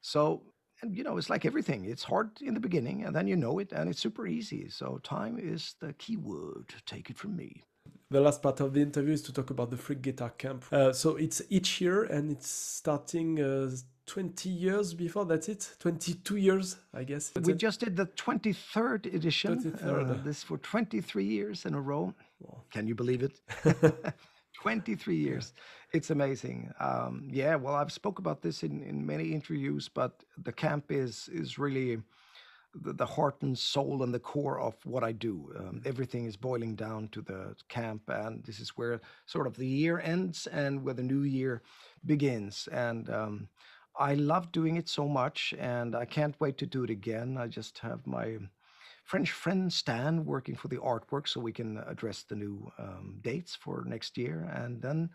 so 0.00 0.42
and 0.82 0.96
you 0.96 1.04
know 1.04 1.16
it's 1.16 1.30
like 1.30 1.44
everything 1.44 1.84
it's 1.84 2.02
hard 2.02 2.30
in 2.40 2.54
the 2.54 2.60
beginning 2.60 3.04
and 3.04 3.14
then 3.14 3.26
you 3.26 3.36
know 3.36 3.58
it 3.58 3.72
and 3.72 3.88
it's 3.88 4.00
super 4.00 4.26
easy 4.26 4.68
so 4.68 4.98
time 5.02 5.38
is 5.38 5.74
the 5.80 5.92
key 5.94 6.16
word 6.16 6.66
take 6.86 7.10
it 7.10 7.18
from 7.18 7.36
me. 7.36 7.62
The 8.10 8.20
last 8.20 8.42
part 8.42 8.58
of 8.60 8.74
the 8.74 8.80
interview 8.80 9.12
is 9.12 9.22
to 9.22 9.32
talk 9.32 9.50
about 9.50 9.70
the 9.70 9.76
freak 9.76 10.02
guitar 10.02 10.30
camp. 10.30 10.64
Uh, 10.72 10.92
so 10.92 11.14
it's 11.14 11.40
each 11.48 11.80
year 11.80 12.02
and 12.04 12.32
it's 12.32 12.50
starting 12.50 13.40
uh, 13.40 13.70
20 14.06 14.48
years 14.48 14.92
before 14.94 15.24
that's 15.24 15.48
it? 15.48 15.70
22 15.78 16.34
years 16.36 16.76
i 16.92 17.04
guess 17.04 17.30
we 17.44 17.52
it. 17.52 17.58
just 17.58 17.78
did 17.78 17.94
the 17.96 18.06
23rd 18.06 19.14
edition 19.14 19.62
23rd. 19.62 20.10
Uh, 20.10 20.24
this 20.24 20.42
for 20.42 20.58
23 20.58 21.24
years 21.24 21.64
in 21.64 21.74
a 21.74 21.80
row. 21.80 22.12
Can 22.72 22.88
you 22.88 22.96
believe 22.96 23.22
it 23.22 23.40
23 24.60 25.16
years. 25.16 25.52
It's 25.92 26.10
amazing. 26.10 26.70
Um, 26.78 27.28
yeah, 27.30 27.56
well, 27.56 27.74
I've 27.74 27.92
spoke 27.92 28.18
about 28.18 28.42
this 28.42 28.62
in, 28.62 28.82
in 28.82 29.04
many 29.04 29.32
interviews, 29.32 29.88
but 29.88 30.22
the 30.38 30.52
camp 30.52 30.84
is 30.90 31.28
is 31.32 31.58
really 31.58 31.98
the, 32.74 32.92
the 32.92 33.06
heart 33.06 33.42
and 33.42 33.58
soul 33.58 34.02
and 34.02 34.14
the 34.14 34.20
core 34.20 34.60
of 34.60 34.74
what 34.84 35.02
I 35.02 35.12
do. 35.12 35.52
Um, 35.58 35.82
everything 35.84 36.26
is 36.26 36.36
boiling 36.36 36.76
down 36.76 37.08
to 37.08 37.22
the 37.22 37.54
camp, 37.68 38.02
and 38.08 38.44
this 38.44 38.60
is 38.60 38.70
where 38.70 39.00
sort 39.26 39.46
of 39.46 39.56
the 39.56 39.66
year 39.66 39.98
ends 39.98 40.46
and 40.46 40.84
where 40.84 40.94
the 40.94 41.02
new 41.02 41.22
year 41.22 41.62
begins. 42.04 42.68
And 42.70 43.10
um, 43.10 43.48
I 43.98 44.14
love 44.14 44.52
doing 44.52 44.76
it 44.76 44.88
so 44.88 45.08
much, 45.08 45.54
and 45.58 45.96
I 45.96 46.04
can't 46.04 46.38
wait 46.40 46.58
to 46.58 46.66
do 46.66 46.84
it 46.84 46.90
again. 46.90 47.36
I 47.38 47.48
just 47.48 47.78
have 47.78 48.06
my 48.06 48.38
French 49.10 49.32
friend 49.32 49.72
Stan 49.72 50.24
working 50.24 50.54
for 50.54 50.68
the 50.68 50.76
artwork 50.76 51.26
so 51.26 51.40
we 51.40 51.50
can 51.50 51.78
address 51.88 52.22
the 52.22 52.36
new 52.36 52.70
um, 52.78 53.18
dates 53.22 53.56
for 53.56 53.82
next 53.84 54.16
year. 54.16 54.48
And 54.54 54.80
then 54.80 55.10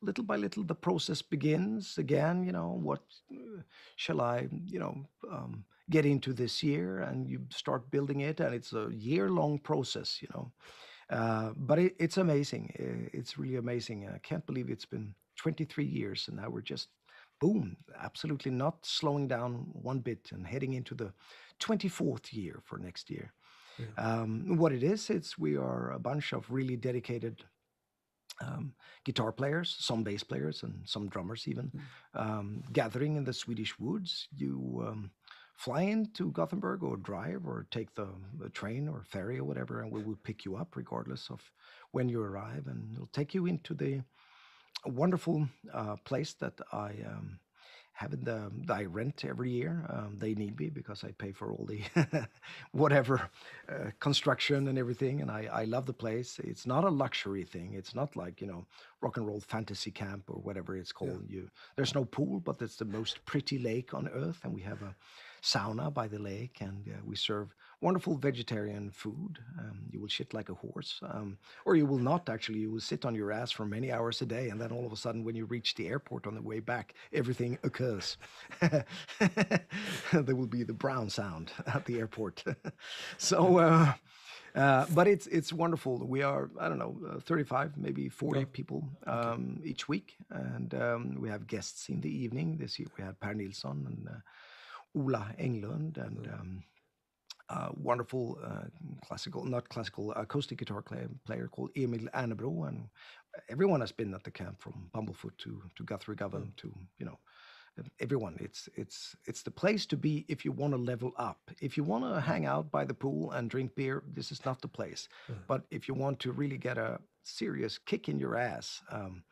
little 0.00 0.22
by 0.22 0.36
little, 0.36 0.62
the 0.62 0.76
process 0.76 1.22
begins 1.22 1.98
again. 1.98 2.44
You 2.44 2.52
know, 2.52 2.78
what 2.80 3.02
uh, 3.32 3.62
shall 3.96 4.20
I, 4.20 4.46
you 4.64 4.78
know, 4.78 4.94
um, 5.28 5.64
get 5.90 6.06
into 6.06 6.32
this 6.32 6.62
year? 6.62 7.00
And 7.00 7.28
you 7.28 7.40
start 7.48 7.90
building 7.90 8.20
it, 8.20 8.38
and 8.38 8.54
it's 8.54 8.74
a 8.74 8.90
year 8.92 9.28
long 9.28 9.58
process, 9.58 10.22
you 10.22 10.28
know. 10.32 10.52
Uh, 11.10 11.50
but 11.56 11.80
it, 11.80 11.96
it's 11.98 12.18
amazing. 12.18 12.70
It's 13.12 13.38
really 13.38 13.56
amazing. 13.56 14.08
I 14.08 14.18
can't 14.18 14.46
believe 14.46 14.70
it's 14.70 14.86
been 14.86 15.16
23 15.36 15.84
years, 15.84 16.28
and 16.28 16.36
now 16.36 16.48
we're 16.48 16.60
just 16.60 16.90
boom, 17.40 17.76
absolutely 18.00 18.52
not 18.52 18.86
slowing 18.86 19.26
down 19.26 19.66
one 19.72 19.98
bit 19.98 20.30
and 20.30 20.46
heading 20.46 20.74
into 20.74 20.94
the 20.94 21.12
24th 21.62 22.32
year 22.32 22.60
for 22.64 22.78
next 22.78 23.10
year. 23.10 23.32
Yeah. 23.78 24.20
Um, 24.20 24.56
what 24.56 24.72
it 24.72 24.82
is, 24.82 25.10
it's 25.10 25.38
we 25.38 25.56
are 25.56 25.92
a 25.92 25.98
bunch 25.98 26.32
of 26.32 26.50
really 26.50 26.76
dedicated 26.76 27.44
um, 28.40 28.74
guitar 29.04 29.32
players, 29.32 29.76
some 29.78 30.02
bass 30.02 30.22
players, 30.22 30.62
and 30.62 30.82
some 30.84 31.08
drummers 31.08 31.46
even, 31.46 31.70
mm. 31.70 32.20
um, 32.20 32.62
gathering 32.72 33.16
in 33.16 33.24
the 33.24 33.32
Swedish 33.32 33.78
woods. 33.78 34.28
You 34.34 34.84
um, 34.86 35.10
fly 35.56 35.82
into 35.82 36.32
Gothenburg 36.32 36.82
or 36.82 36.96
drive 36.96 37.46
or 37.46 37.66
take 37.70 37.94
the, 37.94 38.08
the, 38.38 38.48
train 38.50 38.88
or 38.88 39.04
ferry 39.04 39.38
or 39.38 39.44
whatever, 39.44 39.80
and 39.80 39.92
we 39.92 40.02
will 40.02 40.18
pick 40.24 40.44
you 40.44 40.56
up 40.56 40.76
regardless 40.76 41.28
of 41.30 41.40
when 41.92 42.08
you 42.08 42.20
arrive, 42.22 42.66
and 42.66 42.92
it'll 42.94 43.06
take 43.06 43.34
you 43.34 43.46
into 43.46 43.74
the 43.74 44.02
wonderful 44.86 45.46
uh, 45.72 45.96
place 46.04 46.32
that 46.34 46.58
I 46.72 46.96
um, 47.06 47.38
having 48.02 48.24
the, 48.30 48.50
the 48.66 48.74
I 48.74 48.84
rent 48.84 49.24
every 49.24 49.50
year. 49.50 49.84
Um, 49.88 50.16
they 50.18 50.34
need 50.34 50.58
me 50.58 50.68
because 50.70 51.04
I 51.04 51.12
pay 51.12 51.32
for 51.32 51.52
all 51.52 51.66
the 51.72 51.80
whatever 52.72 53.30
uh, 53.68 53.90
construction 54.00 54.68
and 54.68 54.76
everything, 54.78 55.20
and 55.22 55.30
I, 55.30 55.48
I 55.62 55.64
love 55.64 55.86
the 55.86 55.92
place. 56.04 56.40
It's 56.42 56.66
not 56.66 56.82
a 56.84 56.90
luxury 57.04 57.44
thing. 57.44 57.74
It's 57.74 57.94
not 57.94 58.16
like 58.16 58.40
you 58.40 58.48
know 58.48 58.66
rock 59.00 59.16
and 59.18 59.26
roll 59.26 59.40
fantasy 59.40 59.92
camp 59.92 60.24
or 60.28 60.38
whatever 60.46 60.76
it's 60.76 60.92
called. 60.92 61.24
Yeah. 61.28 61.36
You 61.36 61.50
there's 61.76 61.94
no 61.94 62.04
pool, 62.04 62.40
but 62.40 62.60
it's 62.60 62.76
the 62.76 62.90
most 62.98 63.24
pretty 63.24 63.58
lake 63.58 63.94
on 63.94 64.08
earth, 64.08 64.40
and 64.44 64.52
we 64.52 64.62
have 64.62 64.82
a 64.82 64.94
sauna 65.42 65.92
by 65.92 66.06
the 66.06 66.18
lake, 66.18 66.58
and 66.60 66.86
uh, 66.88 67.00
we 67.04 67.16
serve 67.16 67.54
wonderful 67.80 68.16
vegetarian 68.16 68.90
food. 68.90 69.38
Um, 69.58 69.80
you 69.90 70.00
will 70.00 70.08
shit 70.08 70.32
like 70.32 70.48
a 70.48 70.54
horse, 70.54 71.00
um, 71.02 71.36
or 71.64 71.74
you 71.74 71.84
will 71.84 71.98
not 71.98 72.28
actually. 72.28 72.60
You 72.60 72.70
will 72.70 72.80
sit 72.80 73.04
on 73.04 73.14
your 73.14 73.32
ass 73.32 73.50
for 73.50 73.66
many 73.66 73.92
hours 73.92 74.22
a 74.22 74.26
day, 74.26 74.48
and 74.48 74.60
then 74.60 74.70
all 74.70 74.86
of 74.86 74.92
a 74.92 74.96
sudden, 74.96 75.24
when 75.24 75.34
you 75.34 75.44
reach 75.46 75.74
the 75.74 75.88
airport 75.88 76.26
on 76.26 76.34
the 76.34 76.42
way 76.42 76.60
back, 76.60 76.94
everything 77.12 77.58
occurs. 77.64 78.16
there 78.60 80.36
will 80.36 80.46
be 80.46 80.62
the 80.62 80.72
brown 80.72 81.10
sound 81.10 81.52
at 81.66 81.84
the 81.84 81.98
airport. 81.98 82.44
so. 83.18 83.58
Uh, 83.58 83.92
uh, 84.54 84.84
but 84.94 85.08
it's 85.08 85.26
it's 85.28 85.50
wonderful. 85.50 85.96
We 86.06 86.22
are 86.22 86.50
I 86.60 86.68
don't 86.68 86.78
know 86.78 86.94
uh, 87.10 87.20
35 87.20 87.78
maybe 87.78 88.10
40 88.10 88.40
yeah. 88.40 88.46
people 88.52 88.86
um, 89.06 89.56
okay. 89.60 89.70
each 89.70 89.88
week, 89.88 90.14
and 90.28 90.74
um, 90.74 91.16
we 91.18 91.30
have 91.30 91.46
guests 91.46 91.88
in 91.88 92.02
the 92.02 92.10
evening. 92.10 92.58
This 92.58 92.78
year 92.78 92.88
we 92.98 93.02
had 93.02 93.18
Per 93.18 93.32
Nilsson 93.32 93.86
and 93.86 94.06
uh, 94.06 94.20
Ola 94.96 95.34
Englund 95.38 95.96
and 95.98 96.26
um, 96.28 96.62
a 97.48 97.70
wonderful 97.76 98.38
uh, 98.44 98.64
classical, 99.06 99.44
not 99.44 99.68
classical, 99.68 100.12
acoustic 100.12 100.58
guitar 100.58 100.82
player 100.82 101.48
called 101.48 101.70
Emil 101.76 102.08
Ernebro. 102.14 102.68
And 102.68 102.88
everyone 103.48 103.80
has 103.80 103.92
been 103.92 104.14
at 104.14 104.24
the 104.24 104.30
camp 104.30 104.60
from 104.60 104.90
Bumblefoot 104.94 105.36
to, 105.38 105.62
to 105.76 105.84
Guthrie 105.84 106.16
Govan 106.16 106.52
to, 106.58 106.72
you 106.98 107.06
know, 107.06 107.18
everyone. 108.00 108.36
It's 108.40 108.68
it's 108.74 109.16
it's 109.24 109.42
the 109.42 109.50
place 109.50 109.86
to 109.86 109.96
be 109.96 110.24
if 110.28 110.44
you 110.44 110.52
want 110.52 110.74
to 110.74 110.78
level 110.78 111.12
up. 111.16 111.50
If 111.60 111.76
you 111.76 111.84
want 111.84 112.04
to 112.04 112.20
hang 112.20 112.46
out 112.46 112.70
by 112.70 112.84
the 112.84 112.94
pool 112.94 113.30
and 113.32 113.48
drink 113.48 113.74
beer 113.74 114.02
this 114.12 114.30
is 114.30 114.44
not 114.44 114.60
the 114.60 114.68
place. 114.68 115.08
Mm. 115.30 115.36
but 115.46 115.62
if 115.70 115.88
you 115.88 115.94
want 115.94 116.20
to 116.20 116.32
really 116.32 116.58
get 116.58 116.76
a 116.76 117.00
serious 117.22 117.78
kick 117.78 118.08
in 118.08 118.18
your 118.18 118.36
ass 118.36 118.82
um, 118.90 119.22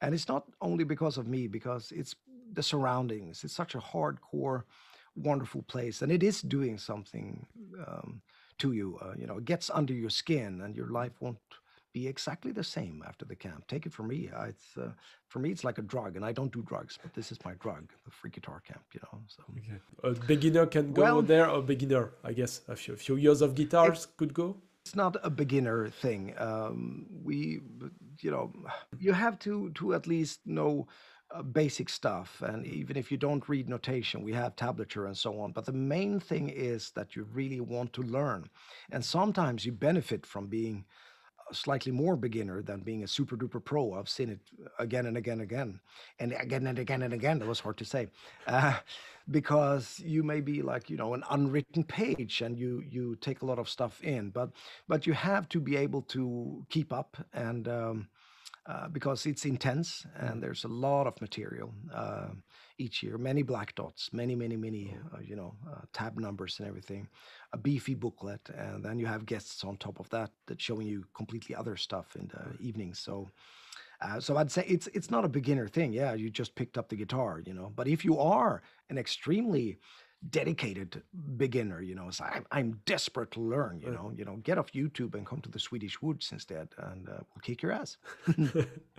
and 0.00 0.14
it's 0.14 0.28
not 0.28 0.44
only 0.60 0.84
because 0.84 1.18
of 1.18 1.26
me 1.26 1.46
because 1.46 1.92
it's 1.92 2.14
the 2.52 2.62
surroundings. 2.62 3.44
It's 3.44 3.54
such 3.54 3.74
a 3.74 3.78
hardcore 3.78 4.62
wonderful 5.22 5.62
place 5.62 6.02
and 6.02 6.10
it 6.12 6.22
is 6.22 6.42
doing 6.42 6.78
something 6.78 7.46
um, 7.86 8.20
to 8.58 8.72
you 8.72 8.98
uh, 9.02 9.14
you 9.18 9.26
know 9.26 9.38
it 9.38 9.44
gets 9.44 9.70
under 9.70 9.92
your 9.92 10.10
skin 10.10 10.60
and 10.62 10.76
your 10.76 10.88
life 10.88 11.12
won't 11.20 11.38
be 11.92 12.06
exactly 12.06 12.52
the 12.52 12.64
same 12.64 13.02
after 13.06 13.24
the 13.24 13.34
camp. 13.34 13.66
Take 13.66 13.86
it 13.86 13.92
from 13.92 14.08
me. 14.08 14.30
I, 14.36 14.46
it's 14.46 14.76
uh, 14.76 14.90
for 15.28 15.38
me, 15.38 15.50
it's 15.50 15.64
like 15.64 15.78
a 15.78 15.82
drug, 15.82 16.16
and 16.16 16.24
I 16.24 16.32
don't 16.32 16.52
do 16.52 16.62
drugs, 16.62 16.98
but 17.02 17.12
this 17.14 17.32
is 17.32 17.38
my 17.44 17.54
drug, 17.54 17.90
the 18.04 18.10
freak 18.10 18.34
guitar 18.34 18.62
camp. 18.66 18.84
You 18.92 19.00
know, 19.04 19.20
so 19.26 19.42
okay. 19.58 19.80
a 20.04 20.26
beginner 20.26 20.66
can 20.66 20.92
go 20.92 21.02
well, 21.02 21.22
there. 21.22 21.46
A 21.46 21.62
beginner, 21.62 22.12
I 22.24 22.32
guess, 22.32 22.62
a 22.68 22.76
few, 22.76 22.94
a 22.94 22.96
few 22.96 23.16
years 23.16 23.40
of 23.42 23.54
guitars 23.54 24.06
could 24.16 24.34
go. 24.34 24.56
It's 24.84 24.96
not 24.96 25.16
a 25.22 25.30
beginner 25.30 25.88
thing. 25.88 26.34
Um, 26.38 27.06
we, 27.22 27.60
you 28.20 28.30
know, 28.30 28.52
you 28.98 29.12
have 29.12 29.38
to 29.40 29.70
to 29.70 29.94
at 29.94 30.06
least 30.06 30.40
know. 30.46 30.86
Uh, 31.32 31.42
basic 31.42 31.88
stuff 31.88 32.42
and 32.42 32.66
even 32.66 32.96
if 32.96 33.12
you 33.12 33.16
don't 33.16 33.48
read 33.48 33.68
notation 33.68 34.20
we 34.20 34.32
have 34.32 34.56
tablature 34.56 35.06
and 35.06 35.16
so 35.16 35.38
on 35.40 35.52
but 35.52 35.64
the 35.64 35.72
main 35.72 36.18
thing 36.18 36.48
is 36.48 36.90
that 36.90 37.14
you 37.14 37.22
really 37.32 37.60
want 37.60 37.92
to 37.92 38.02
learn 38.02 38.50
and 38.90 39.04
sometimes 39.04 39.64
you 39.64 39.70
benefit 39.70 40.26
from 40.26 40.48
being 40.48 40.84
slightly 41.52 41.92
more 41.92 42.16
beginner 42.16 42.62
than 42.62 42.80
being 42.80 43.02
a 43.02 43.08
super 43.08 43.36
duper 43.36 43.64
pro. 43.64 43.94
I've 43.94 44.08
seen 44.08 44.30
it 44.30 44.40
again 44.78 45.06
and 45.06 45.16
again 45.16 45.34
and 45.40 45.42
again, 45.42 45.80
and 46.18 46.32
again 46.32 46.66
and 46.66 46.78
again 46.78 47.02
and 47.02 47.14
again. 47.14 47.38
That 47.38 47.48
was 47.48 47.60
hard 47.60 47.78
to 47.78 47.84
say, 47.84 48.08
uh, 48.46 48.78
because 49.30 50.00
you 50.00 50.22
may 50.22 50.40
be 50.40 50.62
like 50.62 50.90
you 50.90 50.96
know 50.96 51.14
an 51.14 51.24
unwritten 51.30 51.84
page, 51.84 52.42
and 52.42 52.58
you 52.58 52.82
you 52.88 53.16
take 53.16 53.42
a 53.42 53.46
lot 53.46 53.58
of 53.58 53.68
stuff 53.68 54.02
in, 54.02 54.30
but 54.30 54.50
but 54.88 55.06
you 55.06 55.12
have 55.12 55.48
to 55.50 55.60
be 55.60 55.76
able 55.76 56.02
to 56.02 56.64
keep 56.70 56.92
up 56.92 57.16
and. 57.32 57.68
Um, 57.68 58.08
uh, 58.70 58.86
because 58.88 59.26
it's 59.26 59.44
intense 59.44 60.06
and 60.16 60.40
there's 60.40 60.62
a 60.64 60.68
lot 60.68 61.06
of 61.06 61.20
material 61.20 61.72
uh, 61.92 62.28
each 62.78 63.02
year. 63.02 63.18
Many 63.18 63.42
black 63.42 63.74
dots, 63.74 64.12
many, 64.12 64.36
many, 64.36 64.56
many, 64.56 64.96
oh. 64.96 65.16
uh, 65.16 65.20
you 65.20 65.34
know, 65.34 65.54
uh, 65.68 65.80
tab 65.92 66.18
numbers 66.18 66.60
and 66.60 66.68
everything. 66.68 67.08
A 67.52 67.58
beefy 67.58 67.94
booklet, 67.94 68.48
and 68.56 68.84
then 68.84 68.98
you 69.00 69.06
have 69.06 69.26
guests 69.26 69.64
on 69.64 69.76
top 69.76 69.98
of 69.98 70.08
that 70.10 70.30
that's 70.46 70.62
showing 70.62 70.86
you 70.86 71.04
completely 71.14 71.54
other 71.56 71.76
stuff 71.76 72.16
in 72.16 72.28
the 72.28 72.64
evenings. 72.64 72.98
So. 72.98 73.28
Uh, 74.02 74.18
so 74.18 74.38
I'd 74.38 74.50
say 74.50 74.64
it's 74.66 74.86
it's 74.94 75.10
not 75.10 75.26
a 75.26 75.28
beginner 75.28 75.68
thing. 75.68 75.92
Yeah, 75.92 76.14
you 76.14 76.30
just 76.30 76.54
picked 76.54 76.78
up 76.78 76.88
the 76.88 76.96
guitar, 76.96 77.42
you 77.44 77.52
know. 77.52 77.70
But 77.76 77.86
if 77.86 78.02
you 78.02 78.18
are 78.18 78.62
an 78.88 78.96
extremely 78.96 79.76
dedicated 80.28 81.02
beginner, 81.36 81.80
you 81.80 81.94
know. 81.94 82.10
So 82.10 82.24
I'm, 82.24 82.46
I'm 82.52 82.80
desperate 82.84 83.30
to 83.32 83.40
learn, 83.40 83.80
you 83.80 83.90
know. 83.90 84.12
You 84.14 84.24
know, 84.24 84.36
get 84.36 84.58
off 84.58 84.72
YouTube 84.72 85.14
and 85.14 85.24
come 85.26 85.40
to 85.40 85.48
the 85.50 85.58
Swedish 85.58 86.02
woods 86.02 86.30
instead, 86.32 86.68
and 86.78 87.08
uh, 87.08 87.12
we'll 87.12 87.42
kick 87.42 87.62
your 87.62 87.72
ass. 87.72 87.96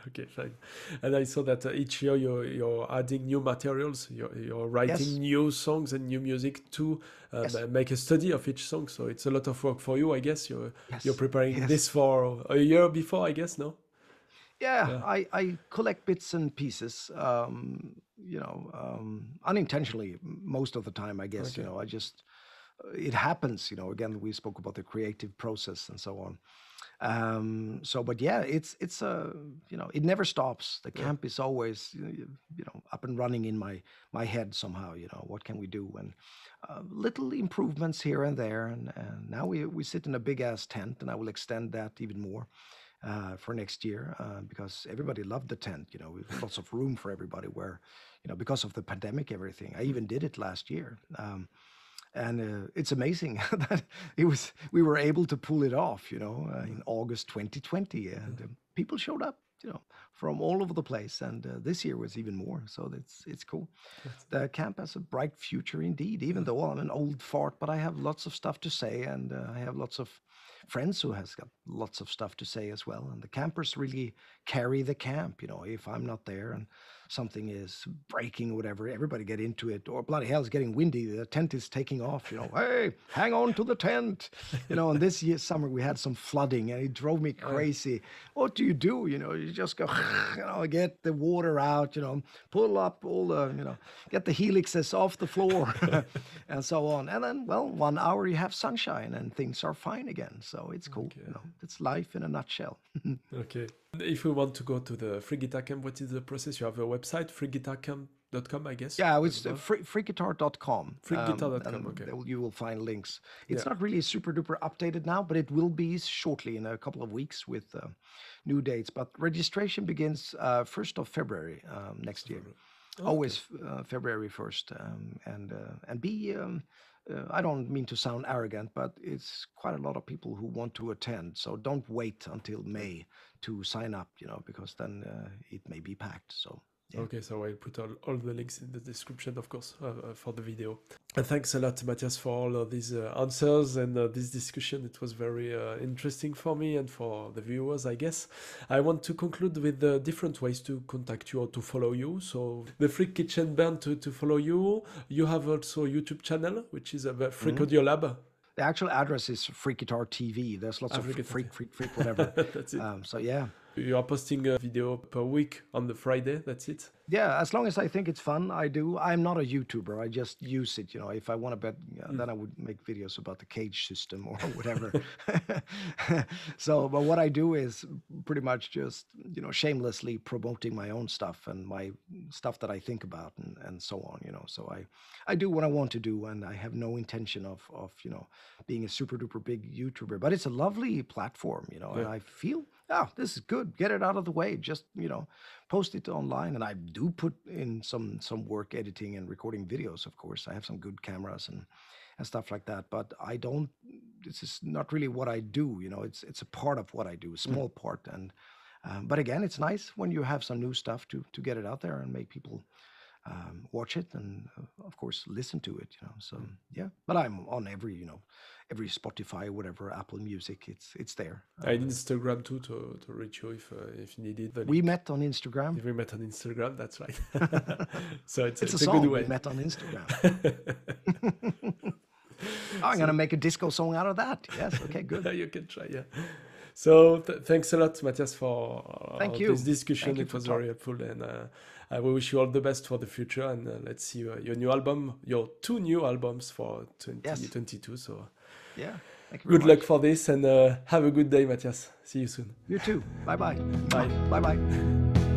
okay, 0.08 0.26
fine. 0.26 0.54
And 1.02 1.16
I 1.16 1.24
saw 1.24 1.44
that 1.44 1.66
uh, 1.66 1.72
each 1.72 2.02
year 2.02 2.16
you're 2.16 2.46
you're 2.46 2.92
adding 2.92 3.26
new 3.26 3.40
materials. 3.40 4.08
You're 4.10 4.36
you're 4.38 4.68
writing 4.68 4.98
yes. 4.98 5.18
new 5.18 5.52
songs 5.52 5.94
and 5.94 6.08
new 6.08 6.20
music 6.20 6.70
to 6.72 7.02
um, 7.34 7.44
yes. 7.44 7.56
make 7.70 7.92
a 7.92 7.98
study 7.98 8.32
of 8.32 8.48
each 8.48 8.66
song. 8.68 8.88
So 8.88 9.08
it's 9.08 9.26
a 9.26 9.32
lot 9.32 9.48
of 9.48 9.64
work 9.64 9.80
for 9.80 9.98
you, 9.98 10.14
I 10.14 10.20
guess. 10.20 10.50
You're 10.50 10.74
yes. 10.90 11.06
you're 11.06 11.14
preparing 11.14 11.68
this 11.68 11.88
for 11.88 12.44
a 12.50 12.58
year 12.58 12.90
before, 12.90 13.28
I 13.28 13.32
guess. 13.32 13.58
No. 13.58 13.76
Yeah, 14.62 14.90
yeah, 14.90 15.02
I, 15.04 15.26
I 15.34 15.58
collect 15.72 16.06
bits 16.06 16.36
and 16.36 16.56
pieces. 16.56 17.10
Um, 17.16 17.96
you 18.24 18.40
know, 18.40 18.70
um, 18.74 19.30
unintentionally 19.44 20.18
most 20.22 20.76
of 20.76 20.86
the 20.86 20.92
time, 20.92 21.20
I 21.20 21.26
guess. 21.26 21.54
Okay. 21.54 21.62
You 21.62 21.68
know, 21.68 21.80
I 21.80 21.86
just 21.86 22.24
uh, 22.86 22.92
it 22.92 23.14
happens. 23.14 23.72
You 23.72 23.78
know, 23.78 23.92
again, 23.92 24.20
we 24.22 24.32
spoke 24.32 24.60
about 24.60 24.76
the 24.76 24.84
creative 24.84 25.36
process 25.40 25.90
and 25.90 26.00
so 26.00 26.20
on. 26.20 26.38
Um, 27.02 27.80
so, 27.82 28.04
but 28.04 28.22
yeah, 28.22 28.42
it's 28.42 28.78
it's 28.80 29.02
a 29.02 29.34
you 29.70 29.78
know, 29.78 29.90
it 29.96 30.04
never 30.04 30.24
stops. 30.24 30.80
The 30.84 30.92
camp 30.92 31.22
yeah. 31.24 31.28
is 31.28 31.40
always 31.40 31.90
you 31.96 32.28
know 32.68 32.84
up 32.92 33.04
and 33.04 33.18
running 33.18 33.46
in 33.46 33.58
my 33.58 33.82
my 34.12 34.26
head 34.26 34.54
somehow. 34.54 34.94
You 34.94 35.10
know, 35.12 35.24
what 35.26 35.44
can 35.44 35.58
we 35.58 35.66
do? 35.66 35.92
And 35.98 36.14
uh, 36.70 36.82
little 36.92 37.34
improvements 37.34 38.00
here 38.02 38.24
and 38.24 38.38
there. 38.38 38.68
And, 38.68 38.94
and 38.96 39.28
now 39.28 39.48
we 39.48 39.66
we 39.66 39.84
sit 39.84 40.06
in 40.06 40.14
a 40.14 40.20
big 40.20 40.40
ass 40.42 40.68
tent, 40.68 40.98
and 41.02 41.10
I 41.10 41.16
will 41.16 41.30
extend 41.30 41.72
that 41.72 41.94
even 42.00 42.22
more 42.22 42.46
uh, 43.04 43.36
for 43.38 43.54
next 43.54 43.84
year 43.84 44.16
uh, 44.20 44.42
because 44.48 44.88
everybody 44.90 45.24
loved 45.24 45.50
the 45.50 45.56
tent. 45.56 45.90
You 45.92 46.00
know, 46.00 46.12
we've 46.12 46.42
lots 46.42 46.58
of 46.58 46.72
room 46.74 46.96
for 46.96 47.12
everybody. 47.12 47.48
Where, 47.48 47.80
you 48.24 48.30
know, 48.30 48.36
because 48.36 48.64
of 48.64 48.74
the 48.74 48.82
pandemic, 48.82 49.32
everything. 49.32 49.76
I 49.78 49.84
even 49.84 50.06
did 50.06 50.24
it 50.24 50.38
last 50.38 50.70
year, 50.70 50.98
um, 51.18 51.48
and 52.14 52.42
uh, 52.42 52.68
it's 52.76 52.92
amazing 52.92 53.42
that 53.70 53.84
it 54.18 54.26
was. 54.26 54.54
We 54.72 54.84
were 54.84 54.98
able 54.98 55.26
to 55.26 55.38
pull 55.38 55.64
it 55.64 55.74
off. 55.74 56.12
You 56.12 56.20
know, 56.20 56.50
uh, 56.54 56.64
in 56.64 56.84
August 56.86 57.28
2020, 57.30 58.10
and 58.10 58.42
uh, 58.42 58.48
people 58.76 58.98
showed 58.98 59.22
up. 59.22 59.40
You 59.64 59.70
know, 59.70 59.82
from 60.14 60.42
all 60.42 60.64
over 60.64 60.74
the 60.74 60.82
place, 60.82 61.22
and 61.22 61.46
uh, 61.46 61.50
this 61.60 61.86
year 61.86 61.96
was 61.96 62.18
even 62.18 62.36
more. 62.36 62.64
So 62.66 62.92
it's 62.96 63.24
it's 63.28 63.44
cool. 63.44 63.68
The 64.32 64.50
camp 64.50 64.80
has 64.80 64.96
a 64.96 65.00
bright 65.00 65.36
future 65.36 65.84
indeed. 65.84 66.24
Even 66.24 66.44
though 66.44 66.64
I'm 66.64 66.80
an 66.80 66.90
old 66.90 67.22
fart, 67.22 67.60
but 67.60 67.70
I 67.70 67.78
have 67.78 68.00
lots 68.00 68.26
of 68.26 68.34
stuff 68.36 68.60
to 68.62 68.70
say, 68.72 69.04
and 69.04 69.32
I 69.34 69.60
have 69.60 69.76
lots 69.76 70.00
of 70.00 70.10
friends 70.68 71.02
who 71.02 71.12
has 71.12 71.36
got 71.36 71.48
lots 71.68 72.02
of 72.02 72.10
stuff 72.10 72.36
to 72.38 72.46
say 72.46 72.70
as 72.70 72.86
well. 72.88 73.10
And 73.12 73.22
the 73.22 73.28
campers 73.28 73.78
really 73.78 74.14
carry 74.46 74.82
the 74.82 74.96
camp. 74.96 75.42
You 75.42 75.48
know, 75.48 75.64
if 75.64 75.88
I'm 75.88 76.06
not 76.06 76.26
there 76.26 76.52
and 76.54 76.68
something 77.12 77.50
is 77.50 77.86
breaking 78.08 78.52
or 78.52 78.56
whatever, 78.56 78.88
everybody 78.88 79.24
get 79.24 79.40
into 79.40 79.70
it. 79.70 79.88
Or 79.90 80.02
bloody 80.02 80.28
hell, 80.28 80.40
it's 80.40 80.50
getting 80.50 80.74
windy. 80.74 81.06
The 81.06 81.26
tent 81.26 81.54
is 81.54 81.68
taking 81.68 82.02
off. 82.02 82.32
You 82.32 82.38
know, 82.38 82.50
hey, 82.56 82.94
hang 83.12 83.34
on 83.34 83.54
to 83.56 83.64
the 83.64 83.76
tent. 83.76 84.30
You 84.70 84.76
know, 84.76 84.90
and 84.92 85.00
this 85.00 85.22
year 85.22 85.38
summer 85.38 85.68
we 85.68 85.82
had 85.82 86.00
some 86.00 86.16
flooding 86.16 86.72
and 86.72 86.84
it 86.84 86.94
drove 86.94 87.22
me 87.22 87.34
crazy. 87.34 88.02
What 88.34 88.56
do 88.56 88.64
you 88.64 88.74
do? 88.74 89.08
You 89.08 89.18
know, 89.18 89.34
you 89.34 89.52
just 89.52 89.78
go, 89.78 89.88
you 90.38 90.42
know, 90.42 90.66
get 90.68 91.04
the 91.04 91.14
water 91.14 91.60
out. 91.60 91.96
You 91.96 92.02
know, 92.02 92.24
pull 92.50 92.78
up 92.78 93.04
all 93.06 93.28
the, 93.28 93.48
you 93.58 93.64
know, 93.64 93.78
get 94.10 94.26
the 94.26 94.34
helixes 94.34 94.94
off 94.94 95.18
the 95.18 95.28
floor, 95.28 95.74
and 96.50 96.64
so 96.64 96.88
on. 96.88 97.10
And 97.10 97.24
then, 97.24 97.46
well, 97.46 97.68
one 97.68 97.98
hour 97.98 98.28
you 98.28 98.38
have 98.38 98.54
sunshine 98.54 99.14
and 99.14 99.34
things 99.36 99.64
are 99.64 99.74
fine 99.74 100.08
again. 100.08 100.38
So 100.42 100.72
it's 100.74 100.88
oh 100.88 100.92
cool. 100.94 101.06
Okay. 101.06 101.22
You 101.28 101.34
know, 101.34 101.42
it's 101.62 101.82
life 101.82 102.16
in 102.16 102.24
a 102.24 102.28
nutshell. 102.28 102.78
okay. 103.34 103.68
If 104.00 104.24
we 104.24 104.32
want 104.32 104.56
to 104.56 104.64
go 104.64 104.80
to 104.80 104.96
the 104.96 105.20
freak 105.20 105.42
guitar 105.42 105.62
camp, 105.62 105.84
what 105.84 106.00
is 106.00 106.12
the 106.12 106.22
process? 106.22 106.62
You 106.62 106.66
have 106.66 106.80
a 106.80 106.84
website, 106.84 107.30
freakguitarcamp.com, 107.30 108.66
I 108.66 108.74
guess. 108.74 108.98
Yeah, 108.98 109.22
it's 109.22 109.46
uh, 109.46 109.56
free, 109.56 109.80
freakguitar.com. 109.80 110.96
Freakguitar.com, 111.06 111.76
um, 111.76 111.88
okay. 111.88 112.10
You 112.26 112.40
will 112.40 112.52
find 112.52 112.84
links. 112.84 113.20
It's 113.50 113.66
yeah. 113.66 113.70
not 113.70 113.82
really 113.82 114.00
super 114.00 114.32
duper 114.32 114.58
updated 114.60 115.06
now, 115.06 115.22
but 115.22 115.36
it 115.36 115.52
will 115.52 115.68
be 115.68 115.98
shortly 116.00 116.56
in 116.56 116.68
a 116.68 116.78
couple 116.78 117.04
of 117.04 117.12
weeks 117.12 117.50
with 117.50 117.66
uh, 117.76 117.88
new 118.46 118.62
dates. 118.62 118.90
But 118.90 119.10
registration 119.18 119.84
begins 119.84 120.34
uh, 120.40 120.64
1st 120.64 121.00
of 121.00 121.10
February 121.10 121.62
um, 121.70 122.00
next 122.02 122.30
year. 122.30 122.40
Okay. 122.40 123.06
Always 123.06 123.42
uh, 123.68 123.84
February 123.84 124.30
1st. 124.30 124.80
Um, 124.80 125.20
and, 125.26 125.52
uh, 125.52 125.74
and 125.90 126.00
be. 126.00 126.34
Um, 126.34 126.64
uh, 127.12 127.24
I 127.32 127.42
don't 127.42 127.70
mean 127.70 127.86
to 127.86 127.96
sound 127.96 128.26
arrogant, 128.28 128.70
but 128.76 128.94
it's 129.02 129.48
quite 129.56 129.76
a 129.76 129.82
lot 129.82 129.98
of 129.98 130.06
people 130.06 130.36
who 130.36 130.46
want 130.46 130.76
to 130.76 130.92
attend. 130.92 131.38
So 131.38 131.58
don't 131.58 131.88
wait 131.90 132.28
until 132.32 132.62
May 132.64 133.06
to 133.42 133.64
sign 133.64 133.94
up, 133.94 134.10
you 134.20 134.28
know, 134.28 134.42
because 134.46 134.74
then 134.76 135.04
uh, 135.04 135.30
it 135.50 135.62
may 135.68 135.80
be 135.80 135.96
packed. 135.96 136.34
So 136.34 136.62
yeah. 136.94 137.02
Okay, 137.02 137.22
so 137.22 137.44
I'll 137.46 137.54
put 137.54 137.80
all, 137.80 137.90
all 138.06 138.18
the 138.18 138.34
links 138.34 138.62
in 138.62 138.72
the 138.72 138.80
description, 138.80 139.38
of 139.38 139.48
course, 139.48 139.76
uh, 139.82 139.88
uh, 139.88 140.14
for 140.14 140.34
the 140.34 140.42
video. 140.42 140.80
And 141.16 141.26
thanks 141.26 141.56
a 141.56 141.60
lot, 141.60 141.78
Mattias, 141.78 142.20
for 142.20 142.36
all 142.36 142.56
of 142.58 142.70
these 142.70 142.94
uh, 142.94 143.14
answers 143.18 143.78
and 143.78 143.98
uh, 143.98 144.08
this 144.08 144.30
discussion. 144.30 144.86
It 144.86 145.00
was 145.00 145.14
very 145.14 145.56
uh, 145.56 145.78
interesting 145.78 146.34
for 146.34 146.56
me 146.56 146.76
and 146.78 146.90
for 146.90 147.32
the 147.32 147.42
viewers, 147.42 147.86
I 147.86 147.96
guess. 147.96 148.28
I 148.70 148.82
want 148.82 149.04
to 149.04 149.14
conclude 149.14 149.58
with 149.58 149.80
the 149.80 150.00
different 150.00 150.42
ways 150.42 150.60
to 150.62 150.84
contact 150.88 151.32
you 151.32 151.42
or 151.42 151.48
to 151.48 151.62
follow 151.62 151.94
you. 151.94 152.20
So 152.20 152.66
the 152.78 152.90
Freak 152.90 153.16
Kitchen 153.16 153.56
Band 153.56 153.82
to, 153.82 153.96
to 153.96 154.12
follow 154.12 154.38
you. 154.38 154.84
You 155.08 155.26
have 155.28 155.48
also 155.48 155.86
a 155.86 155.90
YouTube 155.90 156.22
channel, 156.22 156.66
which 156.72 156.94
is 156.94 157.06
a 157.06 157.14
Freak 157.32 157.56
mm-hmm. 157.56 157.64
Audio 157.64 157.82
Lab. 157.84 158.18
The 158.62 158.68
actual 158.68 158.92
address 158.92 159.28
is 159.28 159.44
Freak 159.44 159.80
Guitar 159.80 160.06
TV. 160.06 160.60
There's 160.60 160.84
lots 160.84 160.96
of 160.96 161.04
freak, 161.04 161.26
freak, 161.26 161.52
freak, 161.52 161.74
freak, 161.74 161.98
whatever. 161.98 162.32
That's 162.54 162.76
it. 162.76 162.80
Um, 162.80 163.04
so 163.04 163.18
yeah. 163.18 163.48
You 163.76 163.96
are 163.96 164.04
posting 164.04 164.46
a 164.48 164.58
video 164.58 164.98
per 164.98 165.24
week 165.24 165.62
on 165.74 165.88
the 165.88 165.96
Friday. 165.96 166.42
That's 166.46 166.68
it. 166.68 166.90
Yeah, 167.08 167.40
as 167.40 167.54
long 167.54 167.68
as 167.68 167.78
I 167.78 167.88
think 167.88 168.08
it's 168.08 168.20
fun, 168.20 168.52
I 168.52 168.68
do. 168.68 168.98
I'm 168.98 169.24
not 169.24 169.38
a 169.38 169.42
YouTuber. 169.42 170.02
I 170.02 170.08
just 170.08 170.42
use 170.42 170.78
it. 170.78 170.94
You 170.94 171.00
know, 171.00 171.10
if 171.10 171.30
I 171.30 171.36
want 171.36 171.54
to 171.54 171.58
bet, 171.58 171.76
yeah, 171.96 172.06
hmm. 172.06 172.18
then 172.18 172.30
I 172.30 172.34
would 172.34 172.52
make 172.58 172.84
videos 172.86 173.18
about 173.18 173.40
the 173.40 173.46
cage 173.46 173.88
system 173.88 174.28
or 174.28 174.38
whatever. 174.56 174.92
so, 176.58 176.90
but 176.90 177.04
what 177.04 177.18
I 177.20 177.30
do 177.30 177.54
is 177.56 177.86
pretty 178.26 178.42
much 178.42 178.72
just 178.72 179.08
you 179.14 179.42
know 179.42 179.52
shamelessly 179.52 180.18
promoting 180.18 180.76
my 180.76 180.90
own 180.90 181.08
stuff 181.08 181.48
and 181.48 181.66
my 181.66 181.92
stuff 182.30 182.60
that 182.60 182.70
I 182.70 182.80
think 182.80 183.04
about 183.04 183.34
and 183.38 183.58
and 183.66 183.82
so 183.82 184.02
on. 184.02 184.22
You 184.26 184.32
know, 184.32 184.44
so 184.48 184.70
I 184.72 184.86
I 185.32 185.36
do 185.36 185.50
what 185.50 185.64
I 185.64 185.68
want 185.68 185.92
to 185.92 186.00
do, 186.00 186.26
and 186.26 186.44
I 186.44 186.54
have 186.54 186.74
no 186.74 186.98
intention 186.98 187.46
of 187.46 187.62
of 187.74 187.92
you 188.04 188.12
know 188.12 188.28
being 188.68 188.84
a 188.86 188.90
super 188.90 189.18
duper 189.18 189.44
big 189.44 189.74
YouTuber. 189.74 190.20
But 190.20 190.34
it's 190.34 190.46
a 190.46 190.50
lovely 190.50 191.02
platform, 191.04 191.68
you 191.72 191.80
know, 191.80 191.92
and 191.92 192.08
I 192.08 192.20
feel 192.20 192.64
oh, 192.92 193.10
this 193.16 193.36
is 193.38 193.40
good. 193.42 193.76
Get 193.78 193.92
it 193.92 194.04
out 194.04 194.18
of 194.18 194.26
the 194.26 194.32
way. 194.32 194.58
Just 194.58 194.86
you 194.96 195.10
know, 195.10 195.28
post 195.70 195.96
it 195.96 196.10
online. 196.10 196.56
And 196.56 196.64
I 196.64 196.74
do 196.74 197.12
put 197.12 197.34
in 197.48 197.82
some 197.82 198.20
some 198.20 198.46
work 198.46 198.76
editing 198.76 199.18
and 199.18 199.30
recording 199.30 199.66
videos. 199.66 200.06
Of 200.06 200.16
course, 200.18 200.48
I 200.48 200.54
have 200.54 200.66
some 200.66 200.78
good 200.78 201.02
cameras 201.02 201.48
and 201.50 201.66
and 202.18 202.28
stuff 202.28 202.52
like 202.52 202.66
that. 202.66 202.86
But 202.90 203.14
I 203.24 203.38
don't. 203.38 203.70
This 204.24 204.44
is 204.44 204.60
not 204.62 204.94
really 204.94 205.08
what 205.08 205.28
I 205.28 205.40
do. 205.40 205.80
You 205.82 205.90
know, 205.90 206.04
it's 206.04 206.24
it's 206.24 206.42
a 206.42 206.46
part 206.46 206.78
of 206.78 206.94
what 206.94 207.08
I 207.08 207.16
do, 207.16 207.34
a 207.34 207.38
small 207.38 207.70
part. 207.70 208.02
And 208.12 208.32
um, 208.84 209.08
but 209.08 209.20
again, 209.20 209.44
it's 209.44 209.60
nice 209.60 209.92
when 209.96 210.12
you 210.12 210.24
have 210.24 210.44
some 210.44 210.60
new 210.60 210.74
stuff 210.74 211.08
to 211.10 211.24
to 211.34 211.42
get 211.42 211.58
it 211.58 211.66
out 211.66 211.82
there 211.82 212.00
and 212.02 212.14
make 212.14 212.30
people 212.30 212.64
um, 213.26 213.68
watch 213.72 213.98
it 213.98 214.08
and 214.14 214.48
uh, 214.58 214.86
of 214.86 214.98
course 214.98 215.26
listen 215.28 215.60
to 215.60 215.78
it 215.78 215.96
you 216.02 216.08
know 216.08 216.14
so 216.18 216.38
yeah 216.74 216.88
but 217.06 217.16
i'm 217.16 217.48
on 217.50 217.68
every 217.68 217.94
you 217.96 218.06
know 218.06 218.20
every 218.72 218.88
spotify 218.88 219.50
whatever 219.50 219.94
apple 219.94 220.18
music 220.18 220.64
it's 220.68 220.94
it's 220.96 221.14
there 221.14 221.44
i 221.64 221.72
And 221.72 221.86
Instagram 221.86 222.44
too 222.44 222.60
to, 222.60 223.00
to 223.06 223.14
reach 223.14 223.44
you 223.44 223.52
if 223.52 223.72
uh, 223.72 223.76
if 224.04 224.18
you 224.18 224.24
need 224.24 224.40
it. 224.40 224.54
But 224.54 224.68
we 224.68 224.82
met 224.82 225.10
on 225.10 225.22
instagram 225.22 225.84
we 225.84 225.92
met 225.92 226.14
on 226.14 226.20
Instagram. 226.20 226.78
That's 226.78 227.00
right. 227.00 227.20
so 228.26 228.46
it's, 228.46 228.62
it's, 228.62 228.74
it's, 228.74 228.82
a 228.82 228.86
a, 228.86 228.86
song 228.86 229.02
good 229.02 229.10
we 229.10 229.22
way. 229.22 229.28
met 229.28 229.46
on 229.46 229.58
instagram 229.58 230.06
i'm 232.84 232.98
gonna 232.98 233.14
make 233.14 233.34
a 233.34 233.38
disco 233.38 233.70
song 233.70 233.96
out 233.96 234.08
of 234.08 234.16
that 234.16 234.48
yes 234.58 234.82
okay 234.86 235.04
good 235.04 235.26
you 235.36 235.48
can 235.48 235.68
try, 235.68 235.86
yeah. 235.90 236.04
So 236.74 237.20
th- 237.20 237.44
thanks 237.44 237.74
a 237.74 237.78
lot, 237.78 237.96
Mattias, 237.96 238.34
for 238.36 238.84
uh, 239.14 239.18
Thank 239.20 239.40
you. 239.40 239.50
this 239.50 239.62
discussion. 239.62 240.16
Thank 240.16 240.30
it 240.30 240.34
was 240.34 240.46
very 240.48 240.68
helpful, 240.68 241.02
and 241.02 241.22
uh, 241.22 241.44
I 241.92 242.00
will 242.00 242.14
wish 242.14 242.32
you 242.32 242.40
all 242.40 242.48
the 242.48 242.62
best 242.62 242.88
for 242.88 242.98
the 242.98 243.06
future. 243.06 243.44
And 243.48 243.68
uh, 243.68 243.72
let's 243.84 244.04
see 244.06 244.28
uh, 244.28 244.38
your 244.38 244.56
new 244.56 244.72
album, 244.72 245.16
your 245.26 245.50
two 245.62 245.80
new 245.80 246.06
albums 246.06 246.50
for 246.50 246.86
2022. 247.00 247.98
So 247.98 248.28
yeah 248.78 248.94
good 249.46 249.64
luck 249.66 249.80
much. 249.80 249.86
for 249.86 250.00
this, 250.00 250.30
and 250.30 250.46
uh, 250.46 250.76
have 250.86 251.06
a 251.06 251.12
good 251.12 251.30
day, 251.30 251.46
Mattias. 251.46 251.88
See 252.04 252.20
you 252.20 252.28
soon. 252.28 252.54
you 252.68 252.80
too 252.80 253.04
bye 253.26 253.36
bye 253.36 253.56
Bye. 253.90 254.08
bye 254.30 254.40
bye 254.40 255.31